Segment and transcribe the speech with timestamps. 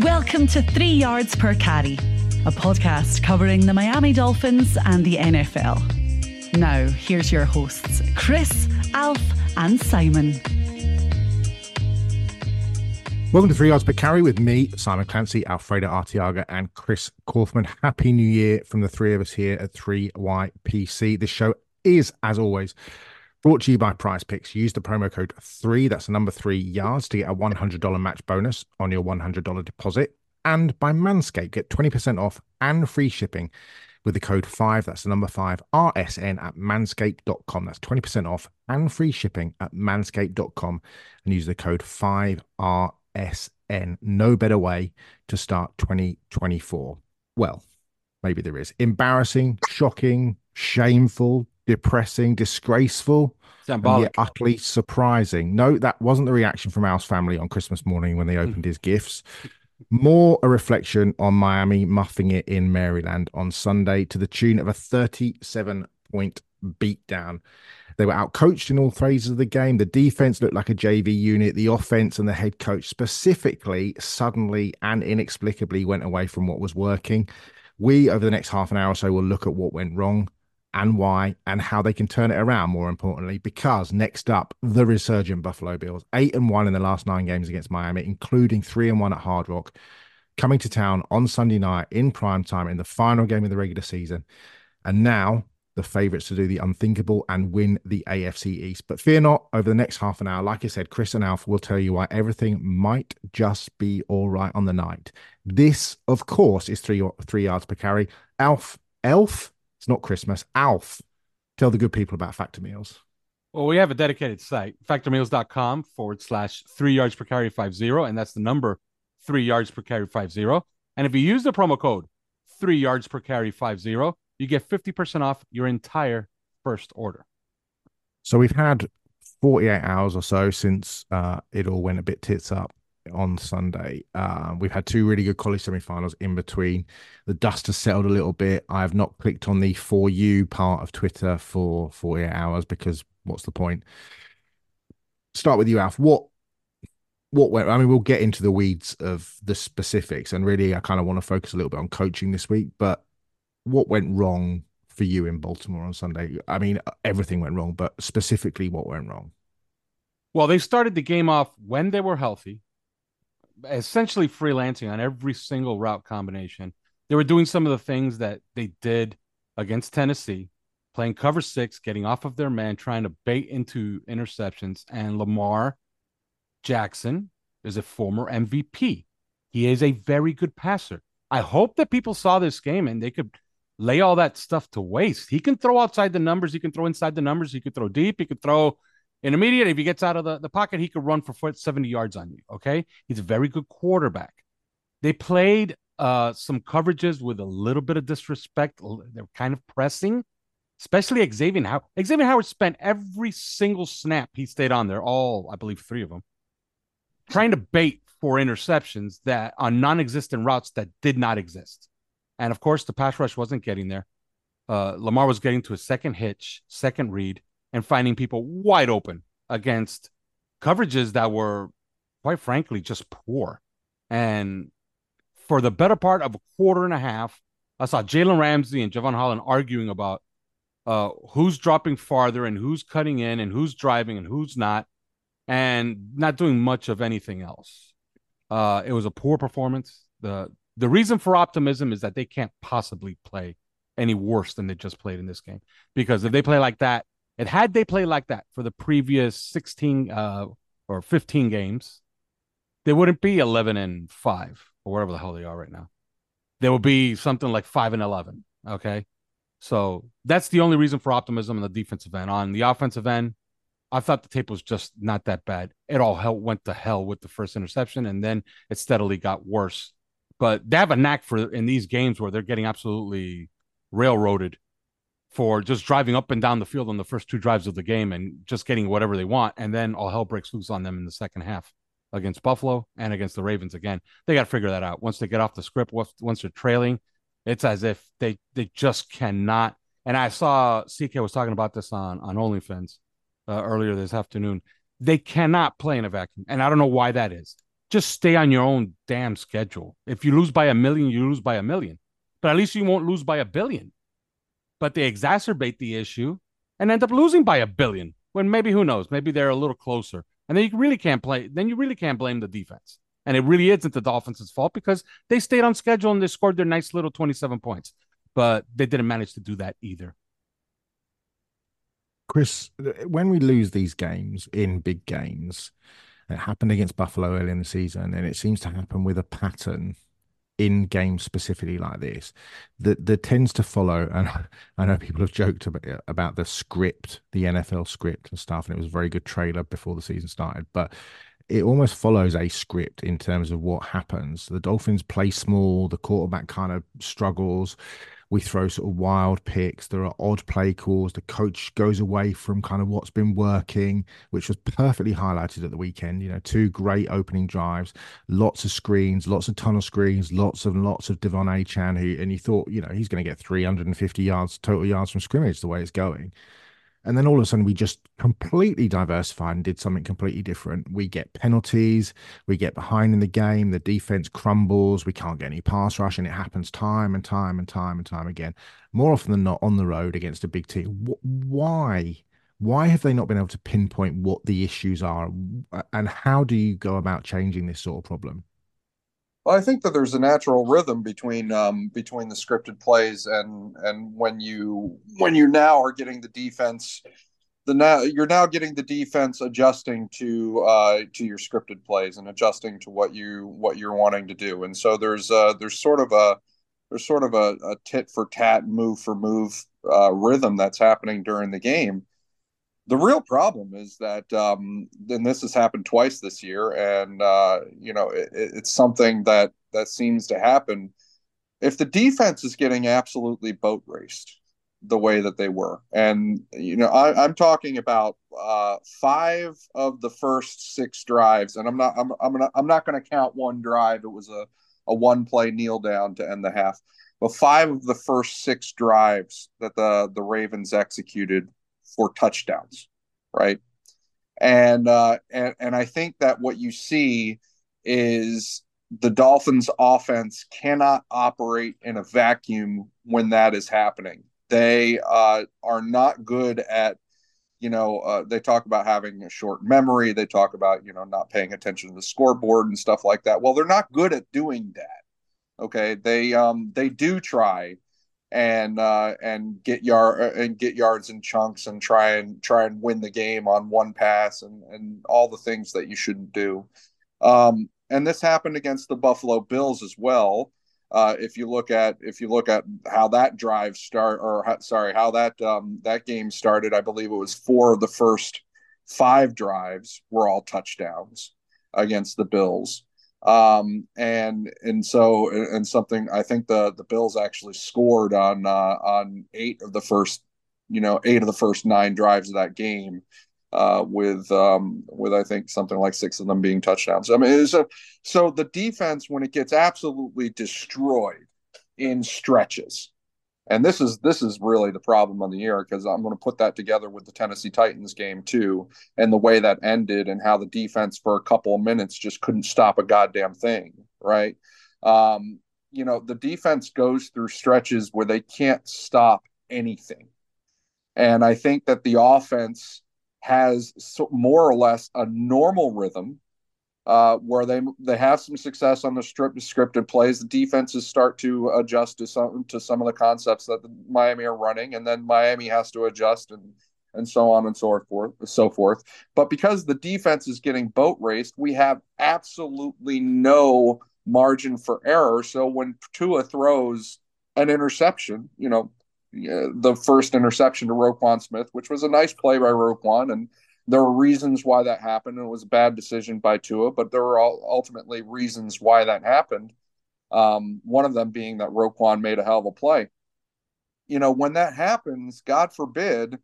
[0.00, 1.92] Welcome to Three Yards Per Carry,
[2.44, 6.56] a podcast covering the Miami Dolphins and the NFL.
[6.56, 9.22] Now, here's your hosts, Chris, Alf,
[9.56, 10.32] and Simon.
[13.32, 17.68] Welcome to Three Yards Per Carry with me, Simon Clancy, Alfredo Artiaga, and Chris Kaufman.
[17.80, 21.20] Happy New Year from the three of us here at 3YPC.
[21.20, 22.74] This show is, as always,
[23.44, 24.56] brought to you by Prize Picks.
[24.56, 28.26] Use the promo code 3, that's the number 3 yards, to get a $100 match
[28.26, 30.16] bonus on your $100 deposit.
[30.44, 33.50] And by Manscaped, get 20% off and free shipping
[34.04, 37.64] with the code 5, that's the number 5, RSN at manscaped.com.
[37.64, 40.82] That's 20% off and free shipping at manscaped.com.
[41.24, 42.90] And use the code 5RSN.
[43.16, 43.98] SN.
[44.00, 44.92] No better way
[45.28, 46.98] to start 2024.
[47.36, 47.62] Well,
[48.22, 48.74] maybe there is.
[48.78, 53.34] Embarrassing, shocking, shameful, depressing, disgraceful,
[53.68, 55.54] and yet utterly surprising.
[55.54, 58.40] No, that wasn't the reaction from Al's family on Christmas morning when they hmm.
[58.40, 59.22] opened his gifts.
[59.90, 64.68] More a reflection on Miami muffing it in Maryland on Sunday to the tune of
[64.68, 67.40] a 37 point beatdown
[67.96, 69.76] they were outcoached in all phases of the game.
[69.76, 71.54] The defense looked like a JV unit.
[71.54, 76.74] The offense and the head coach specifically, suddenly and inexplicably went away from what was
[76.74, 77.28] working.
[77.78, 80.28] We, over the next half an hour or so, will look at what went wrong
[80.74, 84.84] and why and how they can turn it around, more importantly, because next up, the
[84.84, 88.88] resurgent Buffalo Bills, eight and one in the last nine games against Miami, including three
[88.88, 89.76] and one at Hard Rock,
[90.36, 93.56] coming to town on Sunday night in prime time in the final game of the
[93.56, 94.24] regular season.
[94.84, 95.44] And now
[95.76, 98.86] the favourites to do the unthinkable and win the AFC East.
[98.86, 101.46] But fear not, over the next half an hour, like I said, Chris and Alf
[101.48, 105.12] will tell you why everything might just be all right on the night.
[105.44, 108.08] This, of course, is three three yards per carry.
[108.38, 109.52] Alf, Elf,
[109.84, 110.46] it's not Christmas.
[110.54, 111.02] Alf,
[111.58, 113.00] tell the good people about Factor Meals.
[113.52, 118.04] Well, we have a dedicated site, factormeals.com forward slash three yards per carry five zero,
[118.04, 118.78] and that's the number
[119.26, 120.64] three yards per carry five zero.
[120.96, 122.06] And if you use the promo code
[122.58, 126.28] three yards per carry five zero, you get 50% off your entire
[126.62, 127.26] first order.
[128.22, 128.88] So we've had
[129.42, 132.72] 48 hours or so since uh, it all went a bit tits up
[133.12, 134.04] on Sunday.
[134.14, 136.86] Uh, we've had two really good college semifinals in between.
[137.26, 138.64] The dust has settled a little bit.
[138.68, 143.04] I have not clicked on the for you part of Twitter for 48 hours because
[143.24, 143.82] what's the point?
[145.34, 145.98] Start with you, Alf.
[145.98, 146.26] What
[147.30, 147.68] what went?
[147.68, 151.06] I mean, we'll get into the weeds of the specifics, and really, I kind of
[151.06, 152.68] want to focus a little bit on coaching this week.
[152.78, 153.04] But
[153.64, 156.38] what went wrong for you in Baltimore on Sunday?
[156.46, 159.32] I mean, everything went wrong, but specifically what went wrong?
[160.32, 162.60] Well, they started the game off when they were healthy,
[163.68, 166.72] essentially freelancing on every single route combination.
[167.08, 169.16] They were doing some of the things that they did
[169.56, 170.48] against Tennessee,
[170.94, 174.84] playing cover six, getting off of their man, trying to bait into interceptions.
[174.90, 175.76] And Lamar
[176.62, 177.30] Jackson
[177.62, 179.04] is a former MVP.
[179.52, 181.02] He is a very good passer.
[181.30, 183.30] I hope that people saw this game and they could
[183.78, 185.30] lay all that stuff to waste.
[185.30, 186.52] He can throw outside the numbers.
[186.52, 187.52] He can throw inside the numbers.
[187.52, 188.16] He could throw deep.
[188.18, 188.78] He could throw
[189.24, 189.66] intermediate.
[189.66, 192.30] If he gets out of the, the pocket, he could run for 70 yards on
[192.30, 192.38] you.
[192.52, 192.86] Okay.
[193.08, 194.34] He's a very good quarterback.
[195.02, 198.80] They played uh, some coverages with a little bit of disrespect.
[199.12, 200.24] They're kind of pressing,
[200.80, 201.82] especially Xavier Howard.
[202.02, 206.10] Xavier Howard spent every single snap he stayed on there, all, I believe, three of
[206.10, 206.22] them.
[207.30, 211.88] trying to bait for interceptions that on non-existent routes that did not exist.
[212.38, 214.06] And of course, the pass rush wasn't getting there.
[214.68, 217.42] Uh, Lamar was getting to a second hitch, second read,
[217.74, 220.08] and finding people wide open against
[220.62, 221.68] coverages that were,
[222.22, 223.60] quite frankly, just poor.
[224.08, 224.70] And
[225.48, 227.42] for the better part of a quarter and a half,
[227.80, 230.22] I saw Jalen Ramsey and Jevon Holland arguing about
[230.86, 234.86] uh, who's dropping farther and who's cutting in and who's driving and who's not,
[235.48, 237.92] and not doing much of anything else.
[238.50, 240.04] Uh, it was a poor performance.
[240.20, 243.56] the The reason for optimism is that they can't possibly play
[243.98, 245.60] any worse than they just played in this game.
[245.96, 247.04] Because if they play like that,
[247.38, 250.46] and had they played like that for the previous 16 uh,
[250.88, 252.00] or 15 games,
[252.84, 255.88] they wouldn't be 11 and 5 or whatever the hell they are right now.
[256.60, 258.44] They would be something like 5 and 11.
[258.68, 259.06] Okay.
[259.60, 262.30] So that's the only reason for optimism on the defensive end.
[262.30, 263.34] On the offensive end,
[263.90, 265.72] I thought the tape was just not that bad.
[265.88, 269.46] It all hell went to hell with the first interception, and then it steadily got
[269.46, 269.92] worse.
[270.38, 273.50] But they have a knack for in these games where they're getting absolutely
[273.92, 274.58] railroaded
[275.34, 277.82] for just driving up and down the field on the first two drives of the
[277.82, 280.96] game and just getting whatever they want, and then all hell breaks loose on them
[280.96, 281.72] in the second half
[282.12, 284.00] against Buffalo and against the Ravens again.
[284.26, 285.02] They got to figure that out.
[285.02, 287.00] Once they get off the script, once they're trailing,
[287.44, 289.76] it's as if they they just cannot.
[290.06, 292.98] And I saw CK was talking about this on on OnlyFins
[293.48, 294.62] uh, earlier this afternoon.
[295.00, 297.56] They cannot play in a vacuum, and I don't know why that is.
[297.90, 299.96] Just stay on your own damn schedule.
[300.06, 301.98] If you lose by a million, you lose by a million,
[302.40, 303.92] but at least you won't lose by a billion.
[304.84, 306.36] But they exacerbate the issue
[306.78, 309.10] and end up losing by a billion when maybe who knows?
[309.10, 311.48] Maybe they're a little closer, and then you really can't play.
[311.48, 312.98] Then you really can't blame the defense.
[313.24, 316.58] And it really isn't the Dolphins' fault because they stayed on schedule and they scored
[316.58, 317.94] their nice little 27 points.
[318.34, 320.14] But they didn't manage to do that either.
[322.28, 322.68] Chris,
[323.06, 325.72] when we lose these games in big games,
[326.28, 329.22] it happened against Buffalo early in the season, and it seems to happen with a
[329.22, 329.94] pattern
[330.58, 332.32] in games specifically like this
[332.78, 334.08] that that tends to follow.
[334.12, 334.28] And
[334.78, 338.74] I know people have joked about, about the script, the NFL script and stuff, and
[338.74, 340.92] it was a very good trailer before the season started, but
[341.48, 344.46] it almost follows a script in terms of what happens.
[344.46, 347.76] The Dolphins play small, the quarterback kind of struggles
[348.30, 349.88] we throw sort of wild picks.
[349.88, 351.12] There are odd play calls.
[351.12, 355.70] The coach goes away from kind of what's been working, which was perfectly highlighted at
[355.70, 356.22] the weekend.
[356.22, 357.92] You know, two great opening drives,
[358.28, 362.32] lots of screens, lots of tunnel screens, lots of lots of De'Von Achane, who and
[362.32, 365.68] you thought, you know, he's going to get 350 yards total yards from scrimmage the
[365.68, 366.32] way it's going.
[367.04, 370.90] And then all of a sudden, we just completely diversified and did something completely different.
[370.90, 372.14] We get penalties,
[372.46, 376.16] we get behind in the game, the defense crumbles, we can't get any pass rush,
[376.18, 378.54] and it happens time and time and time and time again.
[378.92, 381.06] More often than not, on the road against a big team.
[381.22, 382.22] Why?
[382.58, 385.30] Why have they not been able to pinpoint what the issues are,
[385.92, 388.44] and how do you go about changing this sort of problem?
[389.44, 393.76] Well, I think that there's a natural rhythm between um, between the scripted plays and
[393.82, 397.02] and when you when you now are getting the defense
[397.66, 402.28] the now you're now getting the defense adjusting to uh, to your scripted plays and
[402.28, 404.64] adjusting to what you what you're wanting to do.
[404.64, 406.38] And so there's uh, there's sort of a
[406.90, 411.22] there's sort of a, a tit for tat move for move uh, rhythm that's happening
[411.22, 412.04] during the game
[412.86, 417.60] the real problem is that um, and this has happened twice this year and uh,
[417.78, 420.92] you know it, it's something that that seems to happen.
[421.60, 424.38] If the defense is getting absolutely boat raced
[424.86, 430.00] the way that they were and you know I, am talking about uh, five of
[430.00, 433.34] the first six drives and i'm not i'm, I'm, gonna, I'm not going to count
[433.34, 434.46] one drive it was a,
[434.86, 436.78] a one play kneel down to end the half
[437.20, 441.48] but five of the first six drives that the the ravens executed
[441.96, 442.88] for touchdowns,
[443.32, 443.58] right?
[444.40, 447.38] And uh, and and I think that what you see
[447.84, 448.62] is
[449.00, 454.24] the Dolphins' offense cannot operate in a vacuum when that is happening.
[454.50, 456.98] They uh, are not good at,
[457.60, 460.12] you know, uh, they talk about having a short memory.
[460.12, 463.40] They talk about, you know, not paying attention to the scoreboard and stuff like that.
[463.40, 465.64] Well, they're not good at doing that.
[465.64, 467.76] Okay, they um they do try
[468.32, 472.64] and uh, and get yard uh, and get yards in chunks and try and try
[472.64, 476.32] and win the game on one pass and and all the things that you shouldn't
[476.32, 476.66] do.
[477.20, 480.52] Um, and this happened against the Buffalo Bills as well.
[480.90, 484.58] Uh, if you look at if you look at how that drive start or how,
[484.58, 488.40] sorry how that um, that game started, I believe it was four of the first
[488.86, 491.34] five drives were all touchdowns
[491.72, 492.84] against the Bills
[493.24, 498.50] um, and and so and something I think the the Bills actually scored on uh,
[498.50, 500.22] on eight of the first
[500.68, 503.02] you know eight of the first nine drives of that game.
[503.52, 507.10] uh, with um, with I think something like six of them being touchdowns.
[507.10, 507.68] I mean, so
[508.02, 511.26] so the defense when it gets absolutely destroyed
[511.78, 512.90] in stretches,
[513.48, 516.20] and this is this is really the problem on the year because I'm going to
[516.20, 520.22] put that together with the Tennessee Titans game too, and the way that ended and
[520.22, 524.36] how the defense for a couple of minutes just couldn't stop a goddamn thing, right?
[524.82, 525.40] Um,
[525.72, 530.08] you know, the defense goes through stretches where they can't stop anything.
[530.96, 532.82] And I think that the offense
[533.20, 533.72] has
[534.10, 536.20] more or less a normal rhythm
[536.86, 540.20] uh, where they they have some success on the strip scripted plays.
[540.20, 544.24] The defenses start to adjust to some to some of the concepts that the Miami
[544.24, 546.52] are running, and then Miami has to adjust and
[546.94, 548.84] and so on and so forth, so forth.
[549.14, 555.22] But because the defense is getting boat raced, we have absolutely no margin for error.
[555.22, 556.98] So when Tua throws
[557.36, 558.70] an interception, you know,
[559.12, 563.28] the first interception to Roquan Smith, which was a nice play by Roquan, and
[563.66, 565.18] there were reasons why that happened.
[565.18, 569.52] It was a bad decision by Tua, but there were ultimately reasons why that happened.
[570.12, 572.88] Um, one of them being that Roquan made a hell of a play.
[573.88, 576.18] You know, when that happens, God forbid,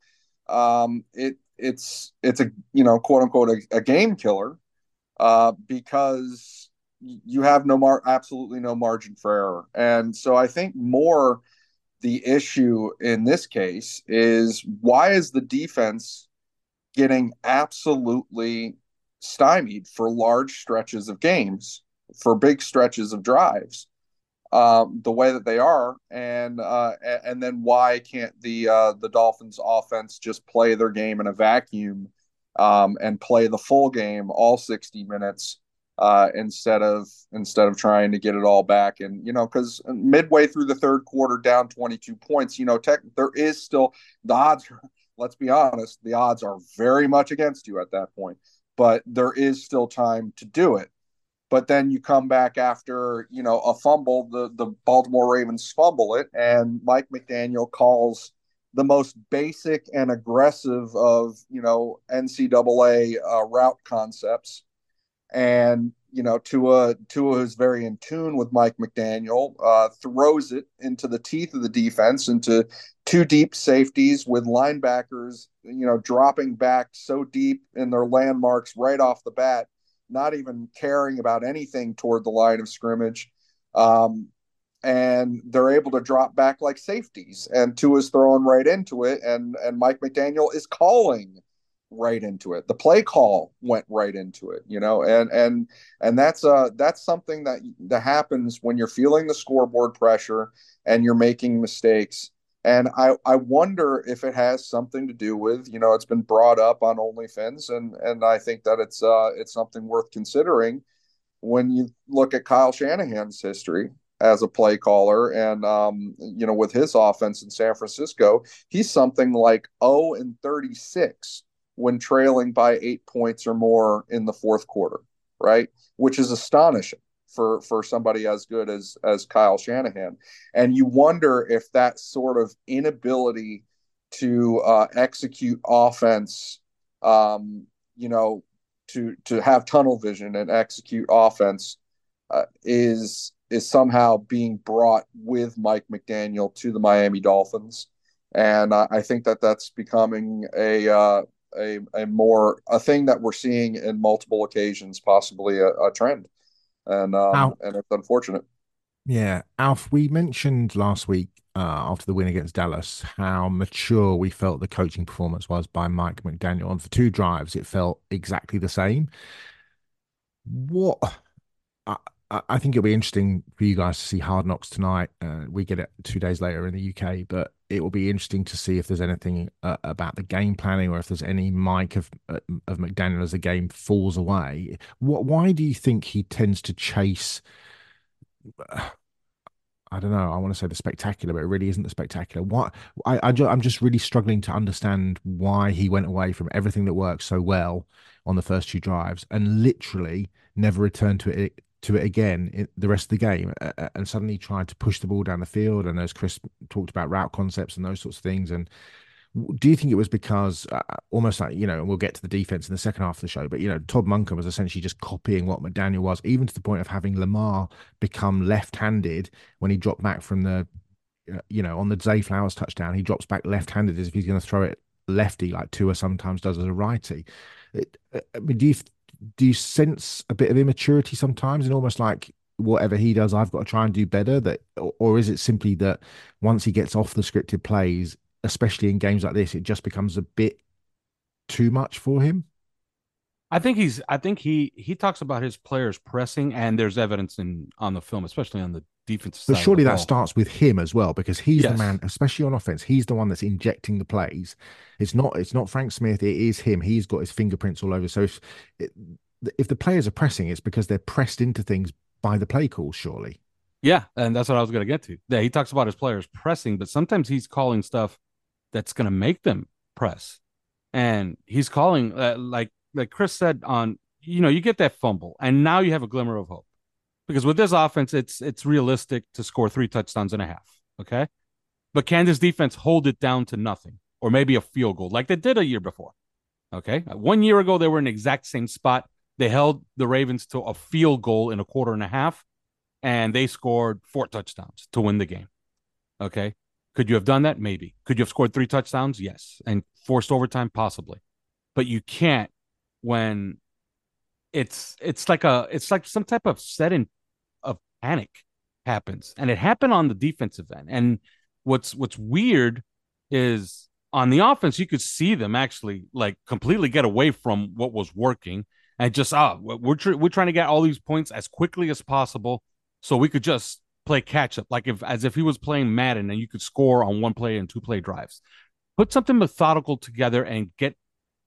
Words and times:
um, 0.49 1.05
it 1.15 1.37
it's 1.59 2.13
it's 2.23 2.41
a 2.41 2.51
you 2.73 2.85
know 2.85 2.99
quote 2.99 3.23
unquote 3.23 3.51
a, 3.51 3.77
a 3.77 3.81
game 3.81 4.17
killer 4.17 4.59
uh, 5.19 5.53
because 5.67 6.71
you 7.01 7.43
have 7.43 7.67
no 7.67 7.77
mar 7.79 8.03
absolutely 8.07 8.61
no 8.61 8.75
margin 8.75 9.15
for 9.15 9.33
error, 9.33 9.65
and 9.75 10.15
so 10.15 10.37
I 10.37 10.47
think 10.47 10.75
more 10.75 11.41
the 12.01 12.27
issue 12.27 12.91
in 13.01 13.25
this 13.25 13.47
case 13.47 14.03
is 14.07 14.65
why 14.81 15.11
is 15.13 15.31
the 15.31 15.41
defense 15.41 16.29
getting 16.95 17.33
absolutely 17.45 18.77
stymied 19.21 19.87
for 19.87 20.11
large 20.11 20.59
stretches 20.61 21.09
of 21.09 21.21
games, 21.21 21.83
for 22.19 22.35
big 22.35 22.63
stretches 22.63 23.13
of 23.13 23.23
drives, 23.23 23.87
um, 24.53 25.01
the 25.05 25.13
way 25.13 25.33
that 25.33 25.45
they 25.45 25.59
are, 25.59 25.97
and 26.11 26.61
uh, 26.61 26.93
and 27.03 27.43
then 27.43 27.63
why 27.63 28.01
can't 28.01 28.39
the 28.41 28.69
uh, 28.69 28.93
the 28.95 29.09
Dolphins 29.09 29.61
offense 29.63 30.19
just 30.19 30.47
play 30.47 30.75
their 30.75 30.91
game 30.91 31.21
in 31.21 31.27
a 31.27 31.33
vacuum 31.33 32.09
um, 32.59 32.97
and 33.01 33.21
play 33.21 33.47
the 33.47 33.59
full 33.59 33.91
game 33.91 34.31
all 34.31 34.57
sixty 34.57 35.05
minutes? 35.05 35.61
uh, 36.01 36.31
instead 36.35 36.83
of 36.83 37.07
instead 37.33 37.69
of 37.69 37.77
trying 37.77 38.11
to 38.11 38.19
get 38.19 38.35
it 38.35 38.43
all 38.43 38.63
back. 38.63 39.01
And 39.01 39.25
you 39.25 39.33
know, 39.33 39.47
because 39.47 39.83
midway 39.87 40.47
through 40.47 40.65
the 40.65 40.75
third 40.75 41.05
quarter, 41.05 41.37
down 41.37 41.69
22 41.69 42.17
points, 42.17 42.59
you 42.59 42.65
know, 42.65 42.79
tech, 42.79 43.01
there 43.17 43.31
is 43.35 43.63
still 43.63 43.95
the 44.25 44.35
odds. 44.35 44.67
Let's 45.21 45.37
be 45.37 45.51
honest, 45.51 46.03
the 46.03 46.15
odds 46.15 46.43
are 46.43 46.59
very 46.79 47.07
much 47.07 47.31
against 47.31 47.69
you 47.69 47.79
at 47.79 47.91
that 47.93 48.15
point, 48.17 48.39
but 48.77 49.03
there 49.07 49.33
is 49.33 49.65
still 49.65 49.87
time 49.87 50.33
to 50.37 50.47
do 50.47 50.77
it. 50.77 50.91
But 51.51 51.67
then 51.67 51.91
you 51.91 52.01
come 52.01 52.27
back 52.27 52.57
after 52.59 53.29
you 53.31 53.43
know 53.43 53.61
a 53.61 53.75
fumble, 53.75 54.29
the 54.31 54.51
the 54.55 54.73
Baltimore 54.87 55.33
Ravens 55.35 55.71
fumble 55.71 56.15
it, 56.15 56.29
and 56.33 56.81
Mike 56.85 57.09
McDaniel 57.15 57.71
calls 57.71 58.33
the 58.75 58.85
most 58.85 59.17
basic 59.31 59.87
and 59.93 60.11
aggressive 60.11 60.95
of 60.97 61.37
you 61.51 61.61
know 61.61 62.01
NCAA 62.11 63.17
uh, 63.23 63.45
route 63.47 63.79
concepts 63.85 64.63
and 65.33 65.93
you 66.13 66.23
know 66.23 66.39
Tua 66.39 66.95
Tua 67.09 67.39
is 67.39 67.55
very 67.55 67.85
in 67.85 67.97
tune 67.99 68.37
with 68.37 68.53
Mike 68.53 68.77
McDaniel, 68.79 69.55
uh, 69.65 69.89
throws 70.03 70.53
it 70.53 70.67
into 70.81 71.09
the 71.09 71.19
teeth 71.19 71.55
of 71.55 71.63
the 71.63 71.69
defense, 71.69 72.29
into 72.29 72.67
two 73.07 73.25
deep 73.25 73.55
safeties 73.55 74.27
with 74.27 74.47
linebackers, 74.47 75.49
you 75.63 75.87
know, 75.87 75.99
dropping 75.99 76.55
back 76.55 76.89
so 76.93 77.25
deep 77.25 77.63
in 77.75 77.91
their 77.91 78.07
landmarks 78.07 78.75
right 78.77 79.01
off 79.01 79.25
the 79.25 79.31
bat, 79.31 79.67
not 80.09 80.35
even 80.35 80.69
caring 80.77 81.19
about 81.19 81.45
anything 81.45 81.95
toward 81.95 82.25
the 82.25 82.31
line 82.31 82.61
of 82.61 82.69
scrimmage. 82.69 83.31
Um, 83.75 84.29
and 84.83 85.43
they're 85.45 85.71
able 85.71 85.91
to 85.91 86.01
drop 86.01 86.35
back 86.35 86.59
like 86.61 86.79
safeties, 86.79 87.49
and 87.53 87.77
Tua's 87.77 88.09
throwing 88.09 88.45
right 88.45 88.67
into 88.67 89.05
it, 89.05 89.21
and 89.23 89.55
and 89.63 89.79
Mike 89.79 90.01
McDaniel 90.01 90.55
is 90.55 90.67
calling 90.67 91.39
right 91.91 92.23
into 92.23 92.55
it. 92.55 92.69
The 92.69 92.75
play 92.75 93.03
call 93.03 93.53
went 93.63 93.85
right 93.89 94.15
into 94.15 94.51
it, 94.51 94.63
you 94.67 94.81
know, 94.81 95.03
and 95.03 95.31
and 95.31 95.69
and 96.01 96.19
that's 96.19 96.45
uh 96.45 96.71
that's 96.77 97.05
something 97.05 97.45
that 97.45 97.61
that 97.81 98.03
happens 98.03 98.59
when 98.63 98.79
you're 98.79 98.87
feeling 98.87 99.27
the 99.27 99.35
scoreboard 99.35 99.95
pressure 99.95 100.53
and 100.87 101.05
you're 101.05 101.15
making 101.15 101.61
mistakes. 101.61 102.31
And 102.65 102.89
I 102.97 103.17
I 103.27 103.37
wonder 103.37 104.05
if 104.07 104.25
it 104.25 104.35
has 104.35 104.69
something 104.69 105.09
to 105.09 105.15
do 105.15 105.37
with, 105.37 105.69
you 105.73 105.79
know, 105.79 105.95
it's 105.95 106.05
been 106.05 106.23
brought 106.23 106.59
up 106.59 106.83
on 106.83 106.97
OnlyFins 106.99 107.71
and 107.71 107.95
and 107.97 108.25
I 108.25 108.39
think 108.39 108.65
that 108.65 108.79
it's 108.81 109.03
uh 109.03 109.31
it's 109.37 109.53
something 109.53 109.87
worth 109.89 110.11
considering 110.11 110.83
when 111.41 111.71
you 111.71 111.89
look 112.09 112.35
at 112.35 112.45
Kyle 112.45 112.73
Shanahan's 112.73 113.41
history 113.41 113.91
as 114.21 114.43
a 114.43 114.49
play 114.49 114.77
caller 114.77 115.31
and 115.33 115.65
um 115.65 116.15
you 116.19 116.47
know 116.47 116.55
with 116.55 116.73
his 116.73 116.95
offense 116.95 117.43
in 117.43 117.51
San 117.51 117.75
Francisco, 117.75 118.45
he's 118.69 118.91
something 118.91 119.33
like 119.33 119.69
0 119.83 120.15
and 120.15 120.37
36 120.43 121.45
when 121.81 121.99
trailing 121.99 122.53
by 122.53 122.79
eight 122.81 123.05
points 123.07 123.47
or 123.47 123.55
more 123.55 124.05
in 124.09 124.25
the 124.25 124.33
fourth 124.33 124.67
quarter, 124.67 125.01
right? 125.41 125.69
Which 125.97 126.19
is 126.19 126.31
astonishing 126.31 127.01
for 127.29 127.61
for 127.63 127.83
somebody 127.83 128.27
as 128.27 128.47
good 128.47 128.69
as 128.69 128.97
as 129.05 129.27
Kyle 129.27 129.59
Shanahan. 129.59 130.17
And 130.55 130.77
you 130.77 130.85
wonder 130.85 131.47
if 131.49 131.71
that 131.73 131.99
sort 131.99 132.41
of 132.41 132.55
inability 132.67 133.65
to 134.13 134.61
uh, 134.61 134.89
execute 134.95 135.61
offense, 135.67 136.61
um, 137.03 137.67
you 137.97 138.09
know, 138.09 138.45
to 138.89 139.17
to 139.25 139.41
have 139.41 139.65
tunnel 139.65 139.99
vision 139.99 140.37
and 140.37 140.51
execute 140.51 141.07
offense 141.09 141.79
uh, 142.31 142.45
is 142.63 143.33
is 143.51 143.69
somehow 143.69 144.17
being 144.17 144.57
brought 144.59 145.05
with 145.15 145.59
Mike 145.59 145.85
McDaniel 145.91 146.55
to 146.57 146.73
the 146.73 146.79
Miami 146.79 147.21
Dolphins. 147.21 147.89
And 148.33 148.73
uh, 148.73 148.87
I 148.93 149.03
think 149.03 149.25
that 149.25 149.41
that's 149.41 149.71
becoming 149.71 150.47
a 150.57 150.89
uh, 150.89 151.23
a, 151.59 151.79
a 151.95 152.07
more 152.07 152.61
a 152.69 152.79
thing 152.79 153.07
that 153.07 153.21
we're 153.21 153.33
seeing 153.33 153.77
in 153.77 154.01
multiple 154.01 154.45
occasions, 154.45 155.01
possibly 155.01 155.59
a, 155.59 155.69
a 155.69 155.91
trend, 155.93 156.29
and 156.87 157.15
um, 157.15 157.55
and 157.61 157.77
it's 157.77 157.91
unfortunate. 157.91 158.45
Yeah, 159.07 159.43
Alf, 159.59 159.91
we 159.91 160.09
mentioned 160.09 160.77
last 160.77 161.09
week 161.09 161.29
uh, 161.57 161.61
after 161.61 162.07
the 162.07 162.15
win 162.15 162.29
against 162.29 162.55
Dallas 162.55 163.03
how 163.17 163.49
mature 163.49 164.15
we 164.15 164.31
felt 164.31 164.61
the 164.61 164.69
coaching 164.69 165.05
performance 165.05 165.49
was 165.49 165.67
by 165.67 165.89
Mike 165.89 166.23
McDaniel, 166.23 166.71
and 166.71 166.81
for 166.81 166.91
two 166.91 167.11
drives, 167.11 167.57
it 167.57 167.67
felt 167.67 168.01
exactly 168.11 168.59
the 168.59 168.69
same. 168.69 169.09
What 170.45 170.99
I, 171.87 171.97
I 172.31 172.59
think 172.59 172.77
it'll 172.77 172.85
be 172.85 172.95
interesting 172.95 173.43
for 173.57 173.65
you 173.65 173.75
guys 173.75 173.99
to 173.99 174.05
see 174.05 174.19
Hard 174.21 174.47
Knocks 174.47 174.71
tonight. 174.71 175.11
Uh, 175.21 175.47
we 175.51 175.65
get 175.65 175.81
it 175.81 175.91
two 176.05 176.21
days 176.21 176.41
later 176.41 176.65
in 176.69 176.75
the 176.75 176.95
UK, 176.95 177.27
but 177.27 177.53
it 177.69 177.83
will 177.83 177.91
be 177.91 178.09
interesting 178.09 178.45
to 178.45 178.57
see 178.57 178.79
if 178.79 178.87
there's 178.87 179.01
anything 179.01 179.51
uh, 179.65 179.79
about 179.83 180.15
the 180.15 180.23
game 180.23 180.55
planning 180.55 180.91
or 180.91 180.99
if 180.99 181.09
there's 181.09 181.25
any 181.25 181.51
Mike 181.51 181.97
of 181.97 182.09
uh, 182.29 182.39
of 182.69 182.79
McDaniel 182.79 183.23
as 183.23 183.33
the 183.33 183.39
game 183.39 183.69
falls 183.69 184.17
away. 184.17 184.79
What? 185.01 185.25
Why 185.25 185.51
do 185.51 185.65
you 185.65 185.75
think 185.75 186.05
he 186.05 186.23
tends 186.23 186.63
to 186.63 186.73
chase? 186.73 187.43
I 189.93 189.99
don't 189.99 190.13
know. 190.13 190.33
I 190.33 190.37
want 190.37 190.55
to 190.55 190.59
say 190.59 190.69
the 190.69 190.77
spectacular, 190.77 191.35
but 191.35 191.43
it 191.43 191.47
really 191.47 191.69
isn't 191.69 191.83
the 191.83 191.91
spectacular. 191.91 192.45
What 192.45 192.73
I, 193.07 193.19
I 193.25 193.31
am 193.31 193.61
just 193.61 193.83
really 193.83 193.99
struggling 193.99 194.41
to 194.43 194.53
understand 194.53 195.19
why 195.25 195.73
he 195.73 195.89
went 195.89 196.07
away 196.07 196.31
from 196.33 196.49
everything 196.53 196.85
that 196.85 196.95
worked 196.95 197.25
so 197.25 197.41
well 197.41 197.89
on 198.25 198.37
the 198.37 198.43
first 198.43 198.69
two 198.69 198.79
drives 198.79 199.27
and 199.33 199.65
literally 199.65 200.31
never 200.55 200.81
returned 200.81 201.19
to 201.21 201.31
it 201.31 201.61
to 201.83 201.97
it 201.97 202.05
again 202.05 202.51
in 202.53 202.69
the 202.77 202.89
rest 202.89 203.05
of 203.05 203.09
the 203.09 203.19
game 203.19 203.53
uh, 203.61 203.89
and 203.95 204.07
suddenly 204.07 204.37
tried 204.37 204.69
to 204.69 204.77
push 204.77 205.01
the 205.01 205.07
ball 205.07 205.23
down 205.23 205.41
the 205.41 205.47
field. 205.47 205.87
And 205.87 205.99
as 205.99 206.13
Chris 206.13 206.39
talked 206.69 206.91
about 206.91 207.09
route 207.09 207.33
concepts 207.33 207.77
and 207.77 207.85
those 207.85 208.01
sorts 208.01 208.19
of 208.19 208.23
things. 208.23 208.51
And 208.51 208.69
do 209.55 209.69
you 209.69 209.77
think 209.77 209.91
it 209.91 209.97
was 209.97 210.09
because 210.09 210.67
uh, 210.73 210.83
almost 211.11 211.41
like, 211.41 211.57
you 211.57 211.67
know, 211.67 211.79
and 211.79 211.89
we'll 211.89 211.97
get 211.97 212.15
to 212.15 212.23
the 212.23 212.29
defense 212.29 212.69
in 212.69 212.75
the 212.75 212.79
second 212.79 213.03
half 213.03 213.17
of 213.17 213.21
the 213.23 213.29
show, 213.29 213.49
but, 213.49 213.61
you 213.61 213.69
know, 213.69 213.79
Todd 213.87 214.07
Monken 214.07 214.37
was 214.37 214.47
essentially 214.47 214.83
just 214.83 215.01
copying 215.01 215.47
what 215.47 215.63
McDaniel 215.63 216.01
was, 216.01 216.21
even 216.25 216.47
to 216.47 216.55
the 216.55 216.61
point 216.61 216.81
of 216.81 216.89
having 216.89 217.19
Lamar 217.19 217.69
become 218.01 218.47
left 218.47 218.77
handed 218.77 219.31
when 219.61 219.71
he 219.71 219.77
dropped 219.77 220.03
back 220.03 220.21
from 220.21 220.43
the, 220.43 220.67
uh, 221.33 221.39
you 221.49 221.63
know, 221.63 221.79
on 221.79 221.89
the 221.89 221.99
Zay 222.03 222.21
Flowers 222.21 222.55
touchdown, 222.55 222.95
he 222.95 223.03
drops 223.03 223.25
back 223.25 223.47
left 223.47 223.71
handed 223.71 223.99
as 223.99 224.09
if 224.09 224.15
he's 224.15 224.27
going 224.27 224.41
to 224.41 224.47
throw 224.47 224.65
it 224.65 224.81
lefty 225.07 225.51
like 225.51 225.71
Tua 225.71 225.95
sometimes 225.95 226.41
does 226.41 226.59
as 226.59 226.65
a 226.65 226.73
righty. 226.73 227.25
It, 227.73 227.97
I 228.13 228.39
mean, 228.41 228.59
do 228.59 228.67
you 228.67 228.75
do 229.37 229.47
you 229.47 229.53
sense 229.55 230.25
a 230.29 230.35
bit 230.35 230.51
of 230.51 230.59
immaturity 230.59 231.17
sometimes, 231.17 231.67
and 231.67 231.75
almost 231.75 232.01
like 232.01 232.35
whatever 232.57 232.97
he 232.97 233.15
does, 233.15 233.35
I've 233.35 233.51
got 233.51 233.61
to 233.61 233.65
try 233.65 233.85
and 233.85 233.95
do 233.95 234.07
better? 234.07 234.41
That, 234.41 234.63
or 234.77 235.19
is 235.19 235.29
it 235.29 235.39
simply 235.39 235.75
that 235.77 236.01
once 236.41 236.65
he 236.65 236.73
gets 236.73 236.95
off 236.97 237.15
the 237.15 237.23
scripted 237.23 237.63
plays, 237.63 238.17
especially 238.45 238.91
in 238.91 238.99
games 238.99 239.25
like 239.25 239.35
this, 239.35 239.55
it 239.55 239.63
just 239.63 239.83
becomes 239.83 240.17
a 240.17 240.23
bit 240.23 240.61
too 241.49 241.71
much 241.71 241.99
for 241.99 242.23
him? 242.23 242.45
I 243.51 243.59
think 243.59 243.77
he's. 243.77 244.01
I 244.09 244.17
think 244.17 244.39
he 244.39 244.73
he 244.77 244.95
talks 244.95 245.21
about 245.21 245.43
his 245.43 245.57
players 245.57 245.99
pressing, 245.99 246.55
and 246.55 246.79
there's 246.79 246.97
evidence 246.97 247.39
in 247.39 247.71
on 247.79 247.95
the 247.95 248.01
film, 248.01 248.25
especially 248.25 248.61
on 248.61 248.73
the 248.73 248.85
defensive 249.07 249.45
but 249.49 249.61
surely 249.61 249.83
that 249.83 249.99
starts 249.99 250.37
with 250.37 250.47
him 250.49 250.79
as 250.79 250.95
well, 250.95 251.13
because 251.13 251.41
he's 251.41 251.65
yes. 251.65 251.73
the 251.73 251.79
man, 251.79 251.99
especially 252.03 252.45
on 252.45 252.55
offense. 252.55 252.83
He's 252.83 253.07
the 253.07 253.15
one 253.15 253.29
that's 253.29 253.43
injecting 253.43 253.99
the 253.99 254.05
plays. 254.05 254.55
It's 254.99 255.15
not. 255.15 255.37
It's 255.37 255.53
not 255.55 255.69
Frank 255.69 255.93
Smith. 255.93 256.23
It 256.23 256.37
is 256.37 256.61
him. 256.61 256.81
He's 256.81 257.07
got 257.07 257.19
his 257.19 257.33
fingerprints 257.33 257.83
all 257.83 257.93
over. 257.93 258.09
So 258.09 258.23
if 258.23 258.41
if 259.59 259.69
the 259.69 259.77
players 259.77 260.07
are 260.07 260.13
pressing, 260.13 260.49
it's 260.49 260.61
because 260.61 260.87
they're 260.87 260.99
pressed 260.99 261.41
into 261.41 261.63
things 261.63 261.93
by 262.23 262.39
the 262.39 262.47
play 262.47 262.69
call. 262.69 262.93
Surely. 262.93 263.41
Yeah, 263.83 264.05
and 264.15 264.37
that's 264.37 264.49
what 264.49 264.59
I 264.59 264.61
was 264.61 264.71
going 264.71 264.83
to 264.83 264.93
get 264.93 265.03
to. 265.05 265.17
Yeah, 265.29 265.41
he 265.41 265.49
talks 265.49 265.73
about 265.73 265.87
his 265.87 265.97
players 265.97 266.27
pressing, 266.27 266.77
but 266.77 266.89
sometimes 266.89 267.29
he's 267.29 267.47
calling 267.47 267.83
stuff 267.83 268.19
that's 268.73 268.93
going 268.93 269.07
to 269.07 269.11
make 269.11 269.43
them 269.43 269.69
press, 269.97 270.39
and 270.93 271.37
he's 271.47 271.69
calling 271.69 272.13
uh, 272.13 272.37
like 272.39 272.71
like 272.95 273.11
Chris 273.11 273.33
said 273.33 273.63
on, 273.65 273.99
you 274.21 274.41
know, 274.41 274.49
you 274.49 274.61
get 274.61 274.79
that 274.79 274.95
fumble, 275.01 275.37
and 275.41 275.65
now 275.65 275.81
you 275.81 275.93
have 275.93 276.03
a 276.03 276.07
glimmer 276.07 276.37
of 276.37 276.49
hope 276.49 276.67
because 277.31 277.47
with 277.47 277.57
this 277.57 277.73
offense, 277.73 278.13
it's 278.13 278.43
it's 278.43 278.67
realistic 278.67 279.25
to 279.35 279.45
score 279.45 279.69
three 279.69 279.89
touchdowns 279.89 280.33
and 280.33 280.43
a 280.43 280.47
half. 280.47 280.81
Okay, 281.01 281.29
but 281.95 282.07
Kansas 282.07 282.39
defense 282.39 282.75
hold 282.75 283.07
it 283.07 283.21
down 283.21 283.47
to 283.47 283.57
nothing, 283.57 284.01
or 284.21 284.31
maybe 284.31 284.57
a 284.57 284.61
field 284.61 284.97
goal, 284.97 285.11
like 285.11 285.29
they 285.29 285.37
did 285.37 285.57
a 285.57 285.65
year 285.65 285.81
before. 285.81 286.13
Okay, 286.73 287.01
one 287.07 287.43
year 287.43 287.61
ago 287.61 287.79
they 287.79 287.89
were 287.89 287.99
in 287.99 288.05
the 288.05 288.11
exact 288.11 288.47
same 288.47 288.67
spot. 288.67 289.09
They 289.39 289.49
held 289.49 289.85
the 289.97 290.07
Ravens 290.07 290.45
to 290.47 290.61
a 290.61 290.75
field 290.75 291.23
goal 291.23 291.51
in 291.51 291.61
a 291.61 291.65
quarter 291.65 291.93
and 291.93 292.03
a 292.03 292.09
half, 292.09 292.45
and 293.03 293.35
they 293.35 293.47
scored 293.47 294.01
four 294.05 294.27
touchdowns 294.27 294.89
to 294.93 295.01
win 295.01 295.19
the 295.19 295.27
game. 295.27 295.49
Okay, 296.21 296.55
could 296.95 297.09
you 297.09 297.15
have 297.15 297.25
done 297.25 297.43
that? 297.43 297.59
Maybe. 297.59 297.95
Could 298.05 298.19
you 298.19 298.23
have 298.23 298.29
scored 298.29 298.53
three 298.53 298.67
touchdowns? 298.67 299.21
Yes, 299.21 299.63
and 299.67 299.85
forced 300.05 300.33
overtime 300.33 300.69
possibly, 300.69 301.21
but 301.75 301.87
you 301.87 302.01
can't 302.01 302.51
when 303.03 303.59
it's 304.53 304.97
it's 305.01 305.29
like 305.29 305.45
a 305.45 305.69
it's 305.71 305.91
like 305.91 306.07
some 306.07 306.25
type 306.25 306.47
of 306.47 306.61
setting 306.61 307.09
of 307.63 307.79
panic 308.03 308.31
happens. 308.87 309.35
And 309.37 309.51
it 309.51 309.59
happened 309.59 309.93
on 309.93 310.09
the 310.09 310.15
defensive 310.15 310.67
end. 310.77 310.89
And 310.91 311.19
what's 311.65 311.95
what's 311.95 312.19
weird 312.19 312.83
is 313.31 313.89
on 314.13 314.31
the 314.31 314.41
offense 314.41 314.79
you 314.79 314.87
could 314.87 315.01
see 315.01 315.35
them 315.35 315.55
actually 315.55 316.05
like 316.13 316.37
completely 316.47 316.89
get 316.89 317.05
away 317.05 317.31
from 317.31 317.73
what 317.77 317.93
was 317.93 318.15
working 318.15 318.67
and 318.99 319.15
just 319.15 319.33
ah 319.33 319.57
we're 319.61 319.95
tr- 319.95 320.17
we're 320.17 320.29
trying 320.29 320.49
to 320.49 320.53
get 320.53 320.67
all 320.67 320.83
these 320.83 320.99
points 320.99 321.31
as 321.31 321.47
quickly 321.47 321.91
as 321.91 322.03
possible 322.03 322.65
so 323.03 323.17
we 323.17 323.29
could 323.29 323.45
just 323.45 323.81
play 324.07 324.21
catch 324.21 324.59
up. 324.59 324.67
Like 324.71 324.89
if 324.89 325.03
as 325.03 325.25
if 325.25 325.35
he 325.35 325.43
was 325.43 325.59
playing 325.59 325.95
Madden 325.95 326.31
and 326.31 326.41
you 326.41 326.49
could 326.49 326.63
score 326.63 327.05
on 327.05 327.21
one 327.21 327.35
play 327.35 327.59
and 327.59 327.69
two 327.69 327.81
play 327.81 328.01
drives. 328.01 328.43
Put 328.97 329.13
something 329.13 329.39
methodical 329.39 329.97
together 329.97 330.43
and 330.43 330.71
get 330.77 330.97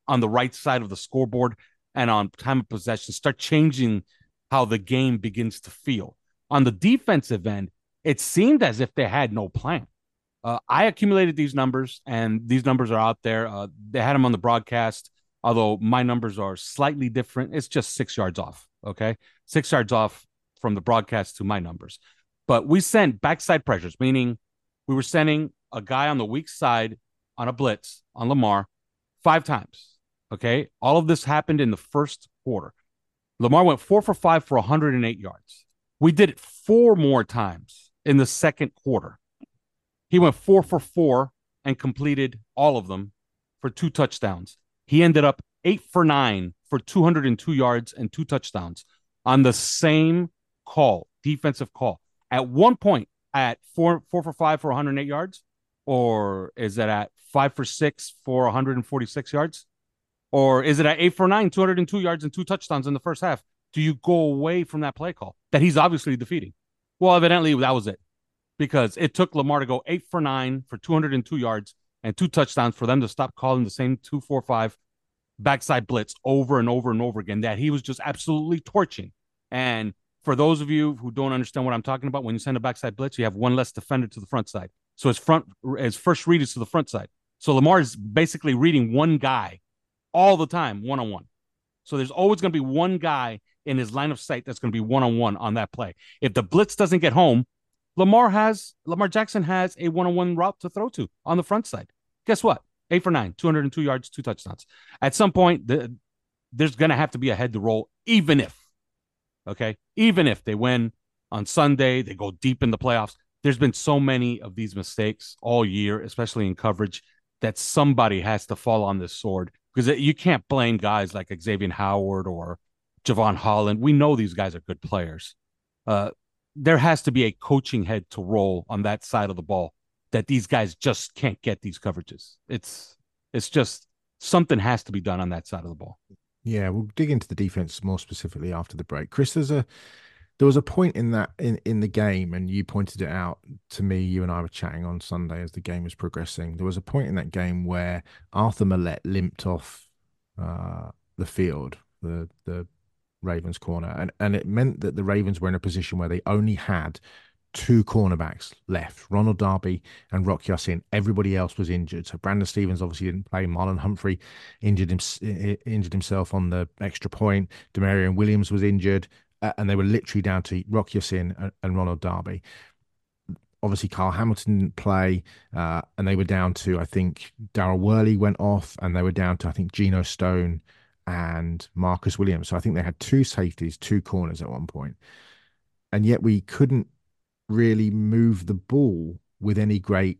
on 0.07 0.19
the 0.19 0.29
right 0.29 0.53
side 0.53 0.81
of 0.81 0.89
the 0.89 0.97
scoreboard 0.97 1.55
and 1.95 2.09
on 2.09 2.29
time 2.29 2.59
of 2.59 2.69
possession, 2.69 3.13
start 3.13 3.37
changing 3.37 4.03
how 4.51 4.65
the 4.65 4.77
game 4.77 5.17
begins 5.17 5.59
to 5.61 5.71
feel. 5.71 6.17
On 6.49 6.63
the 6.63 6.71
defensive 6.71 7.47
end, 7.47 7.71
it 8.03 8.19
seemed 8.19 8.63
as 8.63 8.79
if 8.79 8.93
they 8.95 9.07
had 9.07 9.33
no 9.33 9.49
plan. 9.49 9.87
Uh, 10.43 10.59
I 10.67 10.85
accumulated 10.85 11.35
these 11.35 11.55
numbers, 11.55 12.01
and 12.05 12.41
these 12.45 12.65
numbers 12.65 12.91
are 12.91 12.99
out 12.99 13.19
there. 13.23 13.47
Uh, 13.47 13.67
they 13.91 14.01
had 14.01 14.13
them 14.13 14.25
on 14.25 14.33
the 14.33 14.37
broadcast, 14.37 15.09
although 15.43 15.77
my 15.77 16.03
numbers 16.03 16.37
are 16.37 16.57
slightly 16.57 17.09
different. 17.09 17.55
It's 17.55 17.67
just 17.67 17.95
six 17.95 18.17
yards 18.17 18.39
off. 18.39 18.67
Okay. 18.85 19.15
Six 19.45 19.71
yards 19.71 19.93
off 19.93 20.25
from 20.59 20.75
the 20.75 20.81
broadcast 20.81 21.37
to 21.37 21.43
my 21.45 21.59
numbers. 21.59 21.97
But 22.47 22.67
we 22.67 22.81
sent 22.81 23.21
backside 23.21 23.65
pressures, 23.65 23.95
meaning 23.99 24.37
we 24.87 24.95
were 24.95 25.01
sending 25.01 25.51
a 25.73 25.81
guy 25.81 26.09
on 26.09 26.17
the 26.17 26.25
weak 26.25 26.49
side 26.49 26.97
on 27.37 27.47
a 27.47 27.53
blitz 27.53 28.03
on 28.13 28.27
Lamar 28.27 28.67
five 29.23 29.45
times 29.45 29.92
Okay. 30.33 30.69
All 30.81 30.97
of 30.97 31.05
this 31.05 31.25
happened 31.25 31.61
in 31.61 31.69
the 31.69 31.77
first 31.77 32.27
quarter. 32.43 32.73
Lamar 33.39 33.63
went 33.63 33.79
four 33.79 34.01
for 34.01 34.15
five 34.15 34.43
for 34.43 34.57
108 34.57 35.19
yards. 35.19 35.65
We 35.99 36.11
did 36.11 36.31
it 36.31 36.39
four 36.39 36.95
more 36.95 37.23
times 37.23 37.91
in 38.03 38.17
the 38.17 38.25
second 38.25 38.71
quarter. 38.73 39.19
He 40.09 40.17
went 40.17 40.35
four 40.35 40.63
for 40.63 40.79
four 40.79 41.31
and 41.63 41.77
completed 41.77 42.39
all 42.55 42.77
of 42.77 42.87
them 42.87 43.11
for 43.61 43.69
two 43.69 43.89
touchdowns. 43.89 44.57
He 44.87 45.03
ended 45.03 45.23
up 45.23 45.41
eight 45.63 45.81
for 45.81 46.03
nine 46.03 46.55
for 46.67 46.79
202 46.79 47.53
yards 47.53 47.93
and 47.93 48.11
two 48.11 48.25
touchdowns 48.25 48.85
on 49.25 49.43
the 49.43 49.53
same 49.53 50.31
call, 50.65 51.07
defensive 51.21 51.71
call. 51.73 52.01
At 52.31 52.47
one 52.47 52.75
point, 52.75 53.07
at 53.33 53.59
four 53.75 54.03
four 54.09 54.23
for 54.23 54.33
five 54.33 54.61
for 54.61 54.69
108 54.69 55.07
yards, 55.07 55.43
or 55.85 56.51
is 56.55 56.77
it 56.77 56.89
at 56.89 57.11
five 57.31 57.53
for 57.53 57.65
six 57.65 58.15
for 58.25 58.45
146 58.45 59.33
yards? 59.33 59.65
Or 60.33 60.63
is 60.63 60.79
it 60.79 60.87
at 60.87 60.99
eight 60.99 61.13
for 61.13 61.27
nine, 61.27 61.51
202 61.51 61.99
yards 61.99 62.23
and 62.23 62.33
two 62.33 62.43
touchdowns 62.43 62.87
in 62.87 62.95
the 62.95 62.99
first 62.99 63.21
half? 63.21 63.43
Do 63.71 63.81
you 63.81 63.93
go 63.93 64.15
away 64.15 64.63
from 64.63 64.81
that 64.81 64.95
play 64.95 65.13
call 65.13 65.35
that 65.51 65.61
he's 65.61 65.77
obviously 65.77 66.17
defeating? 66.17 66.53
Well, 66.99 67.15
evidently 67.15 67.53
that 67.53 67.69
was 67.69 67.85
it 67.85 67.99
because 68.57 68.97
it 68.97 69.13
took 69.13 69.35
Lamar 69.35 69.59
to 69.59 69.67
go 69.67 69.83
eight 69.85 70.05
for 70.09 70.19
nine 70.19 70.63
for 70.67 70.77
202 70.77 71.37
yards 71.37 71.75
and 72.01 72.17
two 72.17 72.27
touchdowns 72.27 72.73
for 72.75 72.87
them 72.87 72.99
to 73.01 73.07
stop 73.07 73.35
calling 73.35 73.63
the 73.63 73.69
same 73.69 73.99
two, 74.01 74.21
four, 74.21 74.41
five 74.41 74.75
backside 75.37 75.85
blitz 75.85 76.15
over 76.25 76.59
and 76.59 76.67
over 76.67 76.89
and 76.89 76.99
over 76.99 77.19
again 77.19 77.41
that 77.41 77.59
he 77.59 77.69
was 77.69 77.83
just 77.83 77.99
absolutely 78.03 78.59
torching. 78.59 79.11
And 79.51 79.93
for 80.23 80.35
those 80.35 80.61
of 80.61 80.71
you 80.71 80.95
who 80.95 81.11
don't 81.11 81.31
understand 81.31 81.63
what 81.63 81.75
I'm 81.75 81.83
talking 81.83 82.07
about, 82.07 82.23
when 82.23 82.33
you 82.33 82.39
send 82.39 82.57
a 82.57 82.59
backside 82.59 82.95
blitz, 82.95 83.19
you 83.19 83.23
have 83.25 83.35
one 83.35 83.55
less 83.55 83.71
defender 83.71 84.07
to 84.07 84.19
the 84.19 84.25
front 84.25 84.49
side. 84.49 84.71
So 84.95 85.09
his 85.09 85.19
front, 85.19 85.45
his 85.77 85.95
first 85.95 86.25
read 86.25 86.41
is 86.41 86.53
to 86.53 86.59
the 86.59 86.65
front 86.65 86.89
side. 86.89 87.09
So 87.37 87.53
Lamar 87.53 87.79
is 87.79 87.95
basically 87.95 88.55
reading 88.55 88.93
one 88.93 89.19
guy 89.19 89.59
all 90.13 90.37
the 90.37 90.47
time, 90.47 90.83
one 90.83 90.99
on 90.99 91.09
one. 91.09 91.25
So 91.83 91.97
there's 91.97 92.11
always 92.11 92.41
going 92.41 92.51
to 92.51 92.57
be 92.57 92.65
one 92.65 92.97
guy 92.97 93.41
in 93.65 93.77
his 93.77 93.93
line 93.93 94.11
of 94.11 94.19
sight 94.19 94.45
that's 94.45 94.59
going 94.59 94.71
to 94.71 94.75
be 94.75 94.81
one 94.81 95.03
on 95.03 95.17
one 95.17 95.37
on 95.37 95.55
that 95.55 95.71
play. 95.71 95.95
If 96.21 96.33
the 96.33 96.43
blitz 96.43 96.75
doesn't 96.75 96.99
get 96.99 97.13
home, 97.13 97.45
Lamar 97.95 98.29
has 98.29 98.73
Lamar 98.85 99.07
Jackson 99.07 99.43
has 99.43 99.75
a 99.79 99.89
one 99.89 100.07
on 100.07 100.15
one 100.15 100.35
route 100.35 100.59
to 100.61 100.69
throw 100.69 100.89
to 100.89 101.09
on 101.25 101.37
the 101.37 101.43
front 101.43 101.67
side. 101.67 101.91
Guess 102.25 102.43
what? 102.43 102.61
Eight 102.89 103.03
for 103.03 103.11
nine, 103.11 103.33
202 103.37 103.81
yards, 103.81 104.09
two 104.09 104.21
touchdowns. 104.21 104.65
At 105.01 105.15
some 105.15 105.31
point, 105.31 105.67
the, 105.67 105.95
there's 106.51 106.75
going 106.75 106.89
to 106.89 106.95
have 106.95 107.11
to 107.11 107.17
be 107.17 107.29
a 107.29 107.35
head 107.35 107.53
to 107.53 107.59
roll, 107.59 107.89
even 108.05 108.39
if, 108.39 108.55
okay, 109.47 109.77
even 109.95 110.27
if 110.27 110.43
they 110.43 110.55
win 110.55 110.91
on 111.31 111.45
Sunday, 111.45 112.01
they 112.01 112.13
go 112.13 112.31
deep 112.31 112.61
in 112.61 112.71
the 112.71 112.77
playoffs. 112.77 113.15
There's 113.41 113.57
been 113.57 113.73
so 113.73 113.99
many 113.99 114.41
of 114.41 114.55
these 114.55 114.75
mistakes 114.75 115.35
all 115.41 115.65
year, 115.65 116.01
especially 116.01 116.45
in 116.45 116.55
coverage, 116.55 117.03
that 117.41 117.57
somebody 117.57 118.21
has 118.21 118.45
to 118.47 118.55
fall 118.55 118.83
on 118.83 118.99
this 118.99 119.13
sword 119.13 119.51
because 119.73 119.99
you 119.99 120.13
can't 120.13 120.47
blame 120.47 120.77
guys 120.77 121.13
like 121.13 121.31
Xavier 121.41 121.71
Howard 121.71 122.27
or 122.27 122.59
Jevon 123.05 123.35
Holland. 123.35 123.79
We 123.79 123.93
know 123.93 124.15
these 124.15 124.33
guys 124.33 124.55
are 124.55 124.61
good 124.61 124.81
players. 124.81 125.35
Uh, 125.87 126.11
there 126.55 126.77
has 126.77 127.01
to 127.03 127.11
be 127.11 127.23
a 127.23 127.31
coaching 127.31 127.83
head 127.83 128.09
to 128.11 128.23
roll 128.23 128.65
on 128.69 128.83
that 128.83 129.03
side 129.03 129.29
of 129.29 129.35
the 129.35 129.41
ball 129.41 129.73
that 130.11 130.27
these 130.27 130.47
guys 130.47 130.75
just 130.75 131.15
can't 131.15 131.41
get 131.41 131.61
these 131.61 131.79
coverages. 131.79 132.35
It's 132.47 132.95
it's 133.33 133.49
just 133.49 133.87
something 134.19 134.59
has 134.59 134.83
to 134.83 134.91
be 134.91 135.01
done 135.01 135.19
on 135.19 135.29
that 135.29 135.47
side 135.47 135.63
of 135.63 135.69
the 135.69 135.75
ball. 135.75 135.99
Yeah, 136.43 136.69
we'll 136.69 136.89
dig 136.95 137.09
into 137.09 137.27
the 137.27 137.35
defense 137.35 137.83
more 137.83 137.97
specifically 137.97 138.53
after 138.53 138.77
the 138.77 138.83
break. 138.83 139.09
Chris, 139.09 139.33
there's 139.33 139.51
a 139.51 139.65
there 140.43 140.47
was 140.47 140.57
a 140.57 140.61
point 140.61 140.97
in 140.97 141.11
that 141.11 141.31
in, 141.39 141.57
in 141.63 141.79
the 141.79 141.87
game, 141.87 142.33
and 142.33 142.51
you 142.51 142.65
pointed 142.65 143.01
it 143.01 143.07
out 143.07 143.39
to 143.69 143.81
me. 143.81 144.01
You 144.01 144.23
and 144.23 144.31
I 144.31 144.41
were 144.41 144.49
chatting 144.49 144.83
on 144.83 144.99
Sunday 144.99 145.41
as 145.41 145.53
the 145.53 145.61
game 145.61 145.85
was 145.85 145.95
progressing. 145.95 146.57
There 146.57 146.65
was 146.65 146.75
a 146.75 146.81
point 146.81 147.07
in 147.07 147.15
that 147.15 147.31
game 147.31 147.63
where 147.63 148.03
Arthur 148.33 148.65
Maulet 148.65 148.99
limped 149.05 149.45
off 149.45 149.87
uh, 150.37 150.89
the 151.17 151.25
field, 151.25 151.77
the 152.01 152.27
the 152.43 152.67
Ravens 153.21 153.57
corner, 153.57 153.95
and 153.97 154.11
and 154.19 154.35
it 154.35 154.45
meant 154.45 154.81
that 154.81 154.97
the 154.97 155.03
Ravens 155.05 155.39
were 155.39 155.47
in 155.47 155.55
a 155.55 155.61
position 155.61 155.97
where 155.97 156.09
they 156.09 156.19
only 156.25 156.55
had 156.55 156.99
two 157.53 157.85
cornerbacks 157.85 158.51
left, 158.67 159.09
Ronald 159.09 159.37
Darby 159.37 159.81
and 160.11 160.27
Rock 160.27 160.45
Ya-Sin. 160.45 160.83
Everybody 160.91 161.37
else 161.37 161.57
was 161.57 161.69
injured. 161.69 162.07
So 162.07 162.17
Brandon 162.17 162.45
Stephens 162.45 162.81
obviously 162.81 163.07
didn't 163.07 163.29
play. 163.29 163.45
Marlon 163.45 163.77
Humphrey 163.77 164.19
injured 164.59 164.91
him, 164.91 164.99
injured 165.65 165.93
himself 165.93 166.33
on 166.33 166.49
the 166.49 166.67
extra 166.81 167.09
point. 167.09 167.49
Damarion 167.73 168.15
Williams 168.15 168.51
was 168.51 168.63
injured 168.63 169.07
and 169.57 169.69
they 169.69 169.75
were 169.75 169.83
literally 169.83 170.21
down 170.21 170.43
to 170.43 170.63
Rock 170.69 170.93
Ya-Sin 170.93 171.35
and, 171.37 171.51
and 171.61 171.77
Ronald 171.77 171.99
Darby. 171.99 172.41
Obviously, 173.61 173.89
Kyle 173.89 174.11
Hamilton 174.11 174.59
didn't 174.59 174.75
play, 174.75 175.23
uh, 175.55 175.81
and 175.97 176.07
they 176.07 176.15
were 176.15 176.25
down 176.25 176.53
to 176.55 176.79
I 176.79 176.85
think 176.85 177.33
Daryl 177.53 177.79
Worley 177.79 178.17
went 178.17 178.37
off, 178.39 178.75
and 178.81 178.95
they 178.95 179.01
were 179.01 179.11
down 179.11 179.37
to 179.37 179.47
I 179.47 179.51
think 179.51 179.71
Geno 179.71 180.01
Stone 180.03 180.61
and 181.07 181.67
Marcus 181.75 182.19
Williams. 182.19 182.49
So 182.49 182.57
I 182.57 182.59
think 182.59 182.75
they 182.75 182.81
had 182.81 182.99
two 182.99 183.23
safeties, 183.23 183.77
two 183.77 184.01
corners 184.01 184.41
at 184.41 184.49
one 184.49 184.67
point, 184.67 184.95
and 185.91 186.05
yet 186.05 186.23
we 186.23 186.41
couldn't 186.41 186.87
really 187.49 187.91
move 187.91 188.45
the 188.45 188.53
ball 188.53 189.19
with 189.39 189.57
any 189.57 189.79
great 189.79 190.19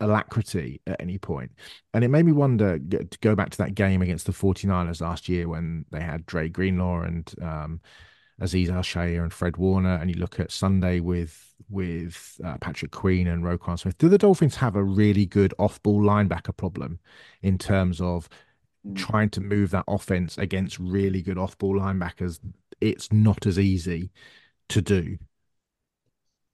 alacrity 0.00 0.80
at 0.86 1.00
any 1.00 1.18
point. 1.18 1.52
And 1.92 2.04
it 2.04 2.08
made 2.08 2.26
me 2.26 2.32
wonder 2.32 2.78
to 2.78 3.18
go 3.20 3.34
back 3.34 3.50
to 3.50 3.58
that 3.58 3.74
game 3.74 4.02
against 4.02 4.26
the 4.26 4.32
49ers 4.32 5.00
last 5.00 5.28
year 5.28 5.48
when 5.48 5.84
they 5.90 6.00
had 6.00 6.26
Dre 6.26 6.48
Greenlaw 6.48 7.02
and 7.02 7.34
um, 7.40 7.80
Azeez 8.40 8.68
Al 8.68 9.22
and 9.22 9.32
Fred 9.32 9.56
Warner, 9.56 9.96
and 9.96 10.10
you 10.10 10.16
look 10.16 10.40
at 10.40 10.50
Sunday 10.50 11.00
with 11.00 11.54
with 11.70 12.40
uh, 12.44 12.58
Patrick 12.58 12.90
Queen 12.90 13.28
and 13.28 13.44
Roquan 13.44 13.78
Smith. 13.78 13.96
Do 13.98 14.08
the 14.08 14.18
Dolphins 14.18 14.56
have 14.56 14.76
a 14.76 14.82
really 14.82 15.24
good 15.24 15.54
off-ball 15.58 16.02
linebacker 16.02 16.56
problem 16.56 16.98
in 17.42 17.58
terms 17.58 18.00
of 18.00 18.28
mm. 18.86 18.96
trying 18.96 19.30
to 19.30 19.40
move 19.40 19.70
that 19.70 19.84
offense 19.86 20.36
against 20.36 20.78
really 20.78 21.22
good 21.22 21.38
off-ball 21.38 21.78
linebackers? 21.78 22.40
It's 22.80 23.12
not 23.12 23.46
as 23.46 23.58
easy 23.58 24.10
to 24.70 24.82
do. 24.82 25.16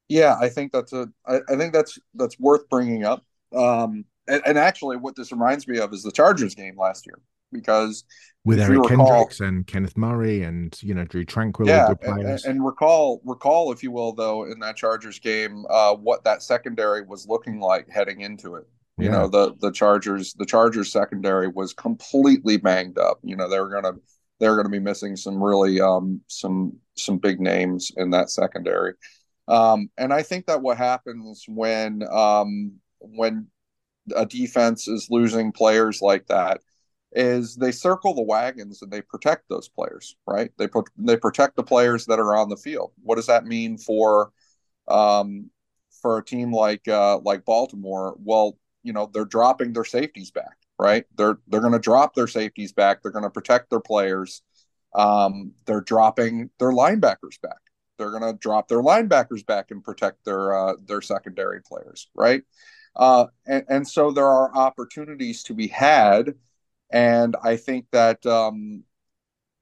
Yeah, 0.08 0.36
I 0.38 0.48
think 0.48 0.72
that's 0.72 0.92
a. 0.92 1.08
I, 1.26 1.40
I 1.48 1.56
think 1.56 1.72
that's 1.72 1.98
that's 2.14 2.38
worth 2.38 2.68
bringing 2.68 3.04
up. 3.04 3.24
Um, 3.54 4.04
and, 4.28 4.42
and 4.44 4.58
actually, 4.58 4.96
what 4.96 5.16
this 5.16 5.32
reminds 5.32 5.66
me 5.66 5.78
of 5.78 5.92
is 5.94 6.02
the 6.02 6.12
Chargers 6.12 6.54
game 6.54 6.76
last 6.78 7.06
year 7.06 7.18
because 7.52 8.04
with 8.44 8.60
Eric 8.60 8.90
recall, 8.90 9.06
Kendricks 9.06 9.40
and 9.40 9.66
Kenneth 9.66 9.96
Murray 9.96 10.42
and 10.42 10.76
you 10.82 10.94
know 10.94 11.04
Drue 11.04 11.24
Tranquill, 11.24 11.66
yeah, 11.66 11.92
and, 12.02 12.40
and, 12.44 12.64
recall 12.64 13.20
recall 13.24 13.70
if 13.72 13.82
you 13.82 13.90
will 13.90 14.12
though 14.12 14.44
in 14.44 14.58
that 14.60 14.76
Chargers 14.76 15.18
game 15.18 15.64
uh, 15.68 15.94
what 15.94 16.24
that 16.24 16.42
secondary 16.42 17.02
was 17.02 17.26
looking 17.26 17.60
like 17.60 17.88
heading 17.88 18.22
into 18.22 18.54
it. 18.54 18.66
You 18.96 19.06
yeah. 19.06 19.10
know 19.10 19.28
the 19.28 19.54
the 19.60 19.70
Chargers 19.70 20.34
the 20.34 20.46
Chargers 20.46 20.90
secondary 20.90 21.48
was 21.48 21.74
completely 21.74 22.56
banged 22.56 22.98
up. 22.98 23.18
You 23.22 23.36
know 23.36 23.48
they 23.48 23.60
were 23.60 23.68
gonna 23.68 23.96
they're 24.40 24.56
going 24.56 24.66
to 24.66 24.70
be 24.70 24.80
missing 24.80 25.16
some 25.16 25.42
really 25.42 25.80
um, 25.80 26.22
some 26.26 26.72
some 26.96 27.18
big 27.18 27.40
names 27.40 27.92
in 27.96 28.10
that 28.10 28.30
secondary. 28.30 28.94
Um, 29.46 29.90
and 29.98 30.12
I 30.12 30.22
think 30.22 30.46
that 30.46 30.62
what 30.62 30.78
happens 30.78 31.44
when 31.46 32.02
um, 32.10 32.72
when 32.98 33.48
a 34.16 34.26
defense 34.26 34.88
is 34.88 35.08
losing 35.10 35.52
players 35.52 36.00
like 36.00 36.26
that 36.28 36.60
is 37.12 37.56
they 37.56 37.72
circle 37.72 38.14
the 38.14 38.22
wagons 38.22 38.82
and 38.82 38.90
they 38.90 39.02
protect 39.02 39.48
those 39.48 39.68
players, 39.68 40.16
right? 40.26 40.50
They 40.58 40.68
put 40.68 40.88
they 40.96 41.16
protect 41.16 41.56
the 41.56 41.62
players 41.62 42.06
that 42.06 42.20
are 42.20 42.36
on 42.36 42.48
the 42.48 42.56
field. 42.56 42.92
What 43.02 43.16
does 43.16 43.26
that 43.26 43.46
mean 43.46 43.78
for 43.78 44.32
um, 44.88 45.50
for 46.02 46.18
a 46.18 46.24
team 46.24 46.52
like 46.52 46.86
uh, 46.86 47.18
like 47.18 47.44
Baltimore? 47.44 48.16
Well, 48.22 48.58
you 48.82 48.92
know 48.92 49.10
they're 49.12 49.24
dropping 49.24 49.72
their 49.72 49.84
safeties 49.84 50.30
back, 50.30 50.56
right? 50.78 51.04
They're 51.16 51.38
they're 51.48 51.60
going 51.60 51.72
to 51.72 51.78
drop 51.78 52.14
their 52.14 52.28
safeties 52.28 52.72
back. 52.72 53.02
They're 53.02 53.12
going 53.12 53.24
to 53.24 53.30
protect 53.30 53.70
their 53.70 53.80
players. 53.80 54.42
Um, 54.94 55.52
they're 55.66 55.80
dropping 55.80 56.50
their 56.58 56.70
linebackers 56.70 57.40
back. 57.42 57.58
They're 57.98 58.10
going 58.10 58.22
to 58.22 58.38
drop 58.38 58.68
their 58.68 58.82
linebackers 58.82 59.44
back 59.44 59.70
and 59.70 59.82
protect 59.82 60.24
their 60.24 60.54
uh, 60.54 60.74
their 60.86 61.00
secondary 61.02 61.60
players, 61.60 62.08
right? 62.14 62.42
Uh, 62.96 63.26
and, 63.46 63.64
and 63.68 63.88
so 63.88 64.10
there 64.10 64.26
are 64.26 64.54
opportunities 64.54 65.44
to 65.44 65.54
be 65.54 65.68
had 65.68 66.34
and 66.90 67.36
I 67.42 67.56
think 67.56 67.86
that 67.92 68.24
um, 68.26 68.84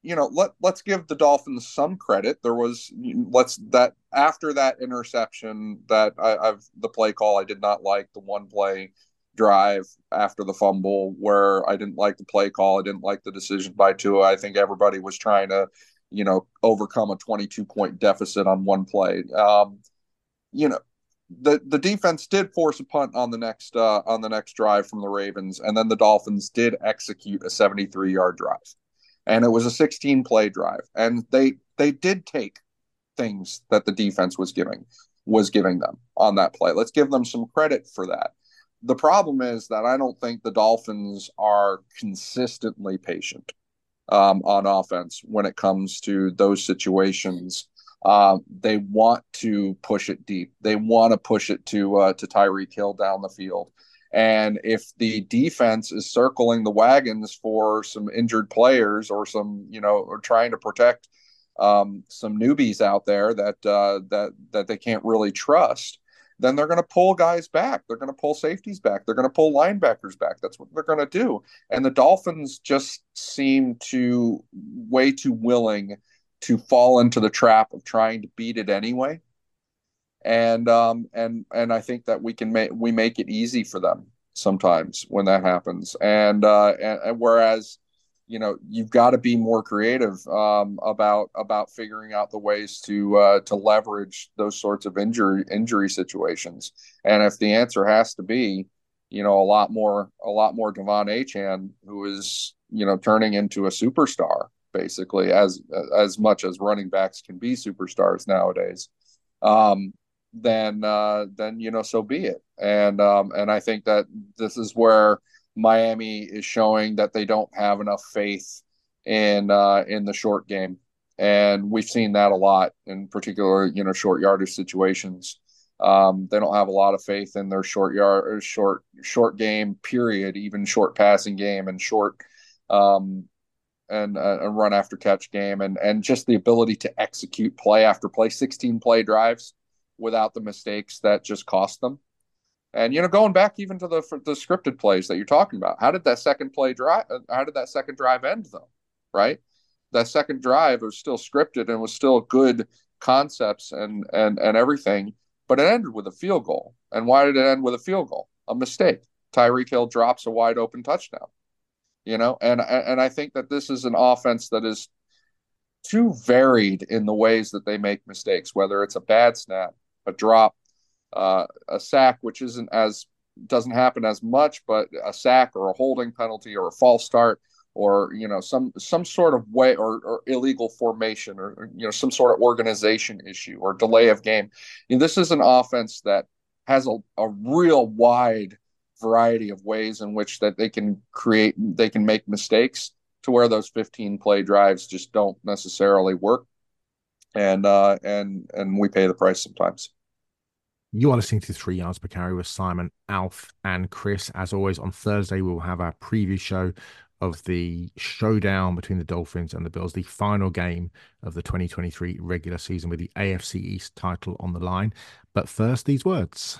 you 0.01 0.15
know 0.15 0.29
let 0.33 0.51
let's 0.61 0.81
give 0.81 1.07
the 1.07 1.15
Dolphins 1.15 1.67
some 1.67 1.97
credit. 1.97 2.39
There 2.43 2.55
was 2.55 2.91
let's 3.31 3.57
that 3.71 3.93
after 4.13 4.53
that 4.53 4.77
interception 4.81 5.81
that 5.89 6.13
I, 6.17 6.37
I've 6.37 6.63
the 6.77 6.89
play 6.89 7.13
call 7.13 7.39
I 7.39 7.43
did 7.43 7.61
not 7.61 7.83
like 7.83 8.09
the 8.13 8.21
one 8.21 8.47
play 8.47 8.91
drive 9.35 9.87
after 10.11 10.43
the 10.43 10.53
fumble 10.53 11.15
where 11.17 11.67
I 11.69 11.77
didn't 11.77 11.97
like 11.97 12.17
the 12.17 12.25
play 12.25 12.49
call. 12.49 12.79
I 12.79 12.83
didn't 12.83 13.03
like 13.03 13.23
the 13.23 13.31
decision 13.31 13.73
by 13.73 13.93
Tua. 13.93 14.23
I 14.23 14.35
think 14.35 14.57
everybody 14.57 14.99
was 14.99 15.17
trying 15.17 15.47
to, 15.49 15.67
you 16.11 16.25
know, 16.25 16.45
overcome 16.61 17.09
a 17.11 17.15
22 17.15 17.63
point 17.63 17.99
deficit 17.99 18.47
on 18.47 18.65
one 18.65 18.83
play. 18.85 19.23
Um, 19.33 19.79
you 20.51 20.69
know, 20.69 20.79
the 21.29 21.61
the 21.65 21.77
defense 21.77 22.27
did 22.27 22.53
force 22.53 22.79
a 22.79 22.83
punt 22.83 23.15
on 23.15 23.31
the 23.31 23.37
next 23.37 23.75
uh, 23.75 24.01
on 24.05 24.21
the 24.21 24.29
next 24.29 24.53
drive 24.53 24.87
from 24.87 25.01
the 25.01 25.07
Ravens, 25.07 25.59
and 25.59 25.77
then 25.77 25.87
the 25.87 25.95
Dolphins 25.95 26.49
did 26.49 26.75
execute 26.83 27.43
a 27.43 27.49
73 27.49 28.13
yard 28.13 28.37
drive, 28.37 28.57
and 29.27 29.45
it 29.45 29.49
was 29.49 29.65
a 29.65 29.71
16 29.71 30.23
play 30.23 30.49
drive, 30.49 30.89
and 30.95 31.25
they 31.31 31.53
they 31.77 31.91
did 31.91 32.25
take 32.25 32.59
things 33.17 33.61
that 33.69 33.85
the 33.85 33.91
defense 33.91 34.37
was 34.37 34.51
giving 34.51 34.85
was 35.25 35.49
giving 35.49 35.79
them 35.79 35.97
on 36.17 36.35
that 36.35 36.55
play. 36.55 36.71
Let's 36.71 36.91
give 36.91 37.11
them 37.11 37.25
some 37.25 37.45
credit 37.53 37.87
for 37.87 38.07
that. 38.07 38.31
The 38.81 38.95
problem 38.95 39.41
is 39.41 39.67
that 39.67 39.85
I 39.85 39.97
don't 39.97 40.19
think 40.19 40.41
the 40.41 40.51
Dolphins 40.51 41.29
are 41.37 41.81
consistently 41.99 42.97
patient 42.97 43.51
um, 44.07 44.41
on 44.45 44.65
offense 44.65 45.21
when 45.23 45.45
it 45.45 45.57
comes 45.57 45.99
to 46.01 46.31
those 46.31 46.63
situations 46.63 47.67
uh, 48.03 48.37
they 48.61 48.77
want 48.77 49.23
to 49.33 49.75
push 49.81 50.09
it 50.09 50.25
deep. 50.25 50.53
They 50.61 50.75
want 50.75 51.11
to 51.11 51.17
push 51.17 51.49
it 51.49 51.65
to 51.67 51.97
uh, 51.97 52.13
to 52.13 52.27
Tyreek 52.27 52.73
Hill 52.73 52.93
down 52.93 53.21
the 53.21 53.29
field. 53.29 53.71
And 54.11 54.59
if 54.63 54.91
the 54.97 55.21
defense 55.21 55.91
is 55.91 56.11
circling 56.11 56.63
the 56.63 56.71
wagons 56.71 57.33
for 57.33 57.83
some 57.83 58.09
injured 58.09 58.49
players 58.49 59.11
or 59.11 59.25
some, 59.25 59.67
you 59.69 59.81
know, 59.81 59.97
or 59.97 60.19
trying 60.19 60.51
to 60.51 60.57
protect 60.57 61.07
um, 61.59 62.03
some 62.07 62.39
newbies 62.39 62.81
out 62.81 63.05
there 63.05 63.33
that 63.33 63.63
uh, 63.65 63.99
that 64.09 64.31
that 64.51 64.67
they 64.67 64.77
can't 64.77 65.03
really 65.03 65.31
trust, 65.31 65.99
then 66.39 66.55
they're 66.55 66.67
going 66.67 66.77
to 66.77 66.83
pull 66.83 67.13
guys 67.13 67.47
back. 67.47 67.83
They're 67.87 67.97
going 67.97 68.07
to 68.11 68.19
pull 68.19 68.33
safeties 68.33 68.79
back. 68.79 69.05
They're 69.05 69.15
going 69.15 69.27
to 69.27 69.33
pull 69.33 69.53
linebackers 69.53 70.17
back. 70.17 70.37
That's 70.41 70.57
what 70.57 70.69
they're 70.73 70.83
going 70.83 70.99
to 70.99 71.05
do. 71.05 71.43
And 71.69 71.85
the 71.85 71.91
Dolphins 71.91 72.59
just 72.59 73.03
seem 73.13 73.75
to 73.89 74.43
way 74.53 75.11
too 75.11 75.33
willing 75.33 75.97
to 76.41 76.57
fall 76.57 76.99
into 76.99 77.19
the 77.19 77.29
trap 77.29 77.73
of 77.73 77.83
trying 77.83 78.21
to 78.21 78.29
beat 78.35 78.57
it 78.57 78.69
anyway. 78.69 79.21
And 80.23 80.67
um 80.69 81.09
and 81.13 81.45
and 81.53 81.71
I 81.73 81.81
think 81.81 82.05
that 82.05 82.21
we 82.21 82.33
can 82.33 82.51
make 82.51 82.71
we 82.73 82.91
make 82.91 83.19
it 83.19 83.29
easy 83.29 83.63
for 83.63 83.79
them 83.79 84.07
sometimes 84.33 85.05
when 85.09 85.25
that 85.25 85.43
happens. 85.43 85.95
And 86.01 86.43
uh 86.43 86.73
and, 86.81 86.99
and 87.03 87.19
whereas 87.19 87.77
you 88.29 88.37
know 88.37 88.57
you've 88.69 88.91
got 88.91 89.09
to 89.09 89.17
be 89.17 89.35
more 89.35 89.61
creative 89.63 90.25
um, 90.27 90.79
about 90.83 91.31
about 91.35 91.71
figuring 91.71 92.13
out 92.13 92.31
the 92.31 92.37
ways 92.37 92.79
to 92.81 93.17
uh, 93.17 93.39
to 93.41 93.55
leverage 93.55 94.29
those 94.37 94.61
sorts 94.61 94.85
of 94.85 94.97
injury 94.97 95.43
injury 95.51 95.89
situations. 95.89 96.71
And 97.03 97.23
if 97.23 97.39
the 97.39 97.53
answer 97.53 97.85
has 97.85 98.13
to 98.15 98.23
be, 98.23 98.67
you 99.09 99.23
know, 99.23 99.41
a 99.41 99.43
lot 99.43 99.71
more 99.71 100.11
a 100.23 100.29
lot 100.29 100.55
more 100.55 100.71
De'Von 100.71 101.07
Achane, 101.07 101.71
who 101.85 102.05
is 102.05 102.53
you 102.69 102.85
know 102.85 102.97
turning 102.97 103.33
into 103.33 103.65
a 103.65 103.69
superstar, 103.69 104.47
basically 104.73 105.31
as 105.31 105.61
as 105.95 106.19
much 106.19 106.43
as 106.43 106.59
running 106.59 106.89
backs 106.89 107.21
can 107.21 107.37
be 107.37 107.53
superstars 107.53 108.27
nowadays 108.27 108.89
um, 109.41 109.93
then 110.33 110.83
uh, 110.83 111.25
then 111.35 111.59
you 111.59 111.71
know 111.71 111.81
so 111.81 112.01
be 112.01 112.25
it. 112.25 112.41
And 112.59 113.01
um, 113.01 113.31
and 113.35 113.51
I 113.51 113.59
think 113.59 113.85
that 113.85 114.05
this 114.37 114.57
is 114.57 114.75
where 114.75 115.19
Miami 115.55 116.19
is 116.21 116.45
showing 116.45 116.97
that 116.97 117.13
they 117.13 117.25
don't 117.25 117.49
have 117.53 117.81
enough 117.81 118.03
faith 118.13 118.61
in 119.05 119.49
uh, 119.51 119.83
in 119.87 120.05
the 120.05 120.13
short 120.13 120.47
game. 120.47 120.77
And 121.17 121.69
we've 121.69 121.89
seen 121.89 122.13
that 122.13 122.31
a 122.31 122.35
lot 122.35 122.73
in 122.85 123.07
particular 123.07 123.65
you 123.65 123.83
know 123.83 123.93
short 123.93 124.21
yardage 124.21 124.53
situations. 124.53 125.39
Um, 125.79 126.27
they 126.29 126.39
don't 126.39 126.55
have 126.55 126.67
a 126.67 126.71
lot 126.71 126.93
of 126.93 127.01
faith 127.03 127.37
in 127.37 127.47
their 127.47 127.63
short 127.63 127.95
yard 127.95 128.43
short 128.43 128.83
short 129.01 129.37
game 129.37 129.75
period 129.81 130.35
even 130.35 130.65
short 130.65 130.93
passing 130.93 131.37
game 131.37 131.69
and 131.69 131.81
short 131.81 132.17
um, 132.69 133.28
and 133.89 134.17
uh, 134.17 134.39
a 134.41 134.49
run 134.49 134.73
after 134.73 134.97
catch 134.97 135.31
game 135.31 135.61
and 135.61 135.77
and 135.77 136.03
just 136.03 136.25
the 136.27 136.35
ability 136.35 136.75
to 136.75 137.01
execute 137.01 137.57
play 137.57 137.85
after 137.85 138.09
play 138.09 138.29
16 138.29 138.79
play 138.79 139.03
drives 139.03 139.53
without 139.97 140.33
the 140.33 140.41
mistakes 140.41 140.99
that 140.99 141.23
just 141.23 141.45
cost 141.45 141.81
them. 141.81 141.99
And 142.73 142.93
you 142.93 143.01
know 143.01 143.07
going 143.07 143.33
back 143.33 143.55
even 143.57 143.79
to 143.79 143.87
the 143.87 144.01
the 144.25 144.33
scripted 144.33 144.79
plays 144.79 145.07
that 145.07 145.17
you're 145.17 145.25
talking 145.25 145.57
about 145.57 145.77
how 145.79 145.91
did 145.91 146.03
that 146.05 146.19
second 146.19 146.51
play 146.51 146.73
drive 146.73 147.05
uh, 147.09 147.19
how 147.29 147.43
did 147.43 147.55
that 147.55 147.69
second 147.69 147.97
drive 147.97 148.23
end 148.23 148.47
though 148.51 148.69
right? 149.13 149.39
That 149.91 150.07
second 150.07 150.41
drive 150.41 150.81
was 150.83 150.97
still 150.97 151.17
scripted 151.17 151.69
and 151.69 151.81
was 151.81 151.93
still 151.93 152.21
good 152.21 152.67
concepts 152.99 153.71
and 153.71 154.05
and 154.13 154.39
and 154.39 154.55
everything 154.57 155.13
but 155.47 155.59
it 155.59 155.65
ended 155.65 155.93
with 155.93 156.07
a 156.07 156.11
field 156.11 156.45
goal. 156.45 156.75
And 156.91 157.07
why 157.07 157.25
did 157.25 157.35
it 157.35 157.45
end 157.45 157.63
with 157.63 157.73
a 157.73 157.79
field 157.79 158.09
goal? 158.09 158.29
A 158.47 158.55
mistake. 158.55 159.01
Tyreek 159.33 159.69
Hill 159.69 159.87
drops 159.87 160.27
a 160.27 160.31
wide 160.31 160.57
open 160.57 160.83
touchdown 160.83 161.27
you 162.09 162.17
know? 162.17 162.37
And 162.41 162.61
and 162.61 162.99
i 162.99 163.09
think 163.09 163.33
that 163.33 163.49
this 163.49 163.69
is 163.69 163.85
an 163.85 163.95
offense 163.95 164.49
that 164.49 164.65
is 164.65 164.89
too 165.83 166.13
varied 166.25 166.83
in 166.83 167.05
the 167.05 167.13
ways 167.13 167.51
that 167.51 167.65
they 167.65 167.77
make 167.77 168.01
mistakes 168.05 168.53
whether 168.53 168.83
it's 168.83 168.95
a 168.95 169.01
bad 169.01 169.37
snap 169.37 169.71
a 170.05 170.11
drop 170.11 170.55
uh, 171.13 171.45
a 171.67 171.79
sack 171.79 172.17
which 172.21 172.41
isn't 172.41 172.69
as 172.71 173.05
doesn't 173.47 173.71
happen 173.71 174.03
as 174.05 174.21
much 174.21 174.61
but 174.67 174.87
a 175.05 175.13
sack 175.13 175.51
or 175.55 175.69
a 175.69 175.73
holding 175.73 176.11
penalty 176.11 176.55
or 176.55 176.67
a 176.67 176.71
false 176.71 177.05
start 177.05 177.39
or 177.73 178.11
you 178.13 178.27
know 178.27 178.41
some 178.41 178.73
some 178.77 179.05
sort 179.05 179.33
of 179.33 179.45
way 179.49 179.75
or, 179.75 180.01
or 180.03 180.21
illegal 180.27 180.69
formation 180.69 181.39
or, 181.39 181.69
you 181.75 181.85
know 181.85 181.91
some 181.91 182.11
sort 182.11 182.35
of 182.35 182.41
organization 182.41 183.21
issue 183.25 183.57
or 183.61 183.73
delay 183.73 184.09
of 184.09 184.21
game. 184.21 184.49
You 184.87 184.97
know, 184.97 184.99
this 184.99 185.17
is 185.17 185.31
an 185.31 185.41
offense 185.41 186.01
that 186.01 186.25
has 186.67 186.87
a, 186.87 186.97
a 187.17 187.29
real 187.29 187.87
wide 187.87 188.57
variety 189.01 189.49
of 189.49 189.63
ways 189.63 190.01
in 190.01 190.13
which 190.13 190.39
that 190.39 190.57
they 190.57 190.69
can 190.69 191.01
create 191.11 191.55
they 191.57 191.89
can 191.89 192.05
make 192.05 192.27
mistakes 192.27 192.91
to 193.23 193.31
where 193.31 193.47
those 193.47 193.69
15 193.69 194.17
play 194.17 194.41
drives 194.43 194.87
just 194.87 195.11
don't 195.13 195.37
necessarily 195.43 196.13
work 196.13 196.45
and 197.35 197.65
uh 197.65 197.97
and 198.03 198.49
and 198.53 198.79
we 198.79 198.89
pay 198.89 199.07
the 199.07 199.13
price 199.13 199.43
sometimes 199.43 199.89
You 200.91 201.11
are 201.11 201.15
listening 201.15 201.41
to 201.41 201.53
Three 201.53 201.77
Yards 201.77 201.99
Per 201.99 202.07
Carry 202.07 202.33
with 202.33 202.47
Simon, 202.47 202.91
Alf, 203.09 203.51
and 203.63 203.89
Chris. 203.91 204.29
As 204.35 204.53
always, 204.53 204.79
on 204.79 204.91
Thursday, 204.91 205.41
we'll 205.41 205.59
have 205.59 205.81
our 205.81 205.93
preview 206.01 206.39
show 206.39 206.73
of 207.21 207.43
the 207.43 207.91
showdown 207.97 208.75
between 208.75 208.97
the 208.97 209.03
Dolphins 209.03 209.53
and 209.53 209.65
the 209.65 209.69
Bills, 209.69 209.93
the 209.93 210.03
final 210.03 210.49
game 210.49 210.89
of 211.21 211.33
the 211.33 211.43
2023 211.43 212.17
regular 212.19 212.57
season 212.57 212.89
with 212.89 212.99
the 212.99 213.11
AFC 213.15 213.55
East 213.55 213.95
title 213.95 214.35
on 214.39 214.53
the 214.53 214.59
line. 214.59 214.93
But 215.33 215.49
first, 215.49 215.85
these 215.85 216.05
words 216.05 216.59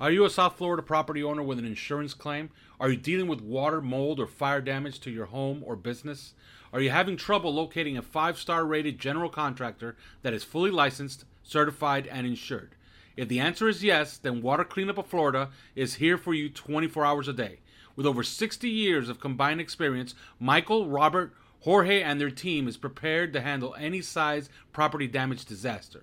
Are 0.00 0.10
you 0.10 0.24
a 0.24 0.30
South 0.30 0.58
Florida 0.58 0.82
property 0.82 1.22
owner 1.22 1.42
with 1.42 1.60
an 1.60 1.64
insurance 1.64 2.14
claim? 2.14 2.50
Are 2.80 2.90
you 2.90 2.96
dealing 2.96 3.28
with 3.28 3.40
water, 3.40 3.80
mold, 3.80 4.18
or 4.18 4.26
fire 4.26 4.60
damage 4.60 4.98
to 5.00 5.10
your 5.10 5.26
home 5.26 5.62
or 5.64 5.76
business? 5.76 6.34
Are 6.72 6.80
you 6.80 6.90
having 6.90 7.16
trouble 7.16 7.54
locating 7.54 7.96
a 7.96 8.02
five 8.02 8.36
star 8.36 8.66
rated 8.66 8.98
general 8.98 9.30
contractor 9.30 9.94
that 10.22 10.34
is 10.34 10.42
fully 10.42 10.72
licensed, 10.72 11.24
certified, 11.44 12.08
and 12.08 12.26
insured? 12.26 12.74
If 13.16 13.28
the 13.28 13.38
answer 13.38 13.68
is 13.68 13.84
yes, 13.84 14.18
then 14.18 14.42
Water 14.42 14.64
Cleanup 14.64 14.98
of 14.98 15.06
Florida 15.06 15.50
is 15.76 15.94
here 15.94 16.18
for 16.18 16.34
you 16.34 16.48
24 16.48 17.04
hours 17.04 17.28
a 17.28 17.32
day. 17.32 17.60
With 17.94 18.04
over 18.04 18.24
60 18.24 18.68
years 18.68 19.08
of 19.08 19.20
combined 19.20 19.60
experience, 19.60 20.16
Michael, 20.40 20.88
Robert, 20.88 21.32
Jorge, 21.60 22.02
and 22.02 22.20
their 22.20 22.32
team 22.32 22.66
is 22.66 22.76
prepared 22.76 23.32
to 23.32 23.40
handle 23.40 23.76
any 23.78 24.00
size 24.00 24.48
property 24.72 25.06
damage 25.06 25.44
disaster. 25.44 26.02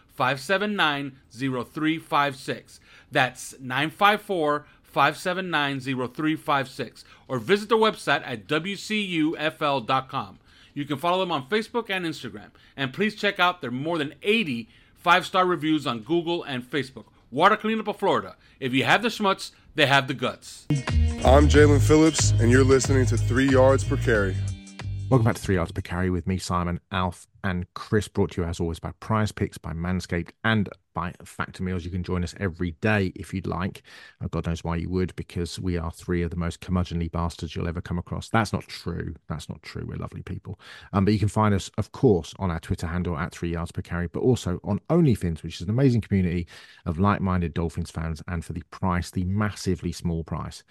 579 0.13 1.17
0356. 1.31 2.79
That's 3.11 3.55
954 3.59 4.65
579 4.83 5.79
0356. 5.79 7.05
Or 7.27 7.39
visit 7.39 7.69
the 7.69 7.77
website 7.77 8.21
at 8.25 8.47
WCUFL.com. 8.47 10.39
You 10.73 10.85
can 10.85 10.97
follow 10.97 11.19
them 11.19 11.31
on 11.31 11.49
Facebook 11.49 11.89
and 11.89 12.05
Instagram. 12.05 12.51
And 12.77 12.93
please 12.93 13.15
check 13.15 13.39
out 13.39 13.61
their 13.61 13.71
more 13.71 13.97
than 13.97 14.13
80 14.21 14.69
five 15.01 15.25
star 15.25 15.45
reviews 15.45 15.85
on 15.87 15.99
Google 15.99 16.43
and 16.43 16.63
Facebook. 16.63 17.05
Water 17.31 17.57
Cleanup 17.57 17.87
of 17.87 17.97
Florida. 17.97 18.35
If 18.59 18.73
you 18.73 18.83
have 18.83 19.01
the 19.01 19.07
schmutz, 19.09 19.51
they 19.75 19.87
have 19.87 20.07
the 20.07 20.13
guts. 20.13 20.67
I'm 21.25 21.47
Jalen 21.47 21.81
Phillips, 21.81 22.31
and 22.31 22.51
you're 22.51 22.63
listening 22.63 23.05
to 23.07 23.17
Three 23.17 23.49
Yards 23.49 23.83
Per 23.83 23.97
Carry. 23.97 24.35
Welcome 25.11 25.25
back 25.25 25.35
to 25.35 25.41
Three 25.41 25.55
Yards 25.55 25.73
Per 25.73 25.81
Carry 25.81 26.09
with 26.09 26.25
me, 26.25 26.37
Simon, 26.37 26.79
Alf, 26.93 27.27
and 27.43 27.65
Chris. 27.73 28.07
Brought 28.07 28.31
to 28.31 28.41
you 28.43 28.47
as 28.47 28.61
always 28.61 28.79
by 28.79 28.93
Prize 29.01 29.33
Picks, 29.33 29.57
by 29.57 29.73
Manscaped, 29.73 30.29
and 30.45 30.69
by 30.93 31.13
Factor 31.25 31.63
Meals. 31.63 31.83
You 31.83 31.91
can 31.91 32.01
join 32.01 32.23
us 32.23 32.33
every 32.39 32.77
day 32.79 33.11
if 33.13 33.33
you'd 33.33 33.45
like. 33.45 33.83
Oh, 34.23 34.29
God 34.29 34.47
knows 34.47 34.63
why 34.63 34.77
you 34.77 34.89
would, 34.89 35.13
because 35.17 35.59
we 35.59 35.77
are 35.77 35.91
three 35.91 36.21
of 36.21 36.29
the 36.29 36.37
most 36.37 36.61
curmudgeonly 36.61 37.11
bastards 37.11 37.53
you'll 37.53 37.67
ever 37.67 37.81
come 37.81 37.97
across. 37.97 38.29
That's 38.29 38.53
not 38.53 38.65
true. 38.69 39.15
That's 39.27 39.49
not 39.49 39.61
true. 39.63 39.85
We're 39.85 39.97
lovely 39.97 40.21
people. 40.21 40.57
Um, 40.93 41.03
but 41.03 41.13
you 41.13 41.19
can 41.19 41.27
find 41.27 41.53
us, 41.53 41.69
of 41.77 41.91
course, 41.91 42.33
on 42.39 42.49
our 42.49 42.61
Twitter 42.61 42.87
handle 42.87 43.17
at 43.17 43.33
Three 43.33 43.51
Yards 43.51 43.73
Per 43.73 43.81
Carry, 43.81 44.07
but 44.07 44.21
also 44.21 44.61
on 44.63 44.79
OnlyFins, 44.89 45.43
which 45.43 45.55
is 45.55 45.63
an 45.63 45.71
amazing 45.71 45.99
community 45.99 46.47
of 46.85 46.99
like-minded 46.99 47.53
Dolphins 47.53 47.91
fans, 47.91 48.23
and 48.29 48.45
for 48.45 48.53
the 48.53 48.63
price, 48.71 49.11
the 49.11 49.25
massively 49.25 49.91
small 49.91 50.23
price 50.23 50.63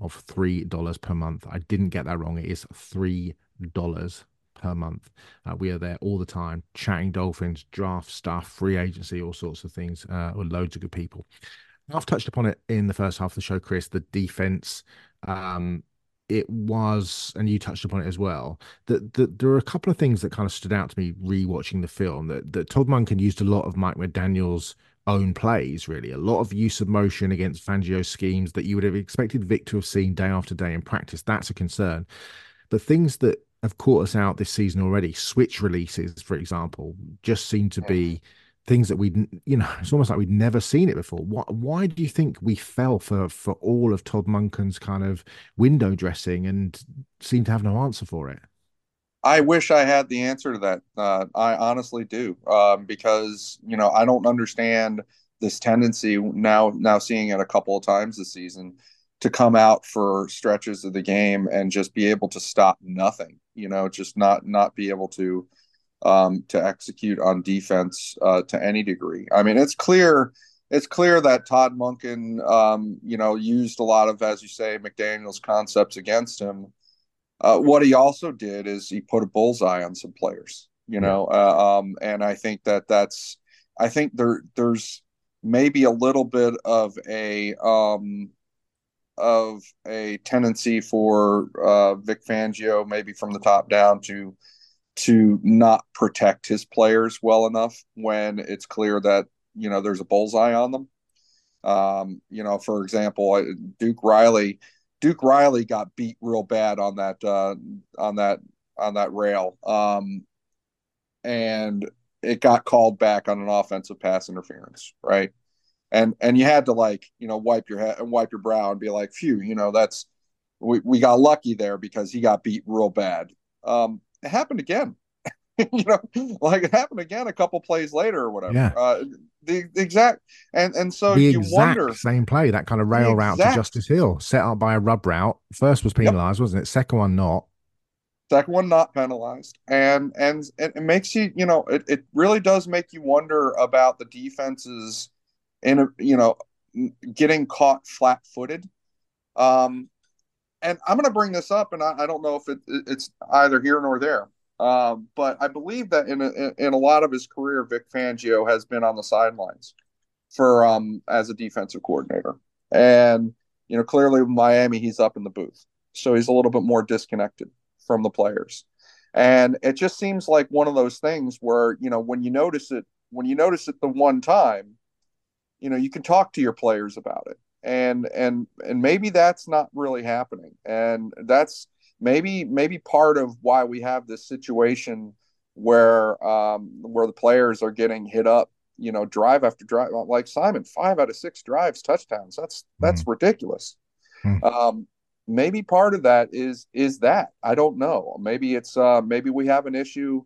of 0.00 0.14
three 0.26 0.64
dollars 0.64 0.98
per 0.98 1.14
month. 1.14 1.46
I 1.48 1.60
didn't 1.60 1.90
get 1.90 2.06
that 2.06 2.18
wrong. 2.18 2.36
It 2.38 2.46
is 2.46 2.66
three 2.74 3.34
dollars 3.72 4.24
per 4.54 4.74
month. 4.74 5.10
Uh, 5.46 5.54
we 5.56 5.70
are 5.70 5.78
there 5.78 5.98
all 6.00 6.18
the 6.18 6.26
time, 6.26 6.62
chatting 6.74 7.12
Dolphins, 7.12 7.64
draft 7.70 8.10
stuff, 8.10 8.48
free 8.48 8.76
agency, 8.76 9.20
all 9.20 9.32
sorts 9.32 9.64
of 9.64 9.72
things, 9.72 10.06
uh, 10.06 10.32
with 10.34 10.52
loads 10.52 10.76
of 10.76 10.82
good 10.82 10.92
people. 10.92 11.26
I've 11.92 12.06
touched 12.06 12.28
upon 12.28 12.46
it 12.46 12.60
in 12.68 12.86
the 12.86 12.94
first 12.94 13.18
half 13.18 13.32
of 13.32 13.34
the 13.34 13.40
show, 13.42 13.60
Chris. 13.60 13.88
The 13.88 14.00
defense, 14.00 14.84
um, 15.26 15.82
it 16.28 16.48
was, 16.48 17.32
and 17.36 17.48
you 17.48 17.58
touched 17.58 17.84
upon 17.84 18.00
it 18.00 18.06
as 18.06 18.18
well. 18.18 18.58
That 18.86 19.12
the, 19.12 19.26
there 19.26 19.50
are 19.50 19.58
a 19.58 19.62
couple 19.62 19.90
of 19.90 19.98
things 19.98 20.22
that 20.22 20.32
kind 20.32 20.46
of 20.46 20.52
stood 20.52 20.72
out 20.72 20.90
to 20.90 20.98
me 20.98 21.12
rewatching 21.12 21.82
the 21.82 21.88
film. 21.88 22.28
That 22.28 22.52
that 22.54 22.70
Todd 22.70 22.88
Monken 22.88 23.20
used 23.20 23.42
a 23.42 23.44
lot 23.44 23.66
of 23.66 23.76
Mike 23.76 23.96
McDaniel's 23.96 24.76
own 25.06 25.34
plays, 25.34 25.86
really. 25.86 26.12
A 26.12 26.18
lot 26.18 26.40
of 26.40 26.52
use 26.52 26.80
of 26.80 26.88
motion 26.88 27.32
against 27.32 27.66
Fangio 27.66 28.04
schemes 28.04 28.52
that 28.52 28.64
you 28.64 28.74
would 28.76 28.84
have 28.84 28.94
expected 28.94 29.44
Vic 29.44 29.66
to 29.66 29.76
have 29.76 29.84
seen 29.84 30.14
day 30.14 30.28
after 30.28 30.54
day 30.54 30.72
in 30.72 30.80
practice. 30.80 31.20
That's 31.20 31.50
a 31.50 31.54
concern. 31.54 32.06
But 32.74 32.82
things 32.82 33.18
that 33.18 33.38
have 33.62 33.78
caught 33.78 34.02
us 34.02 34.16
out 34.16 34.36
this 34.36 34.50
season 34.50 34.82
already, 34.82 35.12
switch 35.12 35.62
releases, 35.62 36.20
for 36.20 36.34
example, 36.34 36.96
just 37.22 37.48
seem 37.48 37.70
to 37.70 37.82
be 37.82 38.20
things 38.66 38.88
that 38.88 38.96
we'd, 38.96 39.28
you 39.46 39.56
know, 39.56 39.72
it's 39.80 39.92
almost 39.92 40.10
like 40.10 40.18
we'd 40.18 40.28
never 40.28 40.58
seen 40.58 40.88
it 40.88 40.96
before. 40.96 41.20
Why, 41.20 41.44
why 41.46 41.86
do 41.86 42.02
you 42.02 42.08
think 42.08 42.36
we 42.42 42.56
fell 42.56 42.98
for 42.98 43.28
for 43.28 43.52
all 43.60 43.94
of 43.94 44.02
Todd 44.02 44.26
Monken's 44.26 44.80
kind 44.80 45.04
of 45.04 45.22
window 45.56 45.94
dressing 45.94 46.48
and 46.48 46.82
seem 47.20 47.44
to 47.44 47.52
have 47.52 47.62
no 47.62 47.78
answer 47.78 48.04
for 48.04 48.28
it? 48.28 48.40
I 49.22 49.38
wish 49.38 49.70
I 49.70 49.84
had 49.84 50.08
the 50.08 50.22
answer 50.22 50.54
to 50.54 50.58
that. 50.58 50.82
Uh, 50.96 51.26
I 51.36 51.54
honestly 51.54 52.02
do, 52.04 52.36
um, 52.48 52.86
because 52.86 53.60
you 53.64 53.76
know 53.76 53.90
I 53.90 54.04
don't 54.04 54.26
understand 54.26 55.00
this 55.40 55.60
tendency 55.60 56.18
now. 56.18 56.72
Now 56.74 56.98
seeing 56.98 57.28
it 57.28 57.38
a 57.38 57.46
couple 57.46 57.76
of 57.76 57.86
times 57.86 58.16
this 58.16 58.32
season 58.32 58.78
to 59.24 59.30
come 59.30 59.56
out 59.56 59.86
for 59.86 60.28
stretches 60.28 60.84
of 60.84 60.92
the 60.92 61.00
game 61.00 61.48
and 61.50 61.72
just 61.72 61.94
be 61.94 62.08
able 62.08 62.28
to 62.28 62.38
stop 62.38 62.76
nothing. 62.82 63.40
You 63.54 63.70
know, 63.70 63.88
just 63.88 64.18
not 64.18 64.46
not 64.46 64.76
be 64.76 64.90
able 64.90 65.08
to 65.08 65.48
um, 66.02 66.44
to 66.48 66.62
execute 66.62 67.18
on 67.18 67.40
defense 67.40 68.18
uh, 68.20 68.42
to 68.42 68.62
any 68.62 68.82
degree. 68.82 69.26
I 69.32 69.42
mean, 69.42 69.56
it's 69.56 69.74
clear 69.74 70.34
it's 70.70 70.86
clear 70.86 71.22
that 71.22 71.46
Todd 71.46 71.72
Monken 71.74 72.46
um, 72.46 72.98
you 73.02 73.16
know, 73.16 73.36
used 73.36 73.80
a 73.80 73.82
lot 73.82 74.10
of, 74.10 74.20
as 74.20 74.42
you 74.42 74.48
say, 74.48 74.78
McDaniel's 74.78 75.40
concepts 75.40 75.96
against 75.96 76.38
him. 76.38 76.74
Uh, 77.40 77.58
what 77.58 77.82
he 77.82 77.94
also 77.94 78.30
did 78.30 78.66
is 78.66 78.90
he 78.90 79.00
put 79.00 79.22
a 79.22 79.26
bullseye 79.26 79.84
on 79.84 79.94
some 79.94 80.12
players, 80.18 80.68
you 80.86 81.00
know, 81.00 81.24
uh, 81.32 81.78
um, 81.78 81.96
and 82.02 82.22
I 82.22 82.34
think 82.34 82.64
that 82.64 82.88
that's, 82.88 83.38
I 83.80 83.88
think 83.88 84.12
there 84.14 84.42
there's 84.54 85.02
maybe 85.42 85.84
a 85.84 85.90
little 85.90 86.24
bit 86.24 86.54
of 86.66 86.98
a 87.08 87.54
um, 87.62 88.30
of 89.18 89.62
a 89.86 90.18
tendency 90.18 90.80
for 90.80 91.48
uh, 91.62 91.94
Vic 91.96 92.24
Fangio, 92.24 92.86
maybe 92.86 93.12
from 93.12 93.32
the 93.32 93.38
top 93.40 93.68
down, 93.68 94.00
to 94.02 94.36
to 94.96 95.40
not 95.42 95.84
protect 95.92 96.46
his 96.46 96.64
players 96.64 97.18
well 97.20 97.46
enough 97.46 97.76
when 97.94 98.38
it's 98.38 98.66
clear 98.66 99.00
that 99.00 99.26
you 99.54 99.68
know 99.70 99.80
there's 99.80 100.00
a 100.00 100.04
bullseye 100.04 100.54
on 100.54 100.70
them. 100.70 100.88
Um, 101.64 102.20
you 102.28 102.44
know, 102.44 102.58
for 102.58 102.82
example, 102.82 103.42
Duke 103.78 104.02
Riley, 104.02 104.58
Duke 105.00 105.22
Riley 105.22 105.64
got 105.64 105.96
beat 105.96 106.16
real 106.20 106.42
bad 106.42 106.78
on 106.78 106.96
that 106.96 107.22
uh, 107.24 107.54
on 107.98 108.16
that 108.16 108.40
on 108.76 108.94
that 108.94 109.12
rail, 109.12 109.56
um, 109.64 110.24
and 111.22 111.88
it 112.22 112.40
got 112.40 112.64
called 112.64 112.98
back 112.98 113.28
on 113.28 113.40
an 113.40 113.48
offensive 113.48 114.00
pass 114.00 114.28
interference, 114.28 114.94
right? 115.02 115.32
And 115.94 116.14
and 116.20 116.36
you 116.36 116.44
had 116.44 116.66
to 116.66 116.72
like 116.72 117.06
you 117.18 117.26
know 117.26 117.38
wipe 117.38 117.70
your 117.70 117.78
head 117.78 117.98
and 117.98 118.10
wipe 118.10 118.32
your 118.32 118.40
brow 118.40 118.70
and 118.70 118.80
be 118.80 118.90
like 118.90 119.12
phew 119.12 119.40
you 119.40 119.54
know 119.54 119.70
that's 119.70 120.06
we, 120.60 120.80
we 120.84 121.00
got 121.00 121.18
lucky 121.18 121.54
there 121.54 121.78
because 121.78 122.12
he 122.12 122.20
got 122.20 122.44
beat 122.44 122.62
real 122.66 122.90
bad 122.90 123.32
um 123.64 124.00
it 124.24 124.30
happened 124.30 124.60
again. 124.60 124.96
you 125.58 125.84
know, 125.84 126.00
like 126.40 126.64
it 126.64 126.72
happened 126.72 126.98
again 126.98 127.28
a 127.28 127.32
couple 127.32 127.60
plays 127.60 127.92
later 127.92 128.20
or 128.20 128.30
whatever. 128.30 128.54
Yeah. 128.54 128.72
Uh, 128.76 129.04
the, 129.44 129.64
the 129.74 129.82
exact 129.82 130.20
and 130.52 130.74
and 130.74 130.92
so 130.92 131.14
the 131.14 131.20
you 131.20 131.38
exact 131.40 131.78
wonder 131.78 131.94
same 131.94 132.26
play, 132.26 132.50
that 132.50 132.66
kind 132.66 132.80
of 132.80 132.88
rail 132.88 133.10
The 133.10 133.16
route 133.16 133.38
to 133.38 133.54
Justice 133.54 133.86
Hill, 133.86 134.18
set 134.18 134.42
up 134.42 134.58
by 134.58 134.74
a 134.74 134.80
rub 134.80 135.06
route. 135.06 135.38
First 135.52 135.84
was 135.84 135.92
penalized, 135.92 136.40
wasn't 136.40 136.62
it? 136.62 136.66
Second 136.66 136.98
one 136.98 137.14
not. 137.14 137.44
second 138.30 138.52
one 138.52 138.68
not 138.68 138.94
penalized 138.94 139.58
and 139.68 140.12
and 140.18 140.44
it, 140.58 140.72
it 140.74 140.82
makes 140.82 141.14
you 141.14 141.30
you 141.36 141.46
know 141.46 141.62
it, 141.64 141.84
it 141.88 142.04
really 142.14 142.40
does 142.40 142.66
make 142.66 142.92
you 142.92 143.02
wonder 143.02 143.50
about 143.52 143.98
the 143.98 144.06
defenses 144.06 145.10
in 145.64 145.78
a, 145.80 145.86
you 145.98 146.16
know 146.16 146.36
getting 147.12 147.46
caught 147.46 147.86
flat-footed. 147.86 148.68
Um 149.36 149.88
and 150.62 150.78
i'm 150.86 150.96
going 150.96 151.04
to 151.04 151.12
bring 151.12 151.32
this 151.32 151.50
up 151.50 151.72
and 151.72 151.82
I, 151.82 151.94
I 151.98 152.06
don't 152.06 152.22
know 152.22 152.36
if 152.36 152.48
it, 152.48 152.58
it's 152.66 153.10
either 153.32 153.60
here 153.60 153.80
nor 153.80 153.98
there. 153.98 154.28
Um 154.60 155.08
but 155.14 155.36
i 155.40 155.48
believe 155.48 155.90
that 155.90 156.08
in 156.08 156.20
a, 156.20 156.52
in 156.58 156.72
a 156.72 156.78
lot 156.78 157.02
of 157.02 157.12
his 157.12 157.26
career 157.26 157.64
vic 157.64 157.90
fangio 157.90 158.48
has 158.48 158.64
been 158.64 158.84
on 158.84 158.96
the 158.96 159.02
sidelines 159.02 159.74
for 160.30 160.64
um 160.64 161.02
as 161.08 161.30
a 161.30 161.34
defensive 161.34 161.82
coordinator. 161.82 162.36
And 162.70 163.34
you 163.68 163.76
know 163.76 163.84
clearly 163.84 164.20
with 164.20 164.30
miami 164.30 164.78
he's 164.78 165.00
up 165.00 165.16
in 165.16 165.24
the 165.24 165.30
booth. 165.30 165.66
So 165.92 166.14
he's 166.14 166.28
a 166.28 166.32
little 166.32 166.50
bit 166.50 166.62
more 166.62 166.82
disconnected 166.82 167.50
from 167.86 168.02
the 168.02 168.10
players. 168.10 168.64
And 169.14 169.58
it 169.62 169.74
just 169.74 169.98
seems 169.98 170.26
like 170.26 170.48
one 170.48 170.66
of 170.66 170.74
those 170.74 170.98
things 170.98 171.38
where, 171.40 171.78
you 171.80 171.88
know, 171.88 172.00
when 172.00 172.22
you 172.22 172.30
notice 172.30 172.72
it, 172.72 172.84
when 173.10 173.26
you 173.26 173.36
notice 173.36 173.68
it 173.68 173.80
the 173.80 173.86
one 173.86 174.20
time, 174.20 174.74
you 175.64 175.70
know, 175.70 175.76
you 175.76 175.88
can 175.88 176.02
talk 176.02 176.34
to 176.34 176.42
your 176.42 176.52
players 176.52 176.98
about 176.98 177.26
it. 177.30 177.38
And 177.62 178.06
and 178.14 178.46
and 178.68 178.82
maybe 178.82 179.08
that's 179.08 179.48
not 179.48 179.70
really 179.74 180.02
happening. 180.02 180.50
And 180.66 181.14
that's 181.24 181.66
maybe 181.98 182.44
maybe 182.44 182.76
part 182.76 183.16
of 183.16 183.34
why 183.40 183.64
we 183.64 183.80
have 183.80 184.06
this 184.06 184.28
situation 184.28 185.14
where 185.54 186.22
um 186.22 186.70
where 186.82 187.06
the 187.06 187.14
players 187.14 187.62
are 187.62 187.70
getting 187.70 188.04
hit 188.04 188.26
up, 188.26 188.50
you 188.76 188.92
know, 188.92 189.06
drive 189.06 189.42
after 189.42 189.64
drive 189.64 189.88
like 190.06 190.26
Simon, 190.26 190.64
5 190.64 190.98
out 190.98 191.08
of 191.08 191.16
6 191.16 191.42
drives 191.42 191.80
touchdowns. 191.80 192.36
That's 192.36 192.64
that's 192.78 193.02
ridiculous. 193.06 193.76
Mm. 194.22 194.44
Um 194.44 194.86
maybe 195.26 195.62
part 195.62 195.94
of 195.94 196.02
that 196.02 196.28
is 196.32 196.66
is 196.74 196.98
that 196.98 197.28
i 197.42 197.54
don't 197.54 197.78
know 197.78 198.14
maybe 198.20 198.54
it's 198.54 198.76
uh 198.76 199.00
maybe 199.00 199.30
we 199.30 199.46
have 199.46 199.64
an 199.64 199.74
issue 199.74 200.22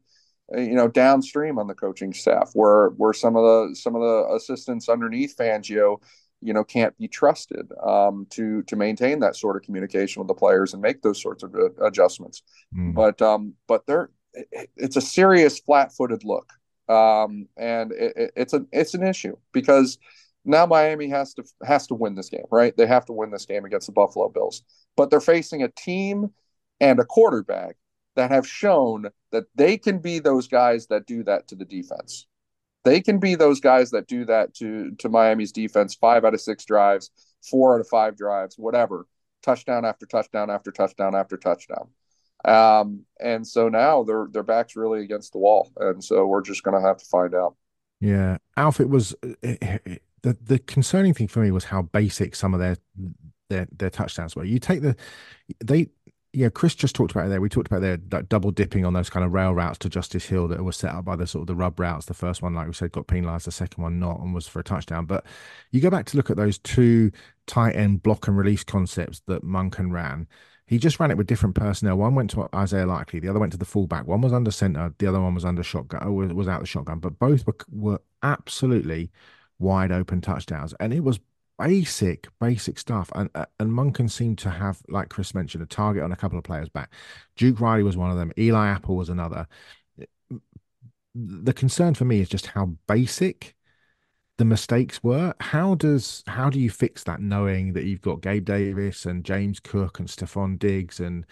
you 0.57 0.75
know 0.75 0.89
downstream 0.89 1.59
on 1.59 1.67
the 1.67 1.75
coaching 1.75 2.13
staff 2.13 2.51
where 2.55 2.89
where 2.91 3.13
some 3.13 3.37
of 3.37 3.43
the 3.43 3.75
some 3.77 3.95
of 3.95 4.03
the 4.03 4.35
assistants 4.35 4.89
underneath 4.89 5.37
fangio 5.37 6.01
you 6.41 6.53
know 6.55 6.65
can't 6.65 6.97
be 6.97 7.09
trusted 7.09 7.71
um 7.83 8.27
to 8.31 8.63
to 8.63 8.77
maintain 8.77 9.19
that 9.21 9.37
sort 9.37 9.57
of 9.57 9.63
communication 9.63 10.21
with 10.21 10.29
the 10.29 10.35
players 10.35 10.73
and 10.73 10.81
make 10.83 11.03
those 11.03 11.21
sorts 11.21 11.43
of 11.43 11.55
uh, 11.55 11.71
adjustments 11.85 12.43
Mm. 12.75 12.95
but 12.95 13.21
um 13.23 13.55
but 13.67 13.87
they're 13.87 14.11
it- 14.35 14.71
it's 14.77 14.97
a 14.97 15.01
serious 15.01 15.59
flat-footed 15.59 16.25
look 16.25 16.51
um 16.89 17.47
and 17.57 17.93
it, 17.93 18.13
it- 18.17 18.33
it's 18.37 18.53
a 18.55 18.65
it's 18.73 18.95
an 18.95 19.03
issue 19.03 19.37
because 19.53 19.99
now 20.45 20.65
Miami 20.65 21.09
has 21.09 21.35
to 21.35 21.45
has 21.63 21.87
to 21.89 21.95
win 21.95 22.15
this 22.15 22.31
game, 22.31 22.47
right? 22.51 22.75
They 22.75 22.87
have 22.87 23.05
to 23.07 23.13
win 23.13 23.31
this 23.31 23.45
game 23.45 23.67
against 23.67 23.87
the 23.87 23.93
Buffalo 23.93 24.31
Bills. 24.31 24.63
But 24.97 25.11
they're 25.11 25.21
facing 25.21 25.63
a 25.63 25.69
team 25.69 26.33
and 26.81 26.99
a 27.01 27.05
quarterback 27.05 27.77
that 28.19 28.33
have 28.33 28.47
shown 28.47 29.07
that 29.31 29.45
they 29.55 29.79
can 29.79 30.01
be 30.01 30.19
those 30.19 30.49
guys 30.49 30.89
that 30.89 31.07
do 31.07 31.23
that 31.23 31.47
to 31.47 31.55
the 31.55 31.65
defense. 31.65 32.27
They 32.85 33.01
can 33.01 33.19
be 33.21 33.37
those 33.37 33.61
guys 33.61 33.93
that 33.93 34.09
do 34.09 34.25
that 34.25 34.55
to 34.55 34.91
to 34.99 35.09
Miami's 35.09 35.53
defense 35.53 35.95
5 35.95 36.25
out 36.25 36.35
of 36.35 36.41
6 36.41 36.65
drives, 36.65 37.11
4 37.49 37.77
out 37.77 37.81
of 37.81 37.89
5 37.89 38.17
drives, 38.17 38.57
whatever. 38.59 39.07
Touchdown 39.43 39.85
after 39.85 40.05
touchdown 40.05 40.51
after 40.51 40.73
touchdown 40.73 41.15
after 41.15 41.37
touchdown. 41.37 41.89
Um, 42.45 43.05
and 43.21 43.47
so 43.47 43.69
now 43.69 44.03
their 44.03 44.27
their 44.33 44.43
back's 44.43 44.75
really 44.75 45.05
against 45.05 45.33
the 45.33 45.39
wall, 45.39 45.71
and 45.79 46.03
so 46.03 46.27
we're 46.27 46.43
just 46.43 46.65
going 46.65 46.81
to 46.81 46.87
have 46.87 46.99
to 46.99 47.05
find 47.05 47.35
out. 47.37 47.55
Yeah, 48.01 48.39
Alf. 48.57 48.81
It 48.81 48.91
was 48.91 49.15
it, 49.23 49.59
it- 49.63 50.03
the 50.23 50.37
the 50.43 50.59
concerning 50.59 51.15
thing 51.15 51.29
for 51.29 51.39
me 51.39 51.53
was 51.53 51.65
how 51.65 51.83
basic 51.83 52.35
some 52.35 52.53
of 52.53 52.59
their 52.59 52.77
their 53.49 53.69
their 53.71 53.91
touchdowns 53.91 54.35
were. 54.35 54.43
You 54.45 54.59
take 54.59 54.83
the 54.83 54.97
they. 55.65 55.91
Yeah, 56.39 56.51
Chris 56.51 56.77
just 56.77 56.95
talked 56.95 57.11
about 57.11 57.27
it 57.27 57.31
there. 57.31 57.41
We 57.41 57.49
talked 57.49 57.67
about 57.67 57.81
their 57.81 57.99
like, 58.13 58.29
double 58.29 58.53
dipping 58.53 58.85
on 58.85 58.93
those 58.93 59.11
kind 59.11 59.27
of 59.27 59.33
rail 59.33 59.53
routes 59.53 59.77
to 59.79 59.89
Justice 59.89 60.27
Hill 60.27 60.47
that 60.47 60.63
were 60.63 60.71
set 60.71 60.95
up 60.95 61.05
by 61.05 61.17
the 61.17 61.27
sort 61.27 61.43
of 61.43 61.47
the 61.49 61.57
rub 61.57 61.81
routes. 61.81 62.07
The 62.07 62.15
first 62.15 62.43
one, 62.43 62.55
like 62.55 62.69
we 62.69 62.73
said, 62.75 62.93
got 62.93 63.09
penalised. 63.09 63.49
The 63.49 63.51
second 63.51 63.83
one 63.83 63.99
not, 63.99 64.21
and 64.21 64.33
was 64.33 64.47
for 64.47 64.61
a 64.61 64.63
touchdown. 64.63 65.05
But 65.05 65.27
you 65.73 65.81
go 65.81 65.91
back 65.91 66.07
to 66.07 66.17
look 66.17 66.31
at 66.31 66.37
those 66.37 66.59
two 66.59 67.11
tight 67.49 67.75
end 67.75 68.05
block 68.05 68.29
and 68.29 68.39
release 68.39 68.63
concepts 68.63 69.21
that 69.27 69.43
Monken 69.43 69.91
ran. 69.91 70.29
He 70.65 70.79
just 70.79 71.01
ran 71.01 71.11
it 71.11 71.17
with 71.17 71.27
different 71.27 71.57
personnel. 71.57 71.97
One 71.97 72.15
went 72.15 72.31
to 72.31 72.49
Isaiah 72.55 72.87
Likely, 72.87 73.19
the 73.19 73.29
other 73.29 73.41
went 73.41 73.51
to 73.55 73.59
the 73.59 73.65
fullback. 73.65 74.07
One 74.07 74.21
was 74.21 74.33
under 74.33 74.53
center, 74.53 74.95
the 74.99 75.09
other 75.09 75.21
one 75.21 75.35
was 75.35 75.45
under 75.45 75.65
shotgun. 75.65 76.15
Was, 76.15 76.33
was 76.33 76.47
out 76.47 76.61
the 76.61 76.67
shotgun, 76.67 77.01
but 77.01 77.19
both 77.19 77.49
were 77.49 77.57
were 77.69 78.01
absolutely 78.23 79.11
wide 79.59 79.91
open 79.91 80.21
touchdowns, 80.21 80.73
and 80.79 80.95
it 80.95 81.03
was 81.03 81.19
basic, 81.59 82.29
basic 82.41 82.79
stuff. 82.79 83.11
And 83.15 83.31
uh, 83.35 83.47
and 83.61 83.71
Monken 83.71 84.11
seemed 84.11 84.39
to 84.39 84.51
have, 84.51 84.81
like 84.89 85.09
Chris 85.09 85.35
mentioned, 85.35 85.63
a 85.63 85.67
target 85.67 86.03
on 86.03 86.13
a 86.13 86.17
couple 86.17 86.39
of 86.39 86.45
players 86.45 86.69
back. 86.69 86.93
Duke 87.37 87.61
Riley 87.61 87.83
was 87.83 87.97
one 87.97 88.11
of 88.11 88.17
them. 88.17 88.33
Eli 88.39 88.69
Apple 88.69 88.97
was 88.97 89.09
another. 89.09 89.47
The 91.15 91.53
concern 91.53 91.95
for 91.95 92.05
me 92.05 92.21
is 92.21 92.29
just 92.29 92.47
how 92.47 92.77
basic 92.87 93.57
the 94.39 94.45
mistakes 94.45 95.03
were. 95.03 95.35
How 95.41 95.75
does 95.75 96.23
how 96.27 96.49
do 96.49 96.61
you 96.61 96.71
fix 96.71 97.05
that, 97.05 97.21
knowing 97.21 97.73
that 97.73 97.85
you've 97.85 98.01
got 98.01 98.23
Gabe 98.23 98.45
Davis 98.45 99.05
and 99.05 99.25
James 99.25 99.61
Cook 99.61 99.99
and 99.99 100.09
Stefon 100.09 100.59
Diggs 100.59 101.01
and 101.01 101.27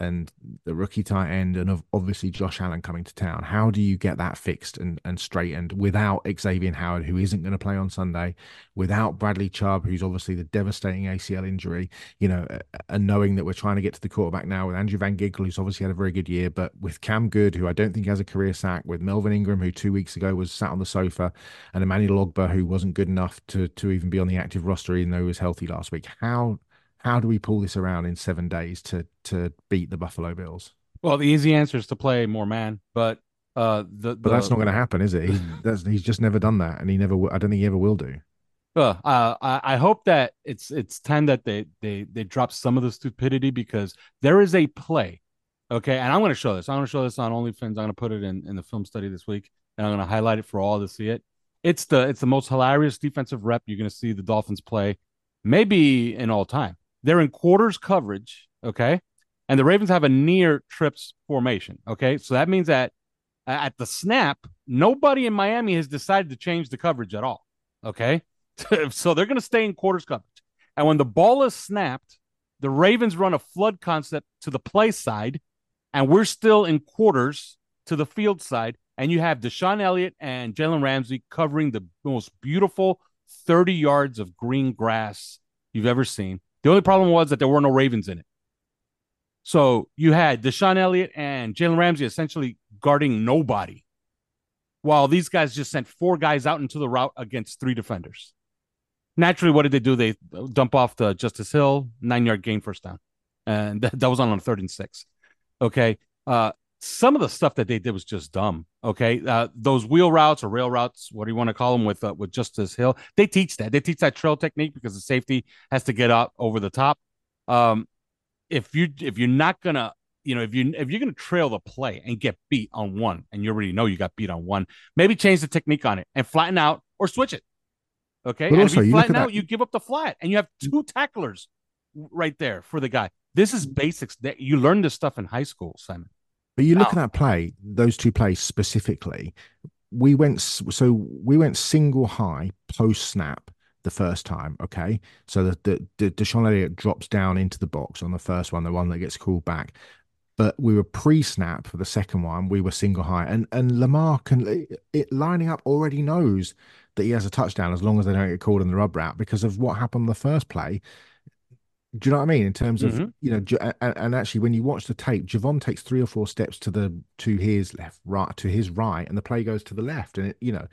and 0.00 0.30
the 0.64 0.74
rookie 0.74 1.02
tight 1.02 1.30
end 1.30 1.56
and 1.56 1.70
of 1.70 1.82
obviously 1.92 2.30
Josh 2.30 2.60
Allen 2.60 2.82
coming 2.82 3.04
to 3.04 3.14
town. 3.14 3.42
How 3.42 3.70
do 3.70 3.80
you 3.80 3.96
get 3.96 4.18
that 4.18 4.36
fixed 4.38 4.78
and, 4.78 5.00
and 5.04 5.18
straightened 5.18 5.72
without 5.72 6.26
Xavier 6.38 6.72
Howard, 6.72 7.04
who 7.04 7.16
isn't 7.16 7.42
going 7.42 7.52
to 7.52 7.58
play 7.58 7.76
on 7.76 7.90
Sunday, 7.90 8.34
without 8.74 9.18
Bradley 9.18 9.48
Chubb, 9.48 9.84
who's 9.84 10.02
obviously 10.02 10.34
the 10.34 10.44
devastating 10.44 11.04
ACL 11.04 11.46
injury, 11.46 11.90
you 12.18 12.28
know, 12.28 12.46
and 12.88 13.06
knowing 13.06 13.36
that 13.36 13.44
we're 13.44 13.52
trying 13.52 13.76
to 13.76 13.82
get 13.82 13.94
to 13.94 14.00
the 14.00 14.08
quarterback 14.08 14.46
now 14.46 14.66
with 14.66 14.76
Andrew 14.76 14.98
Van 14.98 15.16
Ginkel, 15.16 15.44
who's 15.44 15.58
obviously 15.58 15.84
had 15.84 15.90
a 15.90 15.94
very 15.94 16.12
good 16.12 16.28
year, 16.28 16.50
but 16.50 16.72
with 16.80 17.00
Cam 17.00 17.28
Goode, 17.28 17.54
who 17.54 17.68
I 17.68 17.72
don't 17.72 17.92
think 17.92 18.06
has 18.06 18.20
a 18.20 18.24
career 18.24 18.52
sack, 18.52 18.82
with 18.84 19.00
Melvin 19.00 19.32
Ingram, 19.32 19.60
who 19.60 19.72
two 19.72 19.92
weeks 19.92 20.16
ago 20.16 20.34
was 20.34 20.52
sat 20.52 20.70
on 20.70 20.78
the 20.78 20.86
sofa, 20.86 21.32
and 21.74 21.82
Emmanuel 21.82 22.26
Ogbah, 22.26 22.50
who 22.50 22.64
wasn't 22.64 22.94
good 22.94 23.08
enough 23.08 23.40
to 23.48 23.68
to 23.68 23.90
even 23.90 24.10
be 24.10 24.18
on 24.18 24.28
the 24.28 24.36
active 24.36 24.66
roster, 24.66 24.96
even 24.96 25.10
though 25.10 25.18
he 25.18 25.24
was 25.24 25.38
healthy 25.38 25.66
last 25.66 25.92
week. 25.92 26.06
How 26.20 26.58
how 27.06 27.20
do 27.20 27.28
we 27.28 27.38
pull 27.38 27.60
this 27.60 27.76
around 27.76 28.04
in 28.04 28.16
seven 28.16 28.48
days 28.48 28.82
to 28.82 29.06
to 29.22 29.52
beat 29.70 29.90
the 29.90 29.96
Buffalo 29.96 30.34
Bills? 30.34 30.74
Well, 31.02 31.16
the 31.16 31.26
easy 31.26 31.54
answer 31.54 31.78
is 31.78 31.86
to 31.86 31.96
play 31.96 32.26
more 32.26 32.46
man, 32.46 32.80
but 32.94 33.20
uh, 33.54 33.84
the 33.88 34.16
But 34.16 34.30
that's 34.30 34.50
not 34.50 34.56
going 34.56 34.66
to 34.66 34.72
happen, 34.72 35.00
is 35.00 35.14
it? 35.14 35.30
He's, 35.30 35.40
that's, 35.62 35.86
he's 35.86 36.02
just 36.02 36.20
never 36.20 36.40
done 36.40 36.58
that, 36.58 36.80
and 36.80 36.90
he 36.90 36.96
never. 36.96 37.14
I 37.32 37.38
don't 37.38 37.50
think 37.50 37.60
he 37.60 37.66
ever 37.66 37.76
will 37.76 37.94
do. 37.94 38.16
Uh, 39.04 39.36
I 39.40 39.60
I 39.62 39.76
hope 39.76 40.04
that 40.06 40.32
it's 40.44 40.72
it's 40.72 40.98
time 40.98 41.26
that 41.26 41.44
they 41.44 41.66
they 41.80 42.06
they 42.12 42.24
drop 42.24 42.50
some 42.50 42.76
of 42.76 42.82
the 42.82 42.90
stupidity 42.90 43.50
because 43.50 43.94
there 44.20 44.40
is 44.40 44.56
a 44.56 44.66
play, 44.66 45.22
okay, 45.70 45.98
and 45.98 46.12
I'm 46.12 46.20
going 46.20 46.30
to 46.30 46.34
show 46.34 46.56
this. 46.56 46.68
I'm 46.68 46.76
going 46.76 46.86
to 46.86 46.90
show 46.90 47.04
this 47.04 47.20
on 47.20 47.30
OnlyFins. 47.30 47.62
I'm 47.62 47.74
going 47.74 47.88
to 47.88 47.94
put 47.94 48.10
it 48.10 48.24
in 48.24 48.48
in 48.48 48.56
the 48.56 48.64
film 48.64 48.84
study 48.84 49.08
this 49.08 49.28
week, 49.28 49.48
and 49.78 49.86
I'm 49.86 49.92
going 49.94 50.04
to 50.04 50.12
highlight 50.12 50.40
it 50.40 50.44
for 50.44 50.58
all 50.58 50.80
to 50.80 50.88
see 50.88 51.08
it. 51.08 51.22
It's 51.62 51.84
the 51.84 52.08
it's 52.08 52.20
the 52.20 52.26
most 52.26 52.48
hilarious 52.48 52.98
defensive 52.98 53.44
rep 53.44 53.62
you're 53.66 53.78
going 53.78 53.88
to 53.88 53.94
see 53.94 54.12
the 54.12 54.22
Dolphins 54.22 54.60
play, 54.60 54.98
maybe 55.44 56.16
in 56.16 56.30
all 56.30 56.44
time. 56.44 56.76
They're 57.06 57.20
in 57.20 57.28
quarters 57.28 57.78
coverage, 57.78 58.48
okay, 58.64 59.00
and 59.48 59.60
the 59.60 59.64
Ravens 59.64 59.90
have 59.90 60.02
a 60.02 60.08
near 60.08 60.64
trips 60.68 61.14
formation, 61.28 61.78
okay. 61.86 62.18
So 62.18 62.34
that 62.34 62.48
means 62.48 62.66
that 62.66 62.92
at 63.46 63.76
the 63.78 63.86
snap, 63.86 64.38
nobody 64.66 65.24
in 65.24 65.32
Miami 65.32 65.76
has 65.76 65.86
decided 65.86 66.30
to 66.30 66.36
change 66.36 66.68
the 66.68 66.76
coverage 66.76 67.14
at 67.14 67.22
all, 67.22 67.46
okay. 67.84 68.22
so 68.90 69.14
they're 69.14 69.24
going 69.24 69.36
to 69.36 69.40
stay 69.40 69.64
in 69.64 69.74
quarters 69.74 70.04
coverage. 70.04 70.24
And 70.76 70.84
when 70.84 70.96
the 70.96 71.04
ball 71.04 71.44
is 71.44 71.54
snapped, 71.54 72.18
the 72.58 72.70
Ravens 72.70 73.16
run 73.16 73.34
a 73.34 73.38
flood 73.38 73.80
concept 73.80 74.26
to 74.40 74.50
the 74.50 74.58
play 74.58 74.90
side, 74.90 75.40
and 75.94 76.08
we're 76.08 76.24
still 76.24 76.64
in 76.64 76.80
quarters 76.80 77.56
to 77.86 77.94
the 77.94 78.06
field 78.06 78.42
side. 78.42 78.78
And 78.98 79.12
you 79.12 79.20
have 79.20 79.38
DeShon 79.38 79.80
Elliott 79.80 80.16
and 80.18 80.56
Jalen 80.56 80.82
Ramsey 80.82 81.22
covering 81.30 81.70
the 81.70 81.86
most 82.02 82.32
beautiful 82.40 83.00
30 83.46 83.74
yards 83.74 84.18
of 84.18 84.36
green 84.36 84.72
grass 84.72 85.38
you've 85.72 85.86
ever 85.86 86.04
seen. 86.04 86.40
The 86.66 86.72
only 86.72 86.82
problem 86.82 87.10
was 87.10 87.30
that 87.30 87.38
there 87.38 87.46
were 87.46 87.60
no 87.60 87.70
Ravens 87.70 88.08
in 88.08 88.18
it. 88.18 88.26
So 89.44 89.88
you 89.94 90.12
had 90.12 90.42
DeShon 90.42 90.76
Elliott 90.76 91.12
and 91.14 91.54
Jalen 91.54 91.76
Ramsey 91.76 92.04
essentially 92.04 92.56
guarding 92.80 93.24
nobody, 93.24 93.84
while 94.82 95.06
these 95.06 95.28
guys 95.28 95.54
just 95.54 95.70
sent 95.70 95.86
four 95.86 96.16
guys 96.16 96.44
out 96.44 96.60
into 96.60 96.80
the 96.80 96.88
route 96.88 97.12
against 97.16 97.60
three 97.60 97.74
defenders. 97.74 98.34
Naturally, 99.16 99.54
what 99.54 99.62
did 99.62 99.70
they 99.70 99.78
do? 99.78 99.94
They 99.94 100.16
dump 100.52 100.74
off 100.74 100.96
the 100.96 101.14
Justice 101.14 101.52
Hill, 101.52 101.88
nine 102.00 102.26
yard 102.26 102.42
gain, 102.42 102.60
first 102.60 102.82
down. 102.82 102.98
And 103.46 103.82
that, 103.82 103.92
that 104.00 104.10
was 104.10 104.18
on 104.18 104.32
a 104.32 104.40
third 104.40 104.58
and 104.58 104.68
six. 104.68 105.06
Okay. 105.62 105.98
Uh, 106.26 106.50
some 106.80 107.14
of 107.14 107.20
the 107.20 107.28
stuff 107.28 107.54
that 107.56 107.68
they 107.68 107.78
did 107.78 107.92
was 107.92 108.04
just 108.04 108.32
dumb. 108.32 108.66
Okay. 108.84 109.20
Uh, 109.26 109.48
those 109.54 109.86
wheel 109.86 110.12
routes 110.12 110.44
or 110.44 110.48
rail 110.48 110.70
routes, 110.70 111.10
what 111.10 111.24
do 111.24 111.30
you 111.30 111.34
want 111.34 111.48
to 111.48 111.54
call 111.54 111.72
them 111.72 111.84
with, 111.84 112.04
uh, 112.04 112.14
with 112.14 112.30
Justice 112.30 112.74
Hill? 112.74 112.96
They 113.16 113.26
teach 113.26 113.56
that. 113.56 113.72
They 113.72 113.80
teach 113.80 113.98
that 113.98 114.14
trail 114.14 114.36
technique 114.36 114.74
because 114.74 114.94
the 114.94 115.00
safety 115.00 115.44
has 115.70 115.84
to 115.84 115.92
get 115.92 116.10
up 116.10 116.32
over 116.38 116.60
the 116.60 116.70
top. 116.70 116.98
Um, 117.48 117.88
if 118.48 118.74
you 118.74 118.88
if 119.00 119.18
you're 119.18 119.26
not 119.26 119.60
gonna 119.60 119.92
you 120.26 120.34
know, 120.34 120.42
if 120.42 120.52
you 120.54 120.74
if 120.76 120.90
you're 120.90 120.98
going 120.98 121.14
to 121.14 121.20
trail 121.20 121.48
the 121.48 121.60
play 121.60 122.02
and 122.04 122.18
get 122.18 122.36
beat 122.50 122.68
on 122.72 122.98
one, 122.98 123.24
and 123.30 123.44
you 123.44 123.50
already 123.50 123.72
know 123.72 123.86
you 123.86 123.96
got 123.96 124.14
beat 124.16 124.28
on 124.28 124.44
one, 124.44 124.66
maybe 124.96 125.14
change 125.14 125.40
the 125.40 125.46
technique 125.46 125.86
on 125.86 126.00
it 126.00 126.08
and 126.16 126.26
flatten 126.26 126.58
out 126.58 126.82
or 126.98 127.06
switch 127.06 127.32
it. 127.32 127.44
Okay, 128.26 128.48
But 128.48 128.54
and 128.54 128.62
also, 128.62 128.80
if 128.80 128.86
you 128.86 128.90
you 128.90 128.92
flatten 128.92 129.14
out, 129.14 129.28
that- 129.28 129.34
you 129.34 129.42
give 129.42 129.62
up 129.62 129.70
the 129.70 129.78
flat, 129.78 130.16
and 130.20 130.32
you 130.32 130.36
have 130.36 130.48
two 130.60 130.82
tacklers 130.82 131.46
right 131.94 132.36
there 132.40 132.62
for 132.62 132.80
the 132.80 132.88
guy. 132.88 133.10
This 133.34 133.54
is 133.54 133.66
basics 133.66 134.16
that 134.16 134.40
you 134.40 134.56
learn 134.56 134.82
this 134.82 134.94
stuff 134.94 135.16
in 135.16 135.26
high 135.26 135.44
school, 135.44 135.76
Simon. 135.78 136.10
But 136.56 136.64
you 136.64 136.74
look 136.76 136.88
Wow. 136.88 137.02
at 137.02 137.12
that 137.12 137.18
play, 137.18 137.52
those 137.62 137.96
two 137.96 138.12
plays 138.12 138.40
specifically. 138.40 139.34
We 139.92 140.14
went 140.14 140.40
so 140.40 140.92
we 140.92 141.36
went 141.38 141.56
single 141.56 142.06
high 142.06 142.52
post 142.76 143.08
snap 143.10 143.50
the 143.84 143.90
first 143.90 144.26
time. 144.26 144.56
Okay, 144.62 145.00
so 145.28 145.44
the 145.44 145.58
the, 145.64 145.86
the 145.98 146.10
DeShon 146.10 146.46
Elliott 146.46 146.76
drops 146.76 147.08
down 147.08 147.38
into 147.38 147.58
the 147.58 147.66
box 147.68 148.02
on 148.02 148.12
the 148.12 148.18
first 148.18 148.52
one, 148.52 148.64
the 148.64 148.72
one 148.72 148.88
that 148.90 148.98
gets 148.98 149.16
called 149.16 149.44
back. 149.44 149.74
But 150.36 150.54
we 150.60 150.74
were 150.74 150.84
pre 150.84 151.22
snap 151.22 151.66
for 151.66 151.78
the 151.78 151.84
second 151.86 152.22
one. 152.22 152.48
We 152.48 152.60
were 152.60 152.70
single 152.70 153.04
high, 153.04 153.26
and 153.26 153.46
and 153.52 153.80
Lamar 153.80 154.18
can 154.20 154.66
it 154.92 155.12
lining 155.12 155.48
up 155.48 155.62
already 155.66 156.02
knows 156.02 156.54
that 156.96 157.04
he 157.04 157.10
has 157.10 157.26
a 157.26 157.30
touchdown 157.30 157.72
as 157.72 157.82
long 157.82 157.98
as 157.98 158.06
they 158.06 158.12
don't 158.12 158.28
get 158.30 158.40
called 158.40 158.62
in 158.62 158.68
the 158.68 158.76
rub 158.76 158.96
route 158.96 159.18
because 159.18 159.44
of 159.44 159.58
what 159.58 159.78
happened 159.78 160.02
on 160.02 160.06
the 160.06 160.14
first 160.14 160.48
play. 160.48 160.82
Do 161.98 162.08
you 162.08 162.12
know 162.12 162.18
what 162.18 162.24
I 162.24 162.26
mean? 162.26 162.46
In 162.46 162.52
terms 162.52 162.82
of 162.82 162.92
Mhm. 162.92 163.12
you 163.20 163.30
know, 163.30 163.72
and, 163.80 163.96
and 163.96 164.14
actually, 164.14 164.40
when 164.40 164.52
you 164.52 164.62
watch 164.62 164.86
the 164.86 164.94
tape, 164.94 165.24
Jevon 165.24 165.60
takes 165.60 165.82
three 165.82 166.00
or 166.02 166.06
four 166.06 166.26
steps 166.26 166.58
to 166.60 166.70
the 166.70 166.92
to 167.18 167.36
his 167.36 167.74
left, 167.78 168.00
right 168.04 168.36
to 168.36 168.48
his 168.48 168.70
right, 168.70 169.08
and 169.08 169.16
the 169.16 169.22
play 169.22 169.42
goes 169.44 169.62
to 169.64 169.74
the 169.74 169.82
left. 169.82 170.18
And 170.18 170.28
it, 170.28 170.36
you 170.40 170.52
know, 170.52 170.66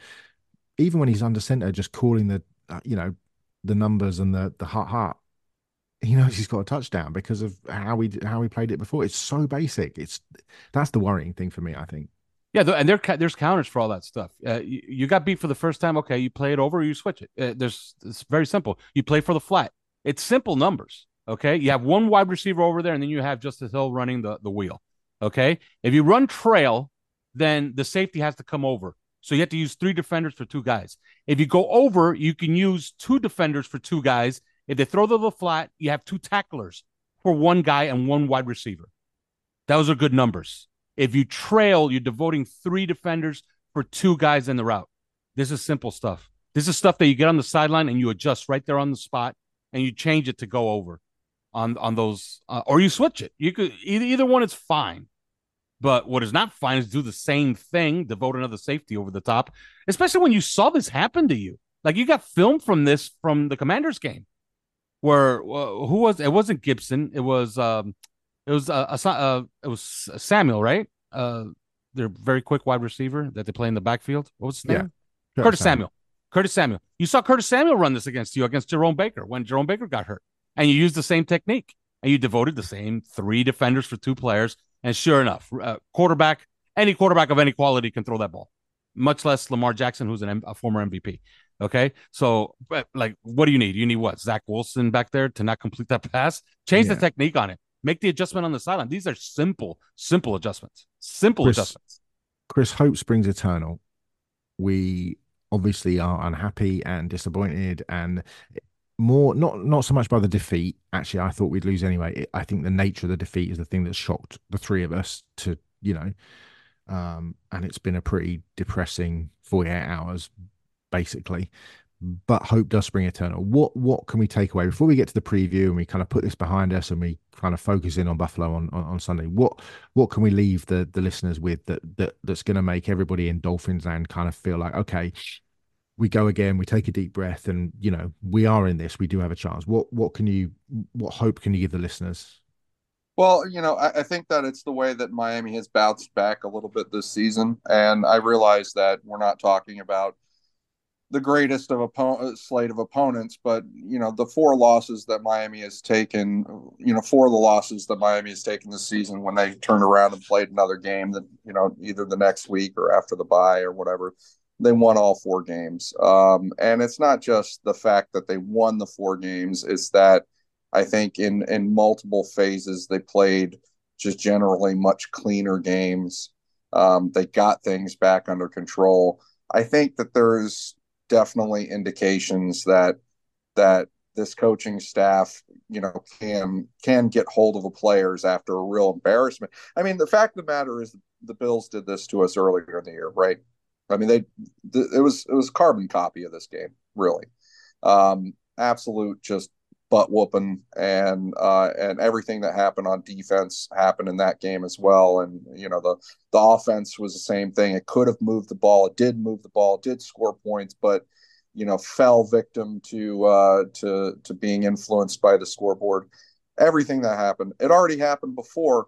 even 0.78 0.99
when 0.99 1.09
he's 1.09 1.24
under 1.24 1.39
center, 1.39 1.72
just 1.72 1.91
calling 1.91 2.28
the 2.28 2.41
uh, 2.70 2.82
you 2.84 2.95
know 2.95 3.16
the 3.64 3.76
numbers 3.76 4.20
and 4.20 4.34
the 4.36 4.53
the 4.57 4.66
heart 4.66 4.89
heart, 4.89 5.18
he 6.01 6.16
knows 6.16 6.36
he's 6.36 6.47
got 6.47 6.59
a 6.59 6.66
touchdown 6.66 7.14
because 7.14 7.41
of 7.41 7.57
how 7.70 7.95
we 7.95 8.11
how 8.24 8.41
we 8.41 8.49
played 8.49 8.72
it 8.72 8.78
before. 8.78 9.05
It's 9.05 9.16
so 9.16 9.47
basic. 9.47 9.97
It's 9.97 10.20
that's 10.74 10.91
the 10.91 10.99
worrying 10.99 11.34
thing 11.34 11.49
for 11.51 11.61
me. 11.61 11.74
I 11.76 11.86
think. 11.86 12.09
Yeah, 12.51 12.70
and 12.70 12.88
there 12.88 12.99
there's 13.18 13.36
counters 13.36 13.68
for 13.68 13.80
all 13.80 13.89
that 13.89 14.03
stuff. 14.03 14.32
Uh, 14.45 14.59
you, 14.61 14.82
you 14.88 15.07
got 15.07 15.26
beat 15.26 15.39
for 15.39 15.47
the 15.47 15.55
first 15.55 15.80
time. 15.80 15.97
Okay, 15.97 16.18
you 16.18 16.30
play 16.30 16.53
it 16.53 16.59
over, 16.59 16.80
or 16.80 16.84
you 16.84 16.93
switch 16.93 17.22
it. 17.22 17.32
Uh, 17.39 17.53
there's 17.55 17.95
it's 18.03 18.24
very 18.30 18.45
simple. 18.45 18.78
You 18.93 19.03
play 19.03 19.22
for 19.22 19.34
the 19.34 19.39
flat. 19.39 19.72
It's 20.04 20.22
simple 20.22 20.56
numbers. 20.56 21.08
Okay, 21.28 21.56
you 21.56 21.72
have 21.72 21.84
one 21.84 22.10
wide 22.10 22.30
receiver 22.30 22.62
over 22.62 22.82
there, 22.82 22.93
and 22.93 23.01
then 23.01 23.10
you 23.10 23.22
have 23.22 23.39
Justice 23.39 23.72
Hill 23.72 23.91
running 23.91 24.22
the 24.22 24.39
the 24.41 24.49
wheel. 24.49 24.82
Okay, 25.22 25.60
if 25.82 25.93
you 25.93 26.04
run 26.04 26.28
trail, 26.28 26.91
then 27.34 27.74
the 27.76 27.86
safety 27.86 28.20
has 28.20 28.36
to 28.36 28.43
come 28.43 28.66
over. 28.66 28.95
So 29.22 29.36
you 29.36 29.41
have 29.41 29.49
to 29.49 29.58
use 29.58 29.76
three 29.76 29.93
defenders 29.93 30.34
for 30.34 30.43
two 30.43 30.62
guys. 30.62 30.97
If 31.28 31.39
you 31.39 31.45
go 31.45 31.70
over, 31.70 32.14
you 32.14 32.36
can 32.36 32.58
use 32.58 32.91
two 32.99 33.20
defenders 33.20 33.66
for 33.66 33.80
two 33.80 34.01
guys. 34.01 34.41
If 34.68 34.78
they 34.78 34.86
throw 34.86 35.08
to 35.08 35.18
the 35.18 35.32
flat, 35.32 35.70
you 35.78 35.91
have 35.91 36.04
two 36.04 36.18
tacklers 36.18 36.84
for 37.22 37.32
one 37.32 37.62
guy 37.62 37.84
and 37.84 38.08
one 38.08 38.28
wide 38.28 38.47
receiver. 38.47 38.89
Those 39.68 39.89
are 39.89 39.95
good 39.95 40.14
numbers. 40.14 40.68
If 40.97 41.16
you 41.16 41.24
trail, 41.24 41.89
you're 41.89 42.01
devoting 42.01 42.45
three 42.45 42.86
defenders 42.86 43.43
for 43.74 43.84
two 43.84 44.18
guys 44.18 44.49
in 44.49 44.58
the 44.58 44.66
route. 44.66 44.89
This 45.36 45.51
is 45.51 45.62
simple 45.62 45.91
stuff. 45.91 46.30
This 46.54 46.68
is 46.68 46.78
stuff 46.78 46.97
that 46.97 47.08
you 47.08 47.16
get 47.16 47.30
on 47.30 47.38
the 47.38 47.43
sideline 47.43 47.89
and 47.89 47.99
you 47.99 48.10
adjust 48.10 48.49
right 48.49 48.64
there 48.66 48.78
on 48.78 48.91
the 48.91 48.97
spot, 48.97 49.36
and 49.74 49.84
you 49.84 49.92
change 49.92 50.30
it 50.30 50.38
to 50.38 50.46
go 50.48 50.70
over 50.72 51.02
on 51.54 51.78
on 51.78 51.96
those, 51.96 52.42
uh, 52.48 52.62
or 52.66 52.80
you 52.80 52.90
switch 52.90 53.22
it. 53.22 53.34
You 53.38 53.52
could 53.52 53.74
either 53.84 54.06
either 54.06 54.26
one 54.26 54.44
is 54.44 54.54
fine. 54.54 55.08
But 55.82 56.08
what 56.08 56.24
is 56.24 56.32
not 56.32 56.54
fine 56.54 56.78
is 56.78 56.88
do 56.88 57.02
the 57.02 57.12
same 57.12 57.56
thing, 57.56 58.06
devote 58.06 58.38
another 58.38 58.56
safety 58.56 58.96
over 58.96 59.12
the 59.12 59.20
top, 59.20 59.52
especially 59.90 60.22
when 60.22 60.32
you 60.32 60.40
saw 60.40 60.70
this 60.70 60.88
happen 60.88 61.28
to 61.28 61.36
you. 61.36 61.60
Like 61.84 61.98
you 61.98 62.06
got 62.06 62.24
film 62.24 62.60
from 62.60 62.86
this 62.86 63.12
from 63.22 63.50
the 63.50 63.58
Commanders 63.58 64.00
game, 64.00 64.26
where 65.02 65.42
uh, 65.42 65.86
who 65.90 65.98
was 65.98 66.22
it? 66.22 66.32
Wasn't 66.32 66.62
Gibson? 66.62 67.12
It 67.14 67.20
was 67.20 67.58
um, 67.58 67.96
it 68.48 68.52
was 68.52 68.70
uh, 68.70 68.98
uh, 69.06 69.42
it 69.62 69.68
was 69.68 69.82
Samuel, 70.18 70.62
right? 70.62 70.88
Uh, 71.12 71.46
their 71.94 72.08
very 72.10 72.42
quick 72.42 72.66
wide 72.66 72.82
receiver 72.82 73.30
that 73.34 73.46
they 73.46 73.52
play 73.52 73.68
in 73.68 73.74
the 73.74 73.82
backfield. 73.82 74.32
What 74.38 74.48
was 74.48 74.62
his 74.62 74.72
Yeah. 74.72 74.78
name? 74.78 74.92
Curtis 75.38 75.60
Samuel. 75.60 75.92
Curtis 76.34 76.54
Samuel. 76.54 76.82
You 77.00 77.06
saw 77.06 77.22
Curtis 77.22 77.46
Samuel 77.46 77.76
run 77.76 77.94
this 77.94 78.08
against 78.08 78.36
you 78.36 78.44
against 78.44 78.70
Jerome 78.70 78.96
Baker 78.96 79.26
when 79.26 79.46
Jerome 79.46 79.66
Baker 79.68 79.88
got 79.88 80.06
hurt, 80.06 80.24
and 80.56 80.68
you 80.70 80.76
used 80.76 80.96
the 80.96 81.04
same 81.04 81.26
technique 81.26 81.76
and 82.02 82.12
you 82.12 82.18
devoted 82.18 82.56
the 82.56 82.64
same 82.64 83.02
three 83.02 83.44
defenders 83.44 83.86
for 83.86 83.98
two 83.98 84.16
players. 84.16 84.58
And 84.84 84.96
sure 84.96 85.22
enough, 85.22 85.50
uh, 85.62 85.78
quarterback, 85.94 86.48
any 86.76 86.94
quarterback 86.94 87.30
of 87.30 87.40
any 87.40 87.52
quality 87.54 87.92
can 87.92 88.04
throw 88.04 88.18
that 88.18 88.32
ball, 88.32 88.50
much 88.96 89.24
less 89.24 89.50
Lamar 89.52 89.74
Jackson, 89.74 90.08
who's 90.08 90.22
M- 90.24 90.44
a 90.46 90.54
former 90.54 90.86
MVP. 90.86 91.20
Okay, 91.62 91.94
so 92.12 92.56
but, 92.68 92.88
like, 92.96 93.16
what 93.22 93.46
do 93.46 93.52
you 93.52 93.60
need? 93.60 93.76
You 93.76 93.86
need 93.86 93.96
what? 93.98 94.20
Zach 94.20 94.42
Wilson 94.48 94.92
back 94.92 95.12
there 95.12 95.30
to 95.30 95.44
not 95.44 95.60
complete 95.60 95.88
that 95.90 96.02
pass. 96.12 96.42
Change 96.68 96.88
Yeah. 96.88 96.96
the 96.96 97.00
technique 97.00 97.38
on 97.38 97.52
it. 97.52 97.60
Make 97.84 98.00
the 98.02 98.10
adjustment 98.10 98.44
on 98.44 98.52
the 98.52 98.60
sideline. 98.60 98.90
These 98.90 99.08
are 99.08 99.16
simple, 99.16 99.78
simple 99.96 100.36
adjustments. 100.36 100.88
Simple 101.00 101.46
Chris, 101.46 101.58
adjustments. 101.58 102.00
Chris, 102.50 102.72
hope 102.74 102.98
springs 102.98 103.28
eternal. 103.28 103.80
We 104.58 105.18
obviously 105.54 105.99
are 105.99 106.26
unhappy 106.26 106.84
and 106.84 107.10
disappointed, 107.10 107.84
and 107.88 108.24
more 108.97 109.36
not 109.36 109.64
not 109.64 109.86
so 109.86 109.93
much 109.93 110.10
by 110.10 110.20
the 110.20 110.28
defeat. 110.28 110.78
Actually, 110.91 111.22
I 111.22 111.30
thought 111.30 111.51
we'd 111.51 111.66
lose 111.66 111.84
anyway. 111.84 112.26
I 112.34 112.43
think 112.43 112.64
the 112.64 112.70
nature 112.72 113.06
of 113.06 113.12
the 113.12 113.18
defeat 113.18 113.51
is 113.51 113.58
the 113.58 113.66
thing 113.66 113.84
that 113.86 113.95
shocked 113.95 114.39
the 114.49 114.58
three 114.58 114.84
of 114.84 114.91
us 114.91 115.24
to 115.38 115.58
you 115.82 115.93
know, 115.93 116.14
um, 116.88 117.36
and 117.51 117.66
it's 117.66 117.78
been 117.78 117.95
a 117.95 118.01
pretty 118.01 118.41
depressing 118.58 119.30
forty 119.43 119.70
eight 119.70 119.86
hours, 119.86 120.30
basically. 120.91 121.51
But 122.28 122.43
hope 122.43 122.68
does 122.68 122.86
spring 122.86 123.06
eternal. 123.06 123.41
What 123.43 123.78
what 123.78 124.08
can 124.08 124.20
we 124.20 124.28
take 124.28 124.54
away 124.54 124.66
before 124.66 124.88
we 124.88 124.95
get 124.95 125.08
to 125.08 125.14
the 125.14 125.22
preview 125.22 125.68
and 125.68 125.76
we 125.78 125.86
kind 125.86 126.01
of 126.01 126.10
put 126.10 126.24
this 126.24 126.36
behind 126.36 126.74
us 126.74 126.91
and 126.91 126.99
we 126.99 127.18
kind 127.32 127.54
of 127.54 127.62
focus 127.62 127.95
in 127.95 128.10
on 128.10 128.18
Buffalo 128.18 128.54
on, 128.54 128.70
on, 128.74 128.84
on 128.84 128.99
Sunday? 128.99 129.26
What 129.26 129.62
what 129.93 130.10
can 130.10 130.22
we 130.22 130.30
leave 130.30 130.66
the 130.66 130.88
the 130.91 131.01
listeners 131.01 131.39
with 131.39 131.66
that 131.68 131.80
that 131.97 132.16
that's 132.24 132.43
going 132.43 132.56
to 132.56 132.62
make 132.62 132.89
everybody 132.89 133.30
in 133.30 133.39
Dolphins 133.39 133.86
land 133.86 134.10
kind 134.10 134.28
of 134.28 134.36
feel 134.36 134.58
like 134.58 134.76
okay, 134.76 135.14
we 136.04 136.10
go 136.10 136.28
again, 136.28 136.58
we 136.58 136.66
take 136.66 136.89
a 136.89 136.91
deep 136.91 137.14
breath, 137.14 137.47
and 137.47 137.72
you 137.80 137.89
know 137.89 138.12
we 138.22 138.45
are 138.45 138.68
in 138.68 138.76
this. 138.76 138.99
We 138.99 139.08
do 139.08 139.20
have 139.20 139.32
a 139.32 139.36
chance. 139.36 139.66
What 139.66 139.91
what 139.93 140.14
can 140.14 140.28
you 140.28 140.51
what 140.91 141.14
hope 141.14 141.39
can 141.39 141.54
you 141.54 141.62
give 141.62 141.72
the 141.72 141.78
listeners? 141.78 142.41
Well, 143.16 143.49
you 143.49 143.62
know, 143.62 143.76
I, 143.76 143.99
I 143.99 144.04
think 144.04 144.28
that 144.28 144.43
it's 144.43 144.64
the 144.64 144.74
way 144.74 144.93
that 144.95 145.12
Miami 145.12 145.56
has 145.56 145.70
bounced 145.70 146.14
back 146.14 146.43
a 146.43 146.49
little 146.49 146.68
bit 146.68 146.91
this 146.91 147.10
season, 147.10 147.56
and 147.70 148.06
I 148.06 148.18
realize 148.18 148.74
that 148.74 148.99
we're 149.06 149.18
not 149.18 149.39
talking 149.39 149.80
about 149.80 150.18
the 151.10 151.22
greatest 151.22 151.72
of 151.72 151.80
oppo- 151.80 152.22
uh, 152.22 152.36
slate 152.36 152.72
of 152.72 152.80
opponents, 152.80 153.39
but 153.41 153.64
you 153.74 153.97
know, 153.97 154.12
the 154.12 154.26
four 154.26 154.58
losses 154.58 155.06
that 155.06 155.24
Miami 155.24 155.62
has 155.62 155.80
taken, 155.80 156.43
you 156.80 156.93
know, 156.93 157.01
four 157.01 157.28
of 157.28 157.32
the 157.32 157.38
losses 157.38 157.86
that 157.86 157.95
Miami 157.95 158.32
has 158.32 158.43
taken 158.43 158.72
this 158.72 158.86
season 158.86 159.22
when 159.22 159.36
they 159.36 159.54
turned 159.54 159.84
around 159.84 160.12
and 160.12 160.22
played 160.24 160.49
another 160.51 160.76
game 160.76 161.14
that 161.14 161.24
you 161.45 161.54
know 161.54 161.74
either 161.82 162.04
the 162.04 162.18
next 162.18 162.49
week 162.49 162.74
or 162.76 162.93
after 162.93 163.16
the 163.16 163.24
bye 163.24 163.62
or 163.62 163.72
whatever, 163.72 164.14
they 164.64 164.72
won 164.72 164.97
all 164.97 165.16
four 165.16 165.43
games. 165.43 165.93
Um, 166.01 166.51
and 166.59 166.82
it's 166.82 166.99
not 166.99 167.22
just 167.22 167.64
the 167.64 167.74
fact 167.74 168.14
that 168.14 168.28
they 168.28 168.38
won 168.38 168.78
the 168.78 168.88
four 168.88 169.18
games; 169.18 169.64
it's 169.64 169.89
that 169.91 170.24
I 170.74 170.84
think 170.84 171.20
in 171.20 171.43
in 171.49 171.74
multiple 171.74 172.24
phases 172.24 172.88
they 172.88 172.99
played 172.99 173.59
just 173.99 174.20
generally 174.20 174.76
much 174.76 175.11
cleaner 175.11 175.59
games. 175.59 176.32
Um, 176.74 177.11
they 177.14 177.26
got 177.28 177.64
things 177.64 177.95
back 177.95 178.30
under 178.30 178.47
control. 178.49 179.22
I 179.53 179.64
think 179.64 179.97
that 179.97 180.14
there's 180.14 180.76
definitely 181.09 181.70
indications 181.70 182.64
that 182.64 182.97
that 183.55 183.89
this 184.16 184.36
coaching 184.36 184.80
staff, 184.80 185.41
you 185.70 185.82
know, 185.82 186.03
can 186.20 186.68
can 186.84 187.07
get 187.09 187.28
hold 187.28 187.55
of 187.55 187.64
the 187.64 187.70
players 187.70 188.26
after 188.26 188.53
a 188.53 188.64
real 188.64 188.91
embarrassment. 188.91 189.53
I 189.76 189.84
mean, 189.84 189.97
the 189.97 190.07
fact 190.07 190.38
of 190.38 190.45
the 190.45 190.51
matter 190.51 190.82
is 190.82 190.95
the 191.24 191.34
Bills 191.34 191.70
did 191.70 191.86
this 191.86 192.07
to 192.07 192.24
us 192.24 192.38
earlier 192.38 192.80
in 192.80 192.86
the 192.86 192.91
year, 192.91 193.09
right? 193.09 193.38
I 193.90 193.98
mean, 193.98 194.08
they 194.10 194.20
th- 194.72 194.88
it 194.96 195.02
was 195.02 195.26
it 195.30 195.34
was 195.34 195.50
a 195.50 195.54
carbon 195.54 195.88
copy 195.88 196.24
of 196.24 196.32
this 196.32 196.48
game, 196.48 196.70
really. 196.96 197.26
Um, 197.84 198.34
absolute 198.58 199.22
just 199.22 199.50
butt 199.90 200.12
whooping 200.12 200.62
and 200.78 201.34
uh, 201.40 201.70
and 201.78 202.00
everything 202.00 202.42
that 202.42 202.56
happened 202.56 202.88
on 202.88 203.02
defense 203.04 203.68
happened 203.76 204.10
in 204.10 204.18
that 204.18 204.40
game 204.42 204.64
as 204.64 204.78
well. 204.80 205.20
And 205.20 205.42
you 205.56 205.70
know 205.70 205.82
the 205.82 205.96
the 206.32 206.40
offense 206.40 206.98
was 206.98 207.14
the 207.14 207.20
same 207.20 207.52
thing. 207.52 207.76
It 207.76 207.86
could 207.86 208.08
have 208.08 208.22
moved 208.22 208.50
the 208.50 208.56
ball. 208.56 208.88
It 208.88 208.98
did 208.98 209.20
move 209.20 209.44
the 209.44 209.50
ball. 209.50 209.76
It 209.76 209.84
did 209.84 210.02
score 210.02 210.34
points, 210.36 210.76
but 210.82 211.06
you 211.54 211.66
know 211.66 211.78
fell 211.78 212.24
victim 212.24 212.82
to 212.88 213.26
uh, 213.26 213.64
to 213.76 214.14
to 214.24 214.34
being 214.34 214.64
influenced 214.64 215.22
by 215.22 215.38
the 215.38 215.46
scoreboard. 215.46 216.10
Everything 216.60 217.02
that 217.02 217.18
happened, 217.18 217.54
it 217.60 217.72
already 217.72 217.98
happened 217.98 218.36
before 218.36 218.88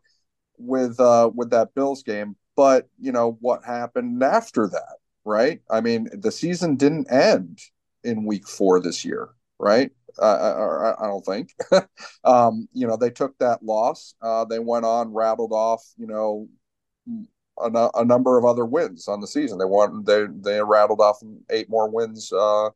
with 0.58 1.00
uh, 1.00 1.30
with 1.34 1.52
that 1.52 1.74
Bills 1.76 2.04
game. 2.04 2.36
But 2.56 2.88
you 3.00 3.12
know 3.12 3.38
what 3.42 3.64
happened 3.64 4.24
after 4.24 4.68
that, 4.68 4.98
right? 5.24 5.62
I 5.70 5.82
mean, 5.82 6.10
the 6.14 6.32
season 6.32 6.76
didn't 6.76 7.12
end 7.12 7.60
in 8.04 8.26
week 8.26 8.48
four 8.48 8.80
this 8.80 9.04
year, 9.04 9.30
right? 9.60 9.92
Uh, 10.22 10.94
I, 10.98 11.06
I 11.06 11.08
don't 11.08 11.26
think. 11.26 11.54
um, 12.24 12.70
you 12.72 12.88
know, 12.88 12.96
they 12.96 13.10
took 13.10 13.38
that 13.40 13.64
loss. 13.64 14.16
Uh, 14.22 14.46
they 14.46 14.60
went 14.60 14.86
on, 14.86 15.14
rattled 15.14 15.52
off, 15.52 15.84
you 15.98 16.08
know, 16.08 16.48
a, 17.58 17.90
a, 17.96 18.06
number 18.06 18.38
of 18.38 18.46
other 18.46 18.66
wins 18.66 19.08
on 19.08 19.22
the 19.22 19.28
season. 19.28 19.58
They 19.58 19.66
won. 19.66 20.04
They 20.04 20.26
they 20.30 20.62
rattled 20.62 21.02
off 21.02 21.20
eight 21.50 21.70
more 21.70 21.90
wins 21.90 22.32
uh, 22.32 22.70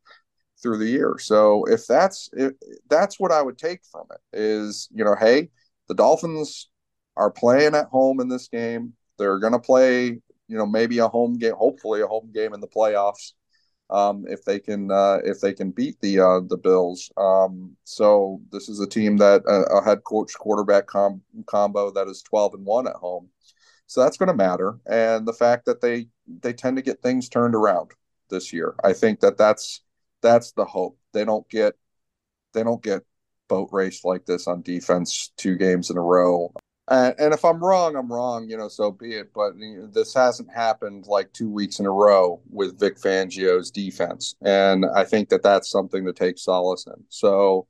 through 0.61 0.77
the 0.77 0.88
year. 0.88 1.17
So 1.19 1.65
if 1.65 1.86
that's 1.88 2.30
if 2.34 2.53
that's 2.89 3.19
what 3.19 3.32
I 3.32 3.41
would 3.41 3.57
take 3.57 3.82
from 3.91 4.07
it 4.11 4.38
is, 4.38 4.89
you 4.93 5.03
know, 5.03 5.15
hey, 5.15 5.49
the 5.88 5.95
Dolphins 5.95 6.69
are 7.17 7.32
playing 7.32 7.75
at 7.75 7.88
home 7.88 8.19
in 8.19 8.30
this 8.30 8.47
game. 8.47 8.93
They're 9.20 9.38
going 9.38 9.53
to 9.53 9.59
play, 9.59 10.20
you 10.47 10.57
know, 10.57 10.65
maybe 10.65 10.97
a 10.97 11.07
home 11.07 11.38
game, 11.38 11.53
hopefully 11.53 12.01
a 12.01 12.07
home 12.07 12.32
game 12.34 12.55
in 12.55 12.61
the 12.61 12.67
playoffs. 12.67 13.34
Um, 13.91 14.26
if 14.28 14.45
they 14.45 14.59
can, 14.59 14.89
uh, 14.89 15.20
if 15.24 15.41
they 15.41 15.53
can 15.53 15.72
beat 15.72 15.99
the 16.01 16.20
uh, 16.20 16.39
the 16.47 16.57
Bills, 16.57 17.11
um, 17.17 17.76
so 17.84 18.39
this 18.51 18.70
is 18.70 18.80
a 18.80 18.88
team 18.88 19.17
that 19.17 19.41
uh, 19.47 19.78
a 19.78 19.84
head 19.84 20.03
coach 20.03 20.34
quarterback 20.38 20.88
com- 20.88 21.24
combo 21.47 21.91
that 21.91 22.07
is 22.07 22.22
twelve 22.22 22.53
and 22.53 22.65
one 22.65 22.88
at 22.88 22.95
home, 22.95 23.30
so 23.88 24.01
that's 24.01 24.17
going 24.17 24.28
to 24.28 24.36
matter. 24.36 24.78
And 24.86 25.28
the 25.28 25.34
fact 25.34 25.65
that 25.65 25.82
they 25.82 26.07
they 26.28 26.53
tend 26.53 26.78
to 26.78 26.84
get 26.84 27.01
things 27.01 27.30
turned 27.30 27.55
around 27.55 27.91
this 28.30 28.53
year, 28.53 28.76
I 28.84 28.93
think 28.93 29.22
that 29.22 29.38
that's 29.38 29.82
that's 30.22 30.51
the 30.51 30.65
hope. 30.65 30.99
They 31.13 31.26
don't 31.26 31.49
get 31.49 31.74
they 32.53 32.63
don't 32.63 32.84
get 32.84 33.01
boat 33.47 33.70
raced 33.72 34.05
like 34.05 34.26
this 34.26 34.47
on 34.47 34.61
defense 34.61 35.32
two 35.36 35.57
games 35.57 35.89
in 35.89 35.97
a 35.97 36.01
row. 36.01 36.53
And, 36.89 37.15
and 37.19 37.33
if 37.33 37.45
I'm 37.45 37.63
wrong, 37.63 37.95
I'm 37.95 38.11
wrong, 38.11 38.49
you 38.49 38.57
know, 38.57 38.67
so 38.67 38.91
be 38.91 39.13
it. 39.13 39.31
But 39.33 39.55
you 39.57 39.81
know, 39.81 39.87
this 39.87 40.13
hasn't 40.13 40.49
happened 40.51 41.05
like 41.05 41.31
two 41.33 41.49
weeks 41.49 41.79
in 41.79 41.85
a 41.85 41.91
row 41.91 42.41
with 42.49 42.79
Vic 42.79 42.97
Fangio's 42.99 43.69
defense. 43.69 44.35
And 44.41 44.85
I 44.95 45.05
think 45.05 45.29
that 45.29 45.43
that's 45.43 45.69
something 45.69 46.05
to 46.05 46.13
take 46.13 46.39
solace 46.39 46.87
in. 46.87 47.03
So, 47.09 47.67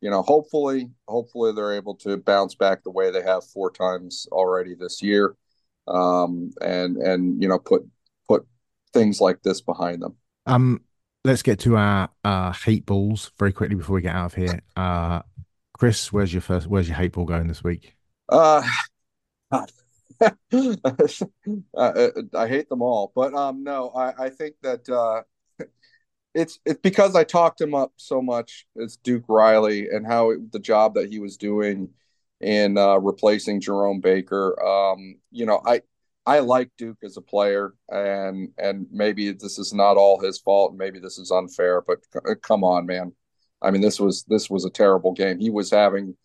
you 0.00 0.10
know, 0.10 0.22
hopefully, 0.22 0.90
hopefully 1.08 1.52
they're 1.52 1.74
able 1.74 1.94
to 1.96 2.18
bounce 2.18 2.54
back 2.54 2.84
the 2.84 2.90
way 2.90 3.10
they 3.10 3.22
have 3.22 3.42
four 3.44 3.70
times 3.70 4.28
already 4.30 4.74
this 4.74 5.02
year. 5.02 5.34
Um, 5.88 6.50
and, 6.60 6.98
and, 6.98 7.42
you 7.42 7.48
know, 7.48 7.58
put, 7.58 7.86
put 8.28 8.46
things 8.92 9.20
like 9.20 9.42
this 9.42 9.62
behind 9.62 10.02
them. 10.02 10.16
Um, 10.44 10.82
let's 11.24 11.42
get 11.42 11.58
to 11.60 11.76
our 11.76 12.10
uh, 12.22 12.52
hate 12.52 12.84
balls 12.84 13.32
very 13.38 13.52
quickly 13.52 13.76
before 13.76 13.96
we 13.96 14.02
get 14.02 14.14
out 14.14 14.26
of 14.26 14.34
here. 14.34 14.60
Uh, 14.76 15.22
Chris, 15.72 16.12
where's 16.12 16.32
your 16.34 16.42
first? 16.42 16.66
Where's 16.66 16.88
your 16.88 16.96
hate 16.96 17.12
ball 17.12 17.24
going 17.24 17.46
this 17.46 17.64
week? 17.64 17.97
Uh, 18.28 18.62
I, 19.50 19.64
I, 21.76 22.48
hate 22.48 22.68
them 22.68 22.82
all, 22.82 23.12
but 23.14 23.34
um, 23.34 23.62
no, 23.62 23.90
I, 23.90 24.26
I 24.26 24.30
think 24.30 24.56
that 24.62 24.88
uh, 24.88 25.22
it's 26.34 26.58
it's 26.64 26.80
because 26.80 27.16
I 27.16 27.24
talked 27.24 27.60
him 27.60 27.74
up 27.74 27.92
so 27.96 28.20
much 28.20 28.66
as 28.80 28.96
Duke 28.96 29.24
Riley 29.28 29.88
and 29.88 30.06
how 30.06 30.30
it, 30.30 30.52
the 30.52 30.58
job 30.58 30.94
that 30.94 31.10
he 31.10 31.18
was 31.20 31.36
doing 31.36 31.90
in 32.40 32.78
uh, 32.78 32.98
replacing 32.98 33.60
Jerome 33.60 34.00
Baker. 34.00 34.60
Um, 34.62 35.16
you 35.30 35.46
know, 35.46 35.60
I 35.64 35.82
I 36.26 36.40
like 36.40 36.70
Duke 36.76 36.98
as 37.02 37.16
a 37.16 37.22
player, 37.22 37.74
and 37.88 38.50
and 38.58 38.86
maybe 38.90 39.32
this 39.32 39.58
is 39.58 39.72
not 39.72 39.96
all 39.96 40.20
his 40.20 40.38
fault, 40.38 40.74
maybe 40.74 40.98
this 40.98 41.18
is 41.18 41.30
unfair, 41.30 41.82
but 41.86 42.00
c- 42.12 42.20
uh, 42.30 42.34
come 42.42 42.64
on, 42.64 42.86
man. 42.86 43.12
I 43.62 43.70
mean, 43.70 43.82
this 43.82 43.98
was 43.98 44.24
this 44.24 44.50
was 44.50 44.64
a 44.64 44.70
terrible 44.70 45.12
game. 45.12 45.38
He 45.38 45.50
was 45.50 45.70
having 45.70 46.16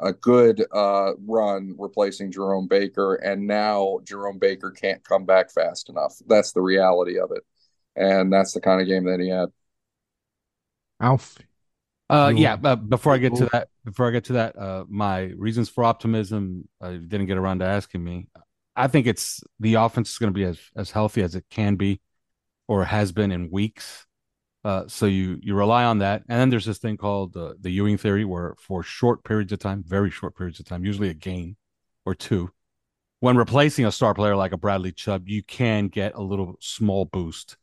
a 0.00 0.12
good 0.12 0.64
uh, 0.72 1.12
run 1.26 1.74
replacing 1.78 2.32
Jerome 2.32 2.68
Baker, 2.68 3.16
and 3.16 3.46
now 3.46 4.00
Jerome 4.04 4.38
Baker 4.38 4.70
can't 4.70 5.04
come 5.04 5.24
back 5.24 5.50
fast 5.50 5.88
enough. 5.88 6.16
That's 6.26 6.52
the 6.52 6.62
reality 6.62 7.18
of 7.18 7.30
it, 7.32 7.44
and 7.96 8.32
that's 8.32 8.52
the 8.52 8.60
kind 8.60 8.80
of 8.80 8.86
game 8.86 9.04
that 9.04 9.20
he 9.20 9.28
had. 9.28 9.48
Alf. 11.00 11.38
Uh, 12.08 12.32
yeah. 12.34 12.56
Uh, 12.62 12.74
before 12.76 13.14
I 13.14 13.18
get 13.18 13.36
to 13.36 13.48
that, 13.52 13.68
before 13.84 14.08
I 14.08 14.10
get 14.10 14.24
to 14.24 14.32
that, 14.34 14.58
uh, 14.58 14.84
my 14.88 15.32
reasons 15.36 15.68
for 15.68 15.84
optimism. 15.84 16.68
I 16.80 16.92
didn't 16.94 17.26
get 17.26 17.38
around 17.38 17.60
to 17.60 17.66
asking 17.66 18.02
me. 18.02 18.26
I 18.74 18.88
think 18.88 19.06
it's 19.06 19.42
the 19.60 19.74
offense 19.74 20.10
is 20.10 20.18
going 20.18 20.32
to 20.32 20.36
be 20.36 20.44
as 20.44 20.58
as 20.76 20.90
healthy 20.90 21.22
as 21.22 21.34
it 21.34 21.44
can 21.50 21.76
be, 21.76 22.00
or 22.66 22.84
has 22.84 23.12
been 23.12 23.30
in 23.30 23.50
weeks. 23.50 24.06
Uh, 24.62 24.84
so 24.86 25.06
you 25.06 25.38
you 25.42 25.54
rely 25.54 25.84
on 25.84 25.98
that, 25.98 26.22
and 26.28 26.38
then 26.38 26.50
there's 26.50 26.66
this 26.66 26.78
thing 26.78 26.96
called 26.96 27.36
uh, 27.36 27.54
the 27.60 27.70
Ewing 27.70 27.96
theory, 27.96 28.24
where 28.24 28.54
for 28.58 28.82
short 28.82 29.24
periods 29.24 29.52
of 29.52 29.58
time, 29.58 29.82
very 29.86 30.10
short 30.10 30.36
periods 30.36 30.60
of 30.60 30.66
time, 30.66 30.84
usually 30.84 31.08
a 31.08 31.14
game 31.14 31.56
or 32.04 32.14
two, 32.14 32.50
when 33.20 33.36
replacing 33.36 33.86
a 33.86 33.92
star 33.92 34.12
player 34.14 34.36
like 34.36 34.52
a 34.52 34.58
Bradley 34.58 34.92
Chubb, 34.92 35.28
you 35.28 35.42
can 35.42 35.88
get 35.88 36.14
a 36.14 36.22
little 36.22 36.56
small 36.60 37.06
boost 37.06 37.56